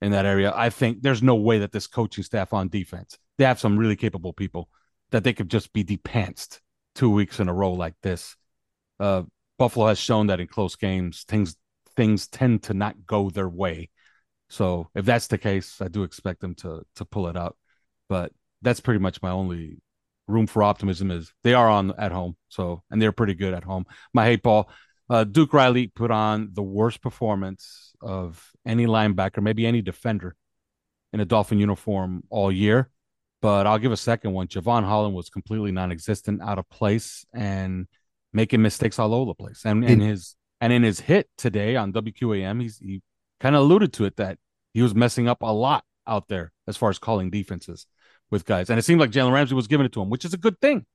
in 0.00 0.12
that 0.12 0.26
area. 0.26 0.52
I 0.54 0.70
think 0.70 1.02
there's 1.02 1.22
no 1.22 1.34
way 1.34 1.58
that 1.58 1.72
this 1.72 1.86
coaching 1.86 2.24
staff 2.24 2.52
on 2.52 2.68
defense, 2.68 3.18
they 3.38 3.44
have 3.44 3.60
some 3.60 3.76
really 3.76 3.96
capable 3.96 4.32
people 4.32 4.68
that 5.10 5.24
they 5.24 5.32
could 5.32 5.50
just 5.50 5.72
be 5.72 5.82
depantsed 5.82 6.60
two 6.94 7.10
weeks 7.10 7.40
in 7.40 7.48
a 7.48 7.54
row 7.54 7.72
like 7.72 7.94
this. 8.02 8.36
Uh, 8.98 9.22
Buffalo 9.58 9.86
has 9.86 9.98
shown 9.98 10.28
that 10.28 10.40
in 10.40 10.46
close 10.46 10.76
games, 10.76 11.24
things 11.28 11.56
things 11.96 12.28
tend 12.28 12.62
to 12.62 12.74
not 12.74 13.06
go 13.06 13.30
their 13.30 13.48
way. 13.48 13.90
So 14.50 14.90
if 14.94 15.04
that's 15.04 15.28
the 15.28 15.38
case, 15.38 15.80
I 15.80 15.88
do 15.88 16.02
expect 16.02 16.40
them 16.40 16.54
to 16.56 16.82
to 16.96 17.04
pull 17.04 17.28
it 17.28 17.36
out. 17.36 17.56
But 18.08 18.32
that's 18.62 18.80
pretty 18.80 19.00
much 19.00 19.22
my 19.22 19.30
only 19.30 19.78
room 20.26 20.46
for 20.46 20.62
optimism 20.62 21.10
is 21.10 21.32
they 21.42 21.54
are 21.54 21.68
on 21.68 21.92
at 21.98 22.12
home. 22.12 22.36
So 22.48 22.82
and 22.90 23.00
they're 23.00 23.12
pretty 23.12 23.34
good 23.34 23.54
at 23.54 23.64
home. 23.64 23.86
My 24.12 24.26
hate 24.26 24.42
ball, 24.42 24.68
uh, 25.08 25.24
Duke 25.24 25.52
Riley 25.52 25.86
put 25.86 26.10
on 26.10 26.50
the 26.52 26.62
worst 26.62 27.00
performance 27.00 27.94
of 28.02 28.50
any 28.66 28.86
linebacker, 28.86 29.42
maybe 29.42 29.66
any 29.66 29.82
defender 29.82 30.36
in 31.12 31.20
a 31.20 31.24
Dolphin 31.24 31.58
uniform 31.58 32.24
all 32.28 32.52
year. 32.52 32.90
But 33.42 33.66
I'll 33.66 33.78
give 33.78 33.92
a 33.92 33.96
second 33.96 34.32
one. 34.32 34.48
Jevon 34.48 34.84
Holland 34.84 35.14
was 35.14 35.30
completely 35.30 35.72
non-existent, 35.72 36.42
out 36.42 36.58
of 36.58 36.68
place, 36.68 37.24
and 37.32 37.86
making 38.32 38.60
mistakes 38.62 38.98
all 38.98 39.14
over 39.14 39.30
the 39.30 39.34
place. 39.34 39.62
And 39.64 39.84
in 39.84 40.00
his 40.00 40.36
and 40.60 40.72
in 40.72 40.82
his 40.82 41.00
hit 41.00 41.28
today 41.38 41.76
on 41.76 41.92
WQAM, 41.92 42.60
he's 42.60 42.78
he 42.78 43.00
kind 43.40 43.56
of 43.56 43.62
alluded 43.62 43.92
to 43.94 44.04
it 44.04 44.16
that 44.16 44.38
he 44.72 44.82
was 44.82 44.94
messing 44.94 45.28
up 45.28 45.42
a 45.42 45.52
lot 45.52 45.84
out 46.06 46.28
there 46.28 46.52
as 46.66 46.76
far 46.76 46.90
as 46.90 46.98
calling 46.98 47.30
defenses 47.30 47.86
with 48.30 48.44
guys. 48.44 48.70
And 48.70 48.78
it 48.78 48.82
seemed 48.82 49.00
like 49.00 49.10
Jalen 49.10 49.32
Ramsey 49.32 49.54
was 49.54 49.66
giving 49.66 49.86
it 49.86 49.92
to 49.92 50.02
him, 50.02 50.10
which 50.10 50.24
is 50.24 50.34
a 50.34 50.38
good 50.38 50.60
thing. 50.60 50.86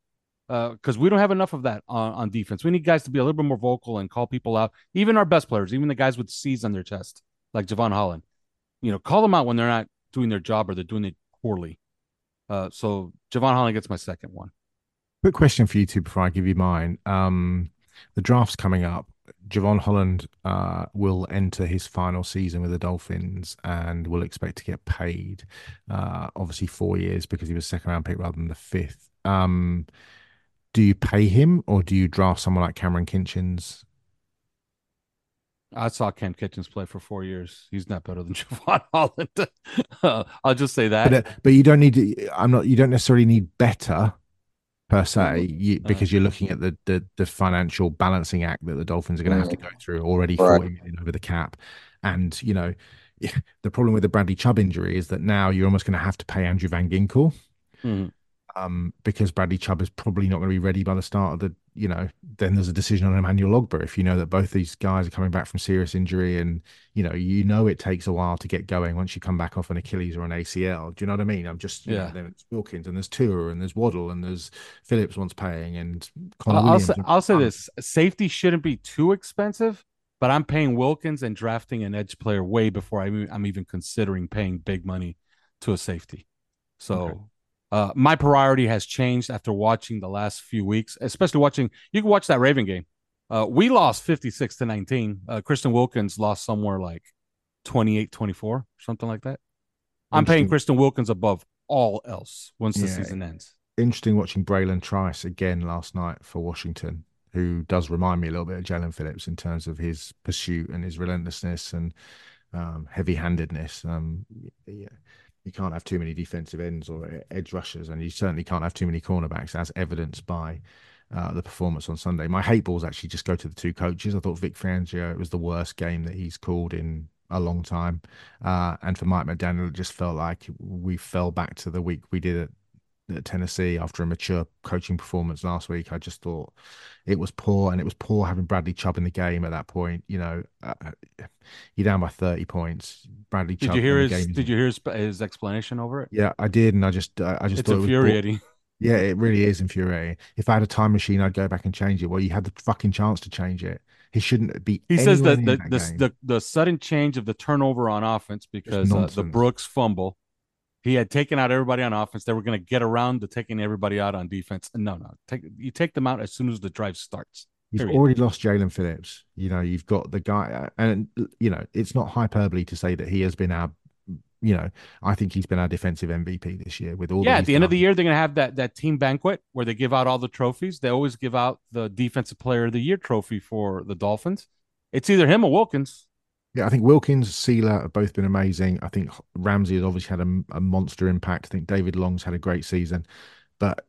Because 0.47 0.97
uh, 0.97 0.99
we 0.99 1.09
don't 1.09 1.19
have 1.19 1.31
enough 1.31 1.53
of 1.53 1.63
that 1.63 1.83
on, 1.87 2.13
on 2.13 2.29
defense. 2.29 2.63
We 2.63 2.69
need 2.69 2.83
guys 2.83 3.03
to 3.03 3.09
be 3.09 3.17
a 3.17 3.23
little 3.23 3.33
bit 3.33 3.45
more 3.45 3.57
vocal 3.57 3.97
and 3.97 4.09
call 4.09 4.27
people 4.27 4.55
out. 4.55 4.71
Even 4.93 5.17
our 5.17 5.25
best 5.25 5.47
players, 5.47 5.73
even 5.73 5.87
the 5.87 5.95
guys 5.95 6.19
with 6.19 6.29
C's 6.29 6.63
on 6.63 6.71
their 6.71 6.83
chest, 6.83 7.23
like 7.53 7.65
Jevon 7.65 7.91
Holland. 7.91 8.21
You 8.81 8.91
know, 8.91 8.99
call 8.99 9.23
them 9.23 9.33
out 9.33 9.47
when 9.47 9.57
they're 9.57 9.67
not 9.67 9.87
doing 10.13 10.29
their 10.29 10.39
job 10.39 10.69
or 10.69 10.75
they're 10.75 10.83
doing 10.83 11.03
it 11.03 11.15
poorly. 11.41 11.79
Uh, 12.47 12.69
so 12.71 13.11
Jevon 13.33 13.53
Holland 13.53 13.73
gets 13.73 13.89
my 13.89 13.95
second 13.95 14.33
one. 14.33 14.51
Quick 15.23 15.33
question 15.33 15.65
for 15.65 15.79
you 15.79 15.87
two 15.87 16.01
before 16.01 16.21
I 16.21 16.29
give 16.29 16.45
you 16.45 16.53
mine. 16.53 16.99
Um, 17.07 17.71
the 18.13 18.21
draft's 18.21 18.55
coming 18.55 18.83
up. 18.83 19.07
Jevon 19.47 19.79
Holland 19.79 20.27
uh, 20.43 20.85
will 20.93 21.27
enter 21.29 21.65
his 21.65 21.87
final 21.87 22.23
season 22.23 22.61
with 22.61 22.71
the 22.71 22.79
Dolphins 22.79 23.55
and 23.63 24.07
will 24.07 24.23
expect 24.23 24.57
to 24.57 24.63
get 24.63 24.85
paid, 24.85 25.43
uh, 25.89 26.29
obviously 26.35 26.67
four 26.67 26.97
years 26.97 27.25
because 27.25 27.47
he 27.47 27.53
was 27.53 27.67
second 27.67 27.91
round 27.91 28.05
pick 28.05 28.17
rather 28.17 28.35
than 28.35 28.47
the 28.47 28.55
fifth. 28.55 29.09
Um, 29.23 29.85
do 30.73 30.81
you 30.81 30.95
pay 30.95 31.27
him 31.27 31.63
or 31.67 31.83
do 31.83 31.95
you 31.95 32.07
draft 32.07 32.39
someone 32.39 32.63
like 32.63 32.75
Kamren 32.75 33.05
Kinchens? 33.05 33.83
I 35.75 35.89
saw 35.89 36.11
Kam 36.11 36.33
Kinchens 36.33 36.69
play 36.69 36.85
for 36.85 36.99
four 36.99 37.23
years. 37.23 37.67
He's 37.69 37.89
not 37.89 38.03
better 38.03 38.23
than 38.23 38.33
Jevon 38.35 38.81
Holland. 38.93 40.25
I'll 40.43 40.55
just 40.55 40.73
say 40.73 40.87
that. 40.87 41.11
But, 41.11 41.27
uh, 41.27 41.31
but 41.43 41.53
you 41.53 41.63
don't 41.63 41.79
need 41.79 41.93
to. 41.95 42.29
I'm 42.37 42.51
not. 42.51 42.67
You 42.67 42.75
don't 42.75 42.89
necessarily 42.89 43.25
need 43.25 43.49
better 43.57 44.13
per 44.87 45.03
se 45.03 45.47
you, 45.49 45.79
because 45.79 46.11
you're 46.11 46.21
looking 46.21 46.49
at 46.49 46.59
the, 46.59 46.77
the, 46.85 47.03
the 47.17 47.25
financial 47.25 47.89
balancing 47.89 48.43
act 48.43 48.65
that 48.65 48.75
the 48.75 48.85
Dolphins 48.85 49.19
are 49.19 49.23
going 49.23 49.35
to 49.35 49.41
have 49.41 49.49
to 49.49 49.57
go 49.57 49.67
through 49.81 50.01
already 50.01 50.35
right. 50.35 50.57
40 50.57 50.69
million 50.75 50.97
over 51.01 51.11
the 51.11 51.19
cap. 51.19 51.57
And 52.03 52.41
you 52.43 52.53
know 52.53 52.73
the 53.63 53.71
problem 53.71 53.93
with 53.93 54.03
the 54.03 54.09
Bradley 54.09 54.35
Chubb 54.35 54.59
injury 54.59 54.97
is 54.97 55.07
that 55.07 55.21
now 55.21 55.49
you're 55.49 55.65
almost 55.65 55.85
going 55.85 55.97
to 55.97 56.05
have 56.05 56.17
to 56.17 56.25
pay 56.25 56.45
Andrew 56.45 56.69
Van 56.69 56.89
Ginkel. 56.89 57.33
Mm 57.83 58.11
um, 58.55 58.93
because 59.03 59.31
Bradley 59.31 59.57
Chubb 59.57 59.81
is 59.81 59.89
probably 59.89 60.27
not 60.27 60.37
going 60.37 60.49
to 60.49 60.53
be 60.53 60.59
ready 60.59 60.83
by 60.83 60.93
the 60.93 61.01
start 61.01 61.33
of 61.33 61.39
the, 61.39 61.53
you 61.73 61.89
know, 61.89 62.07
then 62.37 62.55
there's 62.55 62.69
a 62.69 62.73
decision 62.73 63.05
on 63.05 63.17
Emmanuel 63.17 63.61
Ogbah. 63.61 63.83
If 63.83 63.97
you 63.97 64.03
know 64.03 64.17
that 64.17 64.27
both 64.27 64.51
these 64.51 64.75
guys 64.75 65.07
are 65.07 65.11
coming 65.11 65.31
back 65.31 65.45
from 65.45 65.59
serious 65.59 65.93
injury 65.93 66.39
and, 66.39 66.61
you 66.93 67.03
know, 67.03 67.13
you 67.13 67.43
know 67.43 67.67
it 67.67 67.79
takes 67.79 68.07
a 68.07 68.13
while 68.13 68.37
to 68.37 68.47
get 68.47 68.65
going 68.65 68.95
once 68.95 69.13
you 69.13 69.19
come 69.19 69.37
back 69.37 69.57
off 69.57 69.69
an 69.69 69.77
Achilles 69.77 70.15
or 70.15 70.23
an 70.23 70.31
ACL. 70.31 70.95
Do 70.95 71.03
you 71.03 71.07
know 71.07 71.13
what 71.13 71.21
I 71.21 71.25
mean? 71.25 71.45
I'm 71.45 71.57
just, 71.57 71.85
yeah. 71.85 72.07
Know, 72.07 72.11
there's 72.13 72.45
Wilkins 72.49 72.87
and 72.87 72.95
there's 72.95 73.09
Tua 73.09 73.49
and 73.49 73.59
there's 73.59 73.75
Waddle 73.75 74.09
and 74.09 74.23
there's 74.23 74.51
Phillips 74.83 75.17
wants 75.17 75.33
paying 75.33 75.75
and 75.75 76.09
I'll, 76.47 76.69
I'll, 76.69 76.79
say, 76.79 76.93
I'll 77.05 77.21
say 77.21 77.37
this 77.37 77.69
safety 77.79 78.29
shouldn't 78.29 78.63
be 78.63 78.77
too 78.77 79.11
expensive, 79.11 79.83
but 80.21 80.31
I'm 80.31 80.45
paying 80.45 80.77
Wilkins 80.77 81.23
and 81.23 81.35
drafting 81.35 81.83
an 81.83 81.93
edge 81.93 82.17
player 82.19 82.43
way 82.43 82.69
before 82.69 83.01
I'm, 83.01 83.27
I'm 83.29 83.45
even 83.45 83.65
considering 83.65 84.29
paying 84.29 84.59
big 84.59 84.85
money 84.85 85.17
to 85.61 85.73
a 85.73 85.77
safety. 85.77 86.25
So, 86.79 86.95
okay. 86.95 87.19
Uh, 87.75 87.91
my 87.93 88.15
priority 88.15 88.67
has 88.67 88.85
changed 88.85 89.29
after 89.29 89.51
watching 89.51 89.99
the 89.99 90.07
last 90.07 90.43
few 90.43 90.63
weeks, 90.63 90.97
especially 91.01 91.41
watching. 91.41 91.69
You 91.91 92.01
can 92.01 92.09
watch 92.09 92.27
that 92.27 92.39
Raven 92.39 92.63
game. 92.63 92.85
Uh, 93.29 93.45
we 93.49 93.67
lost 93.67 94.03
56 94.03 94.55
to 94.55 94.65
19. 94.65 95.19
Uh, 95.27 95.41
Christian 95.41 95.73
Wilkins 95.73 96.17
lost 96.17 96.45
somewhere 96.45 96.79
like 96.79 97.03
28 97.65 98.13
24, 98.13 98.65
something 98.79 99.09
like 99.09 99.23
that. 99.23 99.41
I'm 100.09 100.23
paying 100.23 100.47
Christian 100.47 100.77
Wilkins 100.77 101.09
above 101.09 101.45
all 101.67 102.01
else 102.05 102.53
once 102.59 102.77
the 102.77 102.87
yeah. 102.87 102.95
season 102.95 103.21
ends. 103.21 103.55
Interesting 103.77 104.15
watching 104.15 104.45
Bralen 104.45 104.81
Trice 104.81 105.25
again 105.25 105.59
last 105.59 105.95
night 105.95 106.19
for 106.21 106.41
Washington, 106.41 107.03
who 107.33 107.63
does 107.63 107.89
remind 107.89 108.21
me 108.21 108.29
a 108.29 108.31
little 108.31 108.45
bit 108.45 108.57
of 108.59 108.63
Jaelan 108.63 108.93
Phillips 108.93 109.27
in 109.27 109.35
terms 109.35 109.67
of 109.67 109.77
his 109.77 110.13
pursuit 110.23 110.69
and 110.69 110.81
his 110.81 110.97
relentlessness 110.97 111.73
and 111.73 111.93
um, 112.53 112.87
heavy 112.89 113.15
handedness. 113.15 113.83
Um, 113.83 114.25
yeah 114.65 114.87
you 115.45 115.51
can't 115.51 115.73
have 115.73 115.83
too 115.83 115.99
many 115.99 116.13
defensive 116.13 116.59
ends 116.59 116.89
or 116.89 117.23
edge 117.31 117.53
rushers, 117.53 117.89
and 117.89 118.01
you 118.01 118.09
certainly 118.09 118.43
can't 118.43 118.63
have 118.63 118.73
too 118.73 118.85
many 118.85 118.99
cornerbacks, 118.99 119.55
as 119.55 119.71
evidenced 119.75 120.25
by 120.25 120.59
uh, 121.15 121.31
the 121.31 121.43
performance 121.43 121.87
on 121.87 121.97
Sunday. 121.97 122.27
My 122.27 122.41
hate 122.41 122.63
balls 122.63 122.83
actually 122.83 123.09
just 123.09 123.25
go 123.25 123.35
to 123.35 123.47
the 123.47 123.55
two 123.55 123.73
coaches. 123.73 124.15
I 124.15 124.19
thought 124.19 124.39
Vic 124.39 124.55
Fangio 124.55 125.11
it 125.11 125.17
was 125.17 125.29
the 125.29 125.37
worst 125.37 125.75
game 125.75 126.03
that 126.03 126.15
he's 126.15 126.35
called 126.35 126.73
in 126.73 127.07
a 127.29 127.39
long 127.39 127.63
time, 127.63 128.01
uh, 128.43 128.77
and 128.81 128.97
for 128.97 129.05
Mike 129.05 129.27
McDaniel, 129.27 129.67
it 129.67 129.73
just 129.73 129.93
felt 129.93 130.15
like 130.15 130.47
we 130.59 130.97
fell 130.97 131.31
back 131.31 131.55
to 131.55 131.69
the 131.69 131.81
week 131.81 132.01
we 132.11 132.19
did 132.19 132.37
at 132.37 132.49
at 133.13 133.25
Tennessee 133.25 133.77
after 133.77 134.03
a 134.03 134.05
mature 134.05 134.47
coaching 134.63 134.97
performance 134.97 135.43
last 135.43 135.69
week. 135.69 135.91
I 135.91 135.97
just 135.97 136.21
thought 136.21 136.51
it 137.05 137.19
was 137.19 137.31
poor, 137.31 137.71
and 137.71 137.79
it 137.79 137.83
was 137.83 137.93
poor 137.93 138.25
having 138.25 138.45
Bradley 138.45 138.73
Chubb 138.73 138.97
in 138.97 139.03
the 139.03 139.11
game 139.11 139.45
at 139.45 139.51
that 139.51 139.67
point. 139.67 140.03
You 140.07 140.19
know, 140.19 140.43
uh, 140.63 140.73
you're 141.75 141.85
down 141.85 141.99
by 141.99 142.07
30 142.09 142.45
points. 142.45 143.07
Bradley 143.29 143.55
Did 143.55 143.67
Chubb. 143.67 143.75
you 143.75 143.81
hear 143.81 143.99
his? 143.99 144.09
game- 144.11 144.33
Did 144.33 144.49
you 144.49 144.55
hear 144.55 144.65
his, 144.65 144.79
his 144.93 145.21
explanation 145.21 145.79
over 145.79 146.01
it? 146.01 146.09
Yeah, 146.11 146.33
I 146.39 146.47
did, 146.47 146.73
and 146.73 146.85
I 146.85 146.91
just, 146.91 147.19
uh, 147.21 147.37
I 147.41 147.47
just 147.47 147.61
It's 147.61 147.69
thought 147.69 147.75
it 147.79 147.81
infuriating. 147.81 148.41
Yeah, 148.77 148.97
it 148.97 149.15
really 149.15 149.45
is 149.45 149.61
infuriating. 149.61 150.17
If 150.35 150.49
I 150.49 150.55
had 150.55 150.61
a 150.63 150.67
time 150.67 150.91
machine, 150.91 151.21
I'd 151.21 151.33
go 151.33 151.47
back 151.47 151.63
and 151.63 151.73
change 151.73 152.03
it. 152.03 152.07
Well, 152.07 152.19
you 152.19 152.31
had 152.31 152.43
the 152.43 152.51
fucking 152.61 152.91
chance 152.91 153.21
to 153.21 153.29
change 153.29 153.63
it. 153.63 153.81
He 154.11 154.19
shouldn't 154.19 154.65
be. 154.65 154.81
He 154.89 154.97
says 154.97 155.21
that 155.21 155.37
the 155.45 155.55
that 155.55 155.69
the, 155.69 155.95
the 155.97 156.13
the 156.23 156.41
sudden 156.41 156.77
change 156.79 157.15
of 157.15 157.25
the 157.25 157.33
turnover 157.33 157.89
on 157.89 158.03
offense 158.03 158.49
because 158.51 158.91
uh, 158.91 159.07
the. 159.07 159.23
Brooks 159.23 159.65
fumble, 159.65 160.17
he 160.85 160.93
had 160.93 161.09
taken 161.09 161.39
out 161.39 161.51
everybody 161.51 161.81
on 161.81 161.93
offense. 161.93 162.25
They 162.25 162.33
were 162.33 162.43
going 162.43 162.59
to 162.59 162.63
get 162.63 162.83
around 162.83 163.21
to 163.21 163.27
taking 163.27 163.59
everybody 163.59 163.99
out 163.99 164.13
on 164.13 164.27
defense. 164.27 164.69
No, 164.75 164.97
no, 164.97 165.15
take 165.27 165.41
you 165.57 165.71
take 165.71 165.95
them 165.95 166.05
out 166.05 166.21
as 166.21 166.31
soon 166.31 166.47
as 166.47 166.59
the 166.59 166.69
drive 166.69 166.95
starts. 166.95 167.47
You've 167.71 167.87
period. 167.87 167.97
already 167.97 168.21
lost 168.21 168.41
Jaelan 168.41 168.71
Phillips. 168.71 169.23
You 169.35 169.49
know, 169.49 169.61
you've 169.61 169.87
got 169.87 170.11
the 170.11 170.19
guy, 170.19 170.69
and 170.77 171.07
you 171.39 171.49
know, 171.49 171.65
it's 171.73 171.95
not 171.95 172.09
hyperbole 172.09 172.65
to 172.65 172.75
say 172.75 172.93
that 172.93 173.09
he 173.09 173.21
has 173.21 173.35
been 173.35 173.51
our. 173.51 173.71
You 174.41 174.55
know, 174.55 174.69
I 175.01 175.15
think 175.15 175.33
he's 175.33 175.47
been 175.47 175.57
our 175.57 175.67
defensive 175.67 176.11
MVP 176.11 176.63
this 176.63 176.79
year 176.79 176.95
with 176.95 177.11
all. 177.11 177.25
Yeah, 177.25 177.37
at 177.37 177.47
the 177.47 177.55
end 177.55 177.63
of 177.63 177.71
the 177.71 177.79
year, 177.79 177.95
they're 177.95 178.03
going 178.03 178.13
to 178.13 178.17
have 178.17 178.35
that 178.35 178.55
that 178.57 178.75
team 178.75 178.99
banquet 178.99 179.41
where 179.53 179.65
they 179.65 179.73
give 179.73 179.91
out 179.91 180.05
all 180.05 180.19
the 180.19 180.27
trophies. 180.27 180.79
They 180.79 180.89
always 180.89 181.15
give 181.15 181.33
out 181.33 181.61
the 181.71 181.89
defensive 181.89 182.37
player 182.37 182.65
of 182.65 182.73
the 182.73 182.79
year 182.79 182.97
trophy 182.97 183.39
for 183.39 183.83
the 183.83 183.95
Dolphins. 183.95 184.47
It's 184.93 185.09
either 185.09 185.25
him 185.25 185.43
or 185.43 185.51
Wilkins. 185.51 186.05
Yeah, 186.55 186.65
I 186.65 186.69
think 186.69 186.83
Wilkins, 186.83 187.31
Sieler 187.33 187.81
have 187.81 187.91
both 187.93 188.13
been 188.13 188.23
amazing. 188.23 188.79
I 188.81 188.87
think 188.87 189.11
Ramsey 189.35 189.75
has 189.75 189.83
obviously 189.83 190.09
had 190.09 190.21
a, 190.25 190.57
a 190.57 190.61
monster 190.61 191.09
impact. 191.09 191.47
I 191.47 191.49
think 191.49 191.67
David 191.67 191.97
Long's 191.97 192.23
had 192.23 192.33
a 192.33 192.39
great 192.39 192.63
season, 192.63 193.05
but 193.59 193.85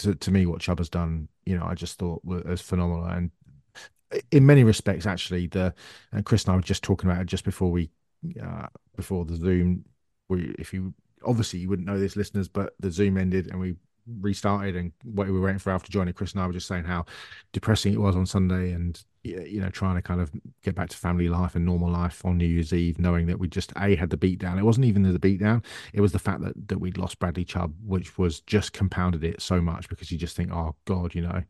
to, 0.00 0.16
to 0.16 0.30
me, 0.32 0.44
what 0.44 0.60
Chubb 0.60 0.78
has 0.78 0.88
done, 0.88 1.28
you 1.46 1.56
know, 1.56 1.64
I 1.64 1.74
just 1.74 1.96
thought 1.96 2.24
was, 2.24 2.60
phenomenal. 2.60 3.04
And 3.04 3.30
in 4.32 4.44
many 4.46 4.64
respects, 4.64 5.06
actually, 5.06 5.46
the 5.46 5.72
and 6.12 6.24
Chris 6.24 6.44
and 6.44 6.52
I 6.54 6.56
were 6.56 6.62
just 6.62 6.82
talking 6.82 7.08
about 7.08 7.22
it 7.22 7.26
just 7.26 7.44
before 7.44 7.70
we, 7.70 7.88
uh, 8.42 8.66
before 8.96 9.24
the 9.24 9.36
Zoom. 9.36 9.84
We, 10.28 10.54
if 10.58 10.74
you 10.74 10.94
obviously 11.24 11.60
you 11.60 11.68
wouldn't 11.68 11.86
know 11.86 12.00
this, 12.00 12.16
listeners, 12.16 12.48
but 12.48 12.74
the 12.80 12.90
Zoom 12.90 13.16
ended 13.16 13.46
and 13.46 13.60
we 13.60 13.76
restarted 14.20 14.74
and 14.74 14.92
what 15.04 15.26
we 15.26 15.32
were 15.32 15.40
waiting 15.40 15.58
for 15.58 15.70
Alf 15.70 15.84
to 15.84 15.90
join. 15.90 16.08
And 16.08 16.16
Chris 16.16 16.32
and 16.32 16.42
I 16.42 16.46
were 16.46 16.52
just 16.52 16.66
saying 16.66 16.84
how 16.84 17.06
depressing 17.52 17.92
it 17.92 18.00
was 18.00 18.16
on 18.16 18.26
Sunday 18.26 18.72
and 18.72 19.00
you 19.22 19.60
know 19.60 19.70
trying 19.70 19.96
to 19.96 20.02
kind 20.02 20.20
of 20.20 20.30
get 20.62 20.74
back 20.74 20.88
to 20.90 20.96
family 20.96 21.28
life 21.28 21.54
and 21.54 21.64
normal 21.64 21.90
life 21.90 22.24
on 22.24 22.38
New 22.38 22.46
Year's 22.46 22.72
Eve, 22.72 22.98
knowing 22.98 23.26
that 23.26 23.38
we 23.38 23.48
just 23.48 23.72
a 23.76 23.94
had 23.96 24.10
the 24.10 24.16
beat 24.16 24.38
down. 24.38 24.58
It 24.58 24.64
wasn't 24.64 24.86
even 24.86 25.02
the 25.02 25.18
beat 25.18 25.40
down; 25.40 25.62
it 25.92 26.00
was 26.00 26.12
the 26.12 26.18
fact 26.18 26.42
that 26.42 26.68
that 26.68 26.78
we'd 26.78 26.98
lost 26.98 27.18
Bradley 27.18 27.44
Chubb, 27.44 27.74
which 27.84 28.18
was 28.18 28.40
just 28.40 28.72
compounded 28.72 29.24
it 29.24 29.40
so 29.42 29.60
much 29.60 29.88
because 29.88 30.10
you 30.10 30.18
just 30.18 30.36
think, 30.36 30.52
oh 30.52 30.74
God, 30.84 31.14
you 31.14 31.22
know, 31.22 31.42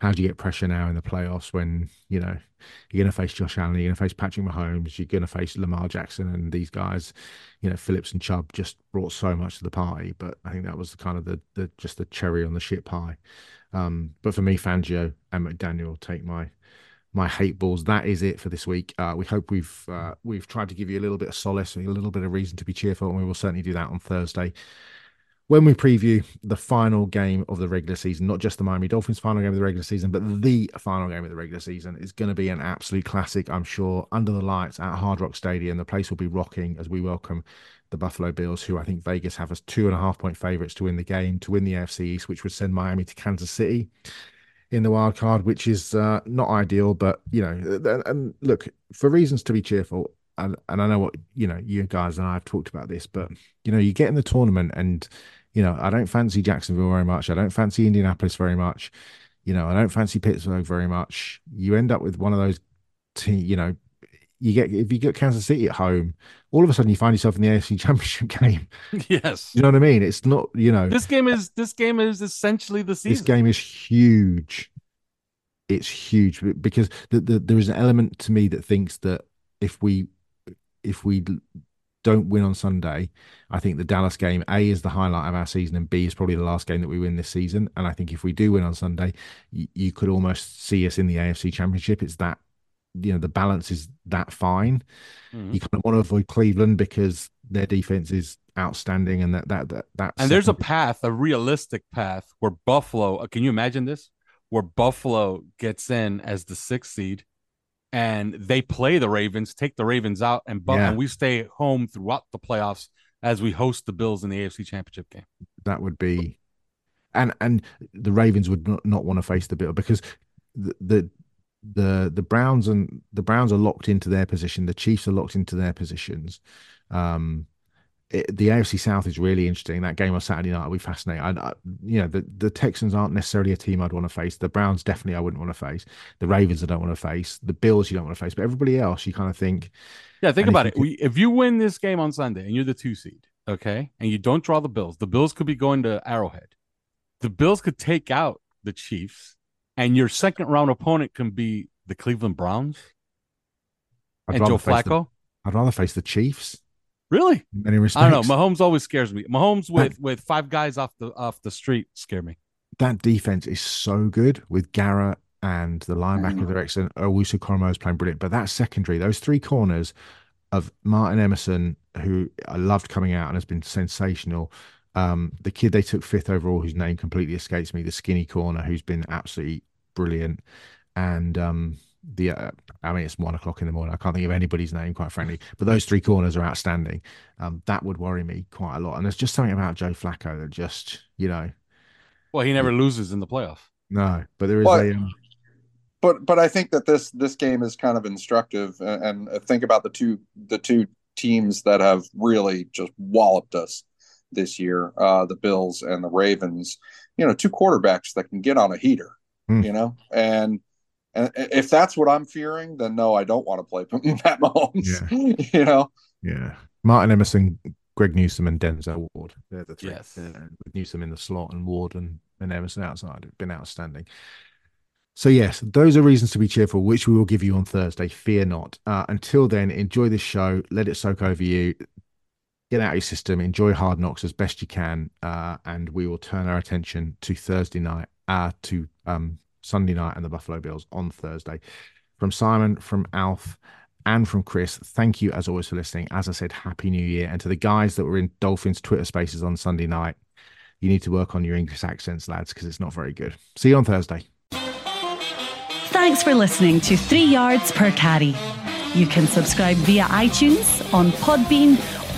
how 0.00 0.12
do 0.12 0.22
you 0.22 0.28
get 0.28 0.38
pressure 0.38 0.68
now 0.68 0.88
in 0.88 0.94
the 0.94 1.02
playoffs 1.02 1.52
when 1.52 1.88
you 2.08 2.20
know 2.20 2.36
you're 2.90 3.02
going 3.04 3.10
to 3.10 3.16
face 3.16 3.32
Josh 3.32 3.58
Allen, 3.58 3.74
you're 3.74 3.84
going 3.84 3.94
to 3.94 4.02
face 4.02 4.12
Patrick 4.12 4.46
Mahomes, 4.46 4.98
you're 4.98 5.06
going 5.06 5.22
to 5.22 5.26
face 5.26 5.56
Lamar 5.56 5.88
Jackson, 5.88 6.32
and 6.32 6.52
these 6.52 6.70
guys, 6.70 7.12
you 7.60 7.70
know, 7.70 7.76
Phillips 7.76 8.12
and 8.12 8.20
Chubb 8.20 8.52
just 8.52 8.76
brought 8.92 9.12
so 9.12 9.34
much 9.34 9.58
to 9.58 9.64
the 9.64 9.70
party. 9.70 10.14
But 10.18 10.38
I 10.44 10.50
think 10.50 10.64
that 10.64 10.78
was 10.78 10.90
the 10.90 10.96
kind 10.96 11.18
of 11.18 11.24
the 11.24 11.40
the 11.54 11.70
just 11.78 11.98
the 11.98 12.06
cherry 12.06 12.44
on 12.44 12.54
the 12.54 12.60
shit 12.60 12.84
pie. 12.84 13.16
Um, 13.72 14.14
but 14.22 14.34
for 14.34 14.42
me, 14.42 14.56
Fangio 14.56 15.14
and 15.32 15.46
McDaniel 15.46 15.98
take 16.00 16.24
my 16.24 16.50
my 17.12 17.28
hate 17.28 17.58
balls. 17.58 17.84
That 17.84 18.06
is 18.06 18.22
it 18.22 18.40
for 18.40 18.48
this 18.48 18.66
week. 18.66 18.94
Uh, 18.98 19.14
we 19.16 19.24
hope 19.24 19.50
we've 19.50 19.84
uh, 19.88 20.14
we've 20.24 20.46
tried 20.46 20.68
to 20.68 20.74
give 20.74 20.90
you 20.90 20.98
a 20.98 21.02
little 21.02 21.18
bit 21.18 21.28
of 21.28 21.34
solace, 21.34 21.76
and 21.76 21.86
a 21.86 21.90
little 21.90 22.10
bit 22.10 22.22
of 22.22 22.32
reason 22.32 22.56
to 22.58 22.64
be 22.64 22.72
cheerful, 22.72 23.08
and 23.08 23.16
we 23.16 23.24
will 23.24 23.34
certainly 23.34 23.62
do 23.62 23.72
that 23.72 23.88
on 23.88 23.98
Thursday 23.98 24.52
when 25.50 25.64
we 25.64 25.74
preview 25.74 26.24
the 26.44 26.56
final 26.56 27.06
game 27.06 27.44
of 27.48 27.58
the 27.58 27.66
regular 27.66 27.96
season, 27.96 28.24
not 28.24 28.38
just 28.38 28.56
the 28.56 28.62
Miami 28.62 28.86
Dolphins 28.86 29.18
final 29.18 29.42
game 29.42 29.48
of 29.48 29.56
the 29.56 29.60
regular 29.60 29.82
season, 29.82 30.12
but 30.12 30.22
the 30.42 30.70
final 30.78 31.08
game 31.08 31.24
of 31.24 31.30
the 31.30 31.34
regular 31.34 31.58
season, 31.58 31.96
is 31.96 32.12
going 32.12 32.28
to 32.28 32.36
be 32.36 32.50
an 32.50 32.60
absolute 32.60 33.04
classic, 33.04 33.50
I'm 33.50 33.64
sure, 33.64 34.06
under 34.12 34.30
the 34.30 34.40
lights 34.40 34.78
at 34.78 34.94
Hard 34.94 35.20
Rock 35.20 35.34
Stadium. 35.34 35.76
The 35.76 35.84
place 35.84 36.08
will 36.08 36.16
be 36.16 36.28
rocking 36.28 36.76
as 36.78 36.88
we 36.88 37.00
welcome 37.00 37.42
the 37.90 37.96
Buffalo 37.96 38.30
Bills, 38.30 38.62
who 38.62 38.78
I 38.78 38.84
think 38.84 39.02
Vegas 39.02 39.34
have 39.38 39.50
as 39.50 39.60
two 39.62 39.86
and 39.86 39.94
a 39.94 39.98
half 39.98 40.18
point 40.18 40.36
favorites 40.36 40.74
to 40.74 40.84
win 40.84 40.94
the 40.94 41.02
game, 41.02 41.40
to 41.40 41.50
win 41.50 41.64
the 41.64 41.72
AFC 41.72 42.02
East, 42.02 42.28
which 42.28 42.44
would 42.44 42.52
send 42.52 42.72
Miami 42.72 43.04
to 43.04 43.14
Kansas 43.16 43.50
City 43.50 43.88
in 44.70 44.82
the 44.82 44.90
wild 44.90 45.16
card, 45.16 45.44
which 45.44 45.66
is 45.66 45.94
uh, 45.94 46.20
not 46.26 46.48
ideal. 46.48 46.94
But, 46.94 47.20
you 47.30 47.42
know, 47.42 48.02
and, 48.06 48.34
look, 48.40 48.68
for 48.92 49.10
reasons 49.10 49.42
to 49.44 49.52
be 49.52 49.62
cheerful, 49.62 50.10
and, 50.38 50.56
and 50.68 50.80
I 50.80 50.86
know 50.86 50.98
what, 50.98 51.14
you 51.34 51.46
know, 51.46 51.60
you 51.62 51.82
guys 51.84 52.18
and 52.18 52.26
I 52.26 52.34
have 52.34 52.44
talked 52.44 52.68
about 52.68 52.88
this, 52.88 53.06
but, 53.06 53.30
you 53.64 53.72
know, 53.72 53.78
you 53.78 53.92
get 53.92 54.08
in 54.08 54.14
the 54.14 54.22
tournament 54.22 54.72
and, 54.74 55.06
you 55.52 55.62
know, 55.62 55.76
I 55.80 55.90
don't 55.90 56.06
fancy 56.06 56.40
Jacksonville 56.40 56.88
very 56.88 57.04
much. 57.04 57.28
I 57.28 57.34
don't 57.34 57.50
fancy 57.50 57.86
Indianapolis 57.86 58.36
very 58.36 58.56
much. 58.56 58.92
You 59.44 59.54
know, 59.54 59.66
I 59.66 59.74
don't 59.74 59.88
fancy 59.88 60.18
Pittsburgh 60.18 60.64
very 60.64 60.86
much. 60.86 61.40
You 61.52 61.74
end 61.74 61.90
up 61.90 62.02
with 62.02 62.18
one 62.18 62.32
of 62.32 62.38
those, 62.38 62.60
te- 63.14 63.34
you 63.34 63.56
know, 63.56 63.74
you 64.40 64.52
get 64.52 64.72
if 64.72 64.90
you 64.92 64.98
get 64.98 65.14
Kansas 65.14 65.44
City 65.46 65.66
at 65.68 65.76
home, 65.76 66.14
all 66.50 66.64
of 66.64 66.70
a 66.70 66.72
sudden 66.72 66.90
you 66.90 66.96
find 66.96 67.14
yourself 67.14 67.36
in 67.36 67.42
the 67.42 67.48
AFC 67.48 67.78
Championship 67.80 68.28
game. 68.28 68.68
yes. 69.08 69.54
You 69.54 69.62
know 69.62 69.68
what 69.68 69.76
I 69.76 69.80
mean? 69.80 70.02
It's 70.02 70.24
not, 70.24 70.48
you 70.54 70.72
know, 70.72 70.88
This 70.88 71.06
game 71.06 71.28
is 71.28 71.50
this 71.50 71.72
game 71.72 72.00
is 72.00 72.22
essentially 72.22 72.82
the 72.82 72.96
season. 72.96 73.12
this 73.12 73.22
game 73.22 73.46
is 73.46 73.58
huge. 73.58 74.70
It's 75.68 75.88
huge 75.88 76.42
because 76.60 76.88
the, 77.10 77.20
the, 77.20 77.38
there 77.38 77.58
is 77.58 77.68
an 77.68 77.76
element 77.76 78.18
to 78.20 78.32
me 78.32 78.48
that 78.48 78.64
thinks 78.64 78.96
that 78.98 79.22
if 79.60 79.80
we 79.82 80.08
if 80.82 81.04
we 81.04 81.24
don't 82.02 82.30
win 82.30 82.42
on 82.42 82.54
Sunday, 82.54 83.10
I 83.50 83.60
think 83.60 83.76
the 83.76 83.84
Dallas 83.84 84.16
game 84.16 84.42
A 84.48 84.68
is 84.68 84.80
the 84.82 84.88
highlight 84.88 85.28
of 85.28 85.34
our 85.34 85.46
season, 85.46 85.76
and 85.76 85.88
B 85.88 86.06
is 86.06 86.14
probably 86.14 86.34
the 86.34 86.42
last 86.44 86.66
game 86.66 86.80
that 86.80 86.88
we 86.88 86.98
win 86.98 87.16
this 87.16 87.28
season. 87.28 87.68
And 87.76 87.86
I 87.86 87.92
think 87.92 88.10
if 88.12 88.24
we 88.24 88.32
do 88.32 88.52
win 88.52 88.64
on 88.64 88.74
Sunday, 88.74 89.12
you, 89.52 89.68
you 89.74 89.92
could 89.92 90.08
almost 90.08 90.62
see 90.62 90.86
us 90.86 90.98
in 90.98 91.06
the 91.06 91.16
AFC 91.16 91.52
Championship. 91.52 92.02
It's 92.02 92.16
that 92.16 92.38
you 92.94 93.12
know 93.12 93.18
the 93.18 93.28
balance 93.28 93.70
is 93.70 93.88
that 94.06 94.32
fine. 94.32 94.82
Mhm. 95.32 95.54
You 95.54 95.60
kind 95.60 95.74
of 95.74 95.82
want 95.84 95.94
to 95.96 96.00
avoid 96.00 96.26
Cleveland 96.26 96.78
because 96.78 97.30
their 97.48 97.66
defense 97.66 98.10
is 98.10 98.36
outstanding, 98.58 99.22
and 99.22 99.34
that 99.34 99.48
that 99.48 99.68
that 99.68 99.86
that 99.94 100.14
And 100.18 100.30
there's 100.30 100.48
a 100.48 100.54
path, 100.54 101.00
a 101.04 101.12
realistic 101.12 101.84
path 101.92 102.26
where 102.40 102.52
Buffalo, 102.66 103.16
uh, 103.16 103.26
can 103.26 103.42
you 103.42 103.50
imagine 103.50 103.84
this? 103.84 104.10
Where 104.48 104.62
Buffalo 104.62 105.44
gets 105.58 105.90
in 105.90 106.20
as 106.20 106.44
the 106.44 106.56
sixth 106.56 106.92
seed 106.92 107.24
and 107.92 108.34
they 108.34 108.62
play 108.62 108.98
the 108.98 109.08
Ravens, 109.08 109.54
take 109.54 109.76
the 109.76 109.84
Ravens 109.84 110.22
out, 110.22 110.42
and, 110.46 110.62
Yeah. 110.66 110.88
and 110.90 110.98
we 110.98 111.06
stay 111.06 111.44
home 111.56 111.86
throughout 111.86 112.24
the 112.32 112.38
playoffs 112.38 112.88
as 113.22 113.40
we 113.42 113.50
host 113.52 113.86
the 113.86 113.92
Bills 113.92 114.24
in 114.24 114.30
the 114.30 114.38
AFC 114.40 114.64
Championship 114.64 115.08
game. 115.10 115.24
that 115.64 115.80
would 115.82 115.98
be 115.98 116.38
and 117.12 117.34
and 117.40 117.62
the 117.92 118.12
Ravens 118.12 118.48
would 118.48 118.66
not, 118.66 118.84
not 118.86 119.04
want 119.04 119.18
to 119.18 119.22
face 119.22 119.46
the 119.48 119.56
bill 119.56 119.72
because 119.72 120.00
the, 120.54 120.74
the 120.80 121.10
the 121.62 122.10
the 122.12 122.22
Browns 122.22 122.68
and 122.68 123.02
the 123.12 123.22
Browns 123.22 123.52
are 123.52 123.56
locked 123.58 123.88
into 123.88 124.08
their 124.08 124.26
position. 124.26 124.66
The 124.66 124.74
Chiefs 124.74 125.06
are 125.08 125.12
locked 125.12 125.34
into 125.36 125.56
their 125.56 125.72
positions. 125.72 126.40
Um 126.90 127.46
it, 128.10 128.36
the 128.36 128.48
AFC 128.48 128.78
South 128.78 129.06
is 129.06 129.20
really 129.20 129.46
interesting. 129.46 129.82
That 129.82 129.94
game 129.96 130.14
on 130.14 130.20
Saturday 130.20 130.50
night 130.50 130.64
will 130.66 130.72
be 130.72 130.78
fascinating. 130.78 131.22
I, 131.22 131.30
I 131.50 131.52
you 131.84 132.00
know 132.00 132.08
the 132.08 132.24
the 132.38 132.50
Texans 132.50 132.94
aren't 132.94 133.14
necessarily 133.14 133.52
a 133.52 133.56
team 133.56 133.80
I'd 133.80 133.92
want 133.92 134.04
to 134.04 134.08
face. 134.14 134.36
The 134.36 134.48
Browns 134.48 134.82
definitely 134.82 135.14
I 135.16 135.20
wouldn't 135.20 135.40
want 135.40 135.50
to 135.50 135.58
face. 135.66 135.84
The 136.18 136.26
Ravens 136.26 136.62
I 136.62 136.66
don't 136.66 136.80
want 136.80 136.92
to 136.92 137.00
face. 137.00 137.38
The 137.42 137.52
Bills 137.52 137.90
you 137.90 137.96
don't 137.96 138.06
want 138.06 138.16
to 138.16 138.24
face. 138.24 138.34
But 138.34 138.42
everybody 138.42 138.78
else 138.80 139.06
you 139.06 139.12
kind 139.12 139.30
of 139.30 139.36
think 139.36 139.70
Yeah, 140.22 140.32
think 140.32 140.48
about 140.48 140.66
it. 140.66 140.74
could- 140.74 140.80
We, 140.80 140.90
if 140.92 141.16
you 141.16 141.30
win 141.30 141.58
this 141.58 141.78
game 141.78 142.00
on 142.00 142.12
Sunday 142.12 142.44
and 142.46 142.54
you're 142.54 142.64
the 142.64 142.74
two 142.74 142.94
seed, 142.94 143.26
okay, 143.48 143.90
and 144.00 144.10
you 144.10 144.18
don't 144.18 144.42
draw 144.44 144.60
the 144.60 144.68
Bills, 144.68 144.96
the 144.96 145.06
Bills 145.06 145.32
could 145.32 145.46
be 145.46 145.54
going 145.54 145.82
to 145.84 146.02
Arrowhead. 146.04 146.48
The 147.20 147.30
Bills 147.30 147.60
could 147.60 147.78
take 147.78 148.10
out 148.10 148.40
the 148.64 148.72
Chiefs, 148.72 149.36
and 149.76 149.96
your 149.96 150.08
second 150.08 150.46
round 150.48 150.70
opponent 150.70 151.14
can 151.14 151.30
be 151.30 151.68
the 151.86 151.94
Cleveland 151.94 152.36
Browns 152.36 152.76
I'd 154.28 154.34
and 154.36 154.40
rather 154.42 154.52
Joe 154.54 154.58
face 154.58 154.82
the- 154.84 154.90
Flacco. 154.90 155.06
I'd 155.44 155.54
rather 155.54 155.72
face 155.72 155.92
the 155.94 156.02
Chiefs 156.02 156.58
Really? 157.10 157.44
in 157.52 157.62
many 157.62 157.78
respects 157.78 158.04
I 158.04 158.10
don't 158.10 158.26
know. 158.28 158.34
Mahomes 158.36 158.60
always 158.60 158.82
scares 158.82 159.12
me. 159.12 159.24
Mahomes 159.24 159.68
with 159.70 159.98
with 159.98 160.20
five 160.20 160.48
guys 160.48 160.78
off 160.78 160.92
the 160.98 161.14
off 161.14 161.40
the 161.42 161.50
street 161.50 161.88
scare 161.94 162.22
me. 162.22 162.38
that 162.78 163.02
defense 163.02 163.46
is 163.46 163.60
so 163.60 164.08
good 164.08 164.42
with 164.48 164.70
Garrett 164.72 165.18
and 165.42 165.80
the 165.82 165.94
linebacker 165.96 166.40
mm. 166.40 166.48
direction. 166.48 166.90
Owusu-Koramoah 166.96 167.70
is 167.70 167.78
playing 167.78 167.96
brilliant, 167.96 168.20
but 168.20 168.30
that 168.30 168.50
secondary, 168.50 168.98
those 168.98 169.18
three 169.18 169.40
corners 169.40 169.94
of 170.52 170.70
Martin 170.84 171.18
Emerson, 171.18 171.76
who 172.02 172.30
I 172.46 172.56
loved 172.56 172.88
coming 172.90 173.14
out 173.14 173.28
and 173.28 173.36
has 173.36 173.44
been 173.44 173.62
sensational. 173.62 174.52
Um, 174.94 175.32
the 175.40 175.50
kid 175.50 175.72
they 175.72 175.82
took 175.82 176.02
fifth 176.02 176.28
overall, 176.30 176.60
whose 176.60 176.74
name 176.74 176.96
completely 176.96 177.34
escapes 177.34 177.72
me, 177.72 177.82
the 177.82 177.92
skinny 177.92 178.24
corner, 178.24 178.62
who's 178.62 178.82
been 178.82 179.04
absolutely 179.08 179.62
brilliant, 179.94 180.40
and 180.96 181.38
um, 181.38 181.76
the 182.14 182.30
uh, 182.32 182.50
I 182.82 182.92
mean, 182.92 183.04
it's 183.04 183.18
one 183.18 183.34
o'clock 183.34 183.60
in 183.60 183.66
the 183.66 183.72
morning. 183.72 183.94
I 183.94 183.96
can't 183.98 184.14
think 184.14 184.24
of 184.24 184.32
anybody's 184.32 184.72
name, 184.72 184.94
quite 184.94 185.12
frankly. 185.12 185.38
But 185.58 185.66
those 185.66 185.84
three 185.84 186.00
corners 186.00 186.36
are 186.36 186.42
outstanding. 186.42 187.02
Um, 187.38 187.62
that 187.66 187.84
would 187.84 187.98
worry 187.98 188.24
me 188.24 188.46
quite 188.50 188.76
a 188.76 188.80
lot. 188.80 188.96
And 188.96 189.04
there's 189.04 189.16
just 189.16 189.34
something 189.34 189.52
about 189.52 189.74
Joe 189.74 189.90
Flacco 189.90 190.40
that 190.40 190.50
just, 190.50 191.02
you 191.18 191.28
know, 191.28 191.50
Well, 192.32 192.46
he 192.46 192.52
never 192.52 192.72
loses 192.72 193.12
in 193.12 193.20
the 193.20 193.26
playoffs. 193.26 193.58
No, 193.90 194.24
but 194.38 194.46
there 194.46 194.60
is 194.60 194.64
But- 194.64 194.86
a. 194.86 194.90
Um, 194.92 195.14
but 196.02 196.24
but 196.24 196.38
I 196.38 196.48
think 196.48 196.70
that 196.70 196.86
this 196.86 197.10
this 197.10 197.36
game 197.36 197.62
is 197.62 197.76
kind 197.76 197.98
of 197.98 198.06
instructive, 198.06 198.74
and, 198.80 199.28
and 199.28 199.44
think 199.44 199.62
about 199.62 199.82
the 199.82 199.90
two 199.90 200.18
the 200.48 200.56
two 200.56 200.86
teams 201.16 201.62
that 201.62 201.80
have 201.82 202.04
really 202.16 202.68
just 202.72 202.92
walloped 202.96 203.54
us 203.54 203.84
this 204.32 204.58
year, 204.58 204.92
uh, 204.96 205.26
the 205.26 205.36
Bills 205.36 205.82
and 205.82 206.02
the 206.02 206.08
Ravens. 206.08 206.78
You 207.16 207.26
know, 207.26 207.34
two 207.34 207.50
quarterbacks 207.50 208.14
that 208.14 208.30
can 208.30 208.40
get 208.40 208.56
on 208.56 208.72
a 208.72 208.76
heater. 208.76 209.12
Hmm. 209.48 209.62
You 209.62 209.72
know, 209.72 209.96
and 210.12 210.60
and 211.14 211.30
if 211.36 211.70
that's 211.70 211.96
what 211.96 212.08
I'm 212.08 212.24
fearing, 212.24 212.76
then 212.76 212.94
no, 212.94 213.14
I 213.14 213.24
don't 213.24 213.46
want 213.46 213.58
to 213.58 213.64
play 213.64 213.84
Pat 214.16 214.40
Mahomes. 214.40 215.52
you 215.52 215.64
know, 215.64 215.90
yeah, 216.22 216.54
Martin 216.84 217.10
Emerson, 217.10 217.58
Greg 217.96 218.14
Newsome, 218.14 218.46
and 218.46 218.60
Denzel 218.60 219.08
Ward. 219.14 219.34
They're 219.50 219.64
the 219.64 219.74
three. 219.74 219.90
Yes. 219.90 220.16
Uh, 220.16 220.32
with 220.64 220.74
Newsome 220.74 221.02
in 221.02 221.10
the 221.10 221.16
slot 221.16 221.52
and 221.52 221.66
Ward 221.66 221.94
and, 221.94 222.20
and 222.40 222.52
Emerson 222.52 222.82
outside. 222.82 223.24
It's 223.24 223.34
been 223.36 223.50
outstanding. 223.50 224.06
So 225.14 225.28
yes, 225.28 225.60
those 225.66 225.96
are 225.96 226.02
reasons 226.02 226.30
to 226.30 226.38
be 226.38 226.48
cheerful, 226.48 226.82
which 226.82 227.06
we 227.06 227.14
will 227.14 227.24
give 227.24 227.42
you 227.42 227.54
on 227.56 227.64
Thursday. 227.64 228.08
Fear 228.08 228.46
not. 228.46 228.78
Uh, 228.86 229.04
until 229.08 229.48
then, 229.48 229.70
enjoy 229.70 230.08
this 230.08 230.22
show. 230.22 230.62
Let 230.70 230.88
it 230.88 230.94
soak 230.94 231.20
over 231.20 231.42
you. 231.42 231.74
Get 232.70 232.80
out 232.80 232.88
of 232.88 232.94
your 232.94 233.00
system. 233.00 233.40
Enjoy 233.40 233.72
Hard 233.72 233.98
Knocks 233.98 234.22
as 234.22 234.32
best 234.32 234.62
you 234.62 234.68
can, 234.68 235.10
uh, 235.24 235.56
and 235.64 235.88
we 235.88 236.06
will 236.06 236.18
turn 236.18 236.46
our 236.46 236.56
attention 236.56 237.16
to 237.22 237.34
Thursday 237.34 237.80
night, 237.80 238.06
uh, 238.28 238.52
to 238.62 238.88
um, 239.06 239.40
Sunday 239.60 239.94
night, 239.94 240.14
and 240.14 240.24
the 240.24 240.28
Buffalo 240.28 240.60
Bills 240.60 240.86
on 240.92 241.10
Thursday. 241.10 241.58
From 242.18 242.30
Simon, 242.30 242.76
from 242.76 243.06
Alf, 243.12 243.58
and 244.06 244.28
from 244.28 244.44
Chris, 244.44 244.78
thank 244.78 245.20
you 245.20 245.32
as 245.32 245.48
always 245.48 245.66
for 245.66 245.74
listening. 245.74 246.06
As 246.12 246.28
I 246.28 246.32
said, 246.32 246.52
Happy 246.52 246.90
New 246.90 247.04
Year, 247.04 247.28
and 247.28 247.40
to 247.40 247.48
the 247.48 247.56
guys 247.56 247.96
that 247.96 248.04
were 248.04 248.18
in 248.18 248.30
Dolphins 248.38 248.80
Twitter 248.80 249.04
Spaces 249.04 249.42
on 249.42 249.56
Sunday 249.56 249.88
night, 249.88 250.14
you 250.80 250.88
need 250.88 251.02
to 251.02 251.10
work 251.10 251.34
on 251.34 251.44
your 251.44 251.56
English 251.56 251.82
accents, 251.82 252.28
lads, 252.28 252.54
because 252.54 252.68
it's 252.68 252.80
not 252.80 252.92
very 252.92 253.12
good. 253.12 253.34
See 253.56 253.70
you 253.70 253.76
on 253.76 253.84
Thursday. 253.84 254.24
Thanks 255.90 256.22
for 256.22 256.34
listening 256.34 256.80
to 256.82 256.96
Three 256.96 257.24
Yards 257.24 257.72
Per 257.72 257.90
Carry. 257.90 258.34
You 258.94 259.06
can 259.06 259.26
subscribe 259.26 259.76
via 259.78 260.04
iTunes, 260.04 260.94
on 260.94 261.10
Podbean, 261.12 261.76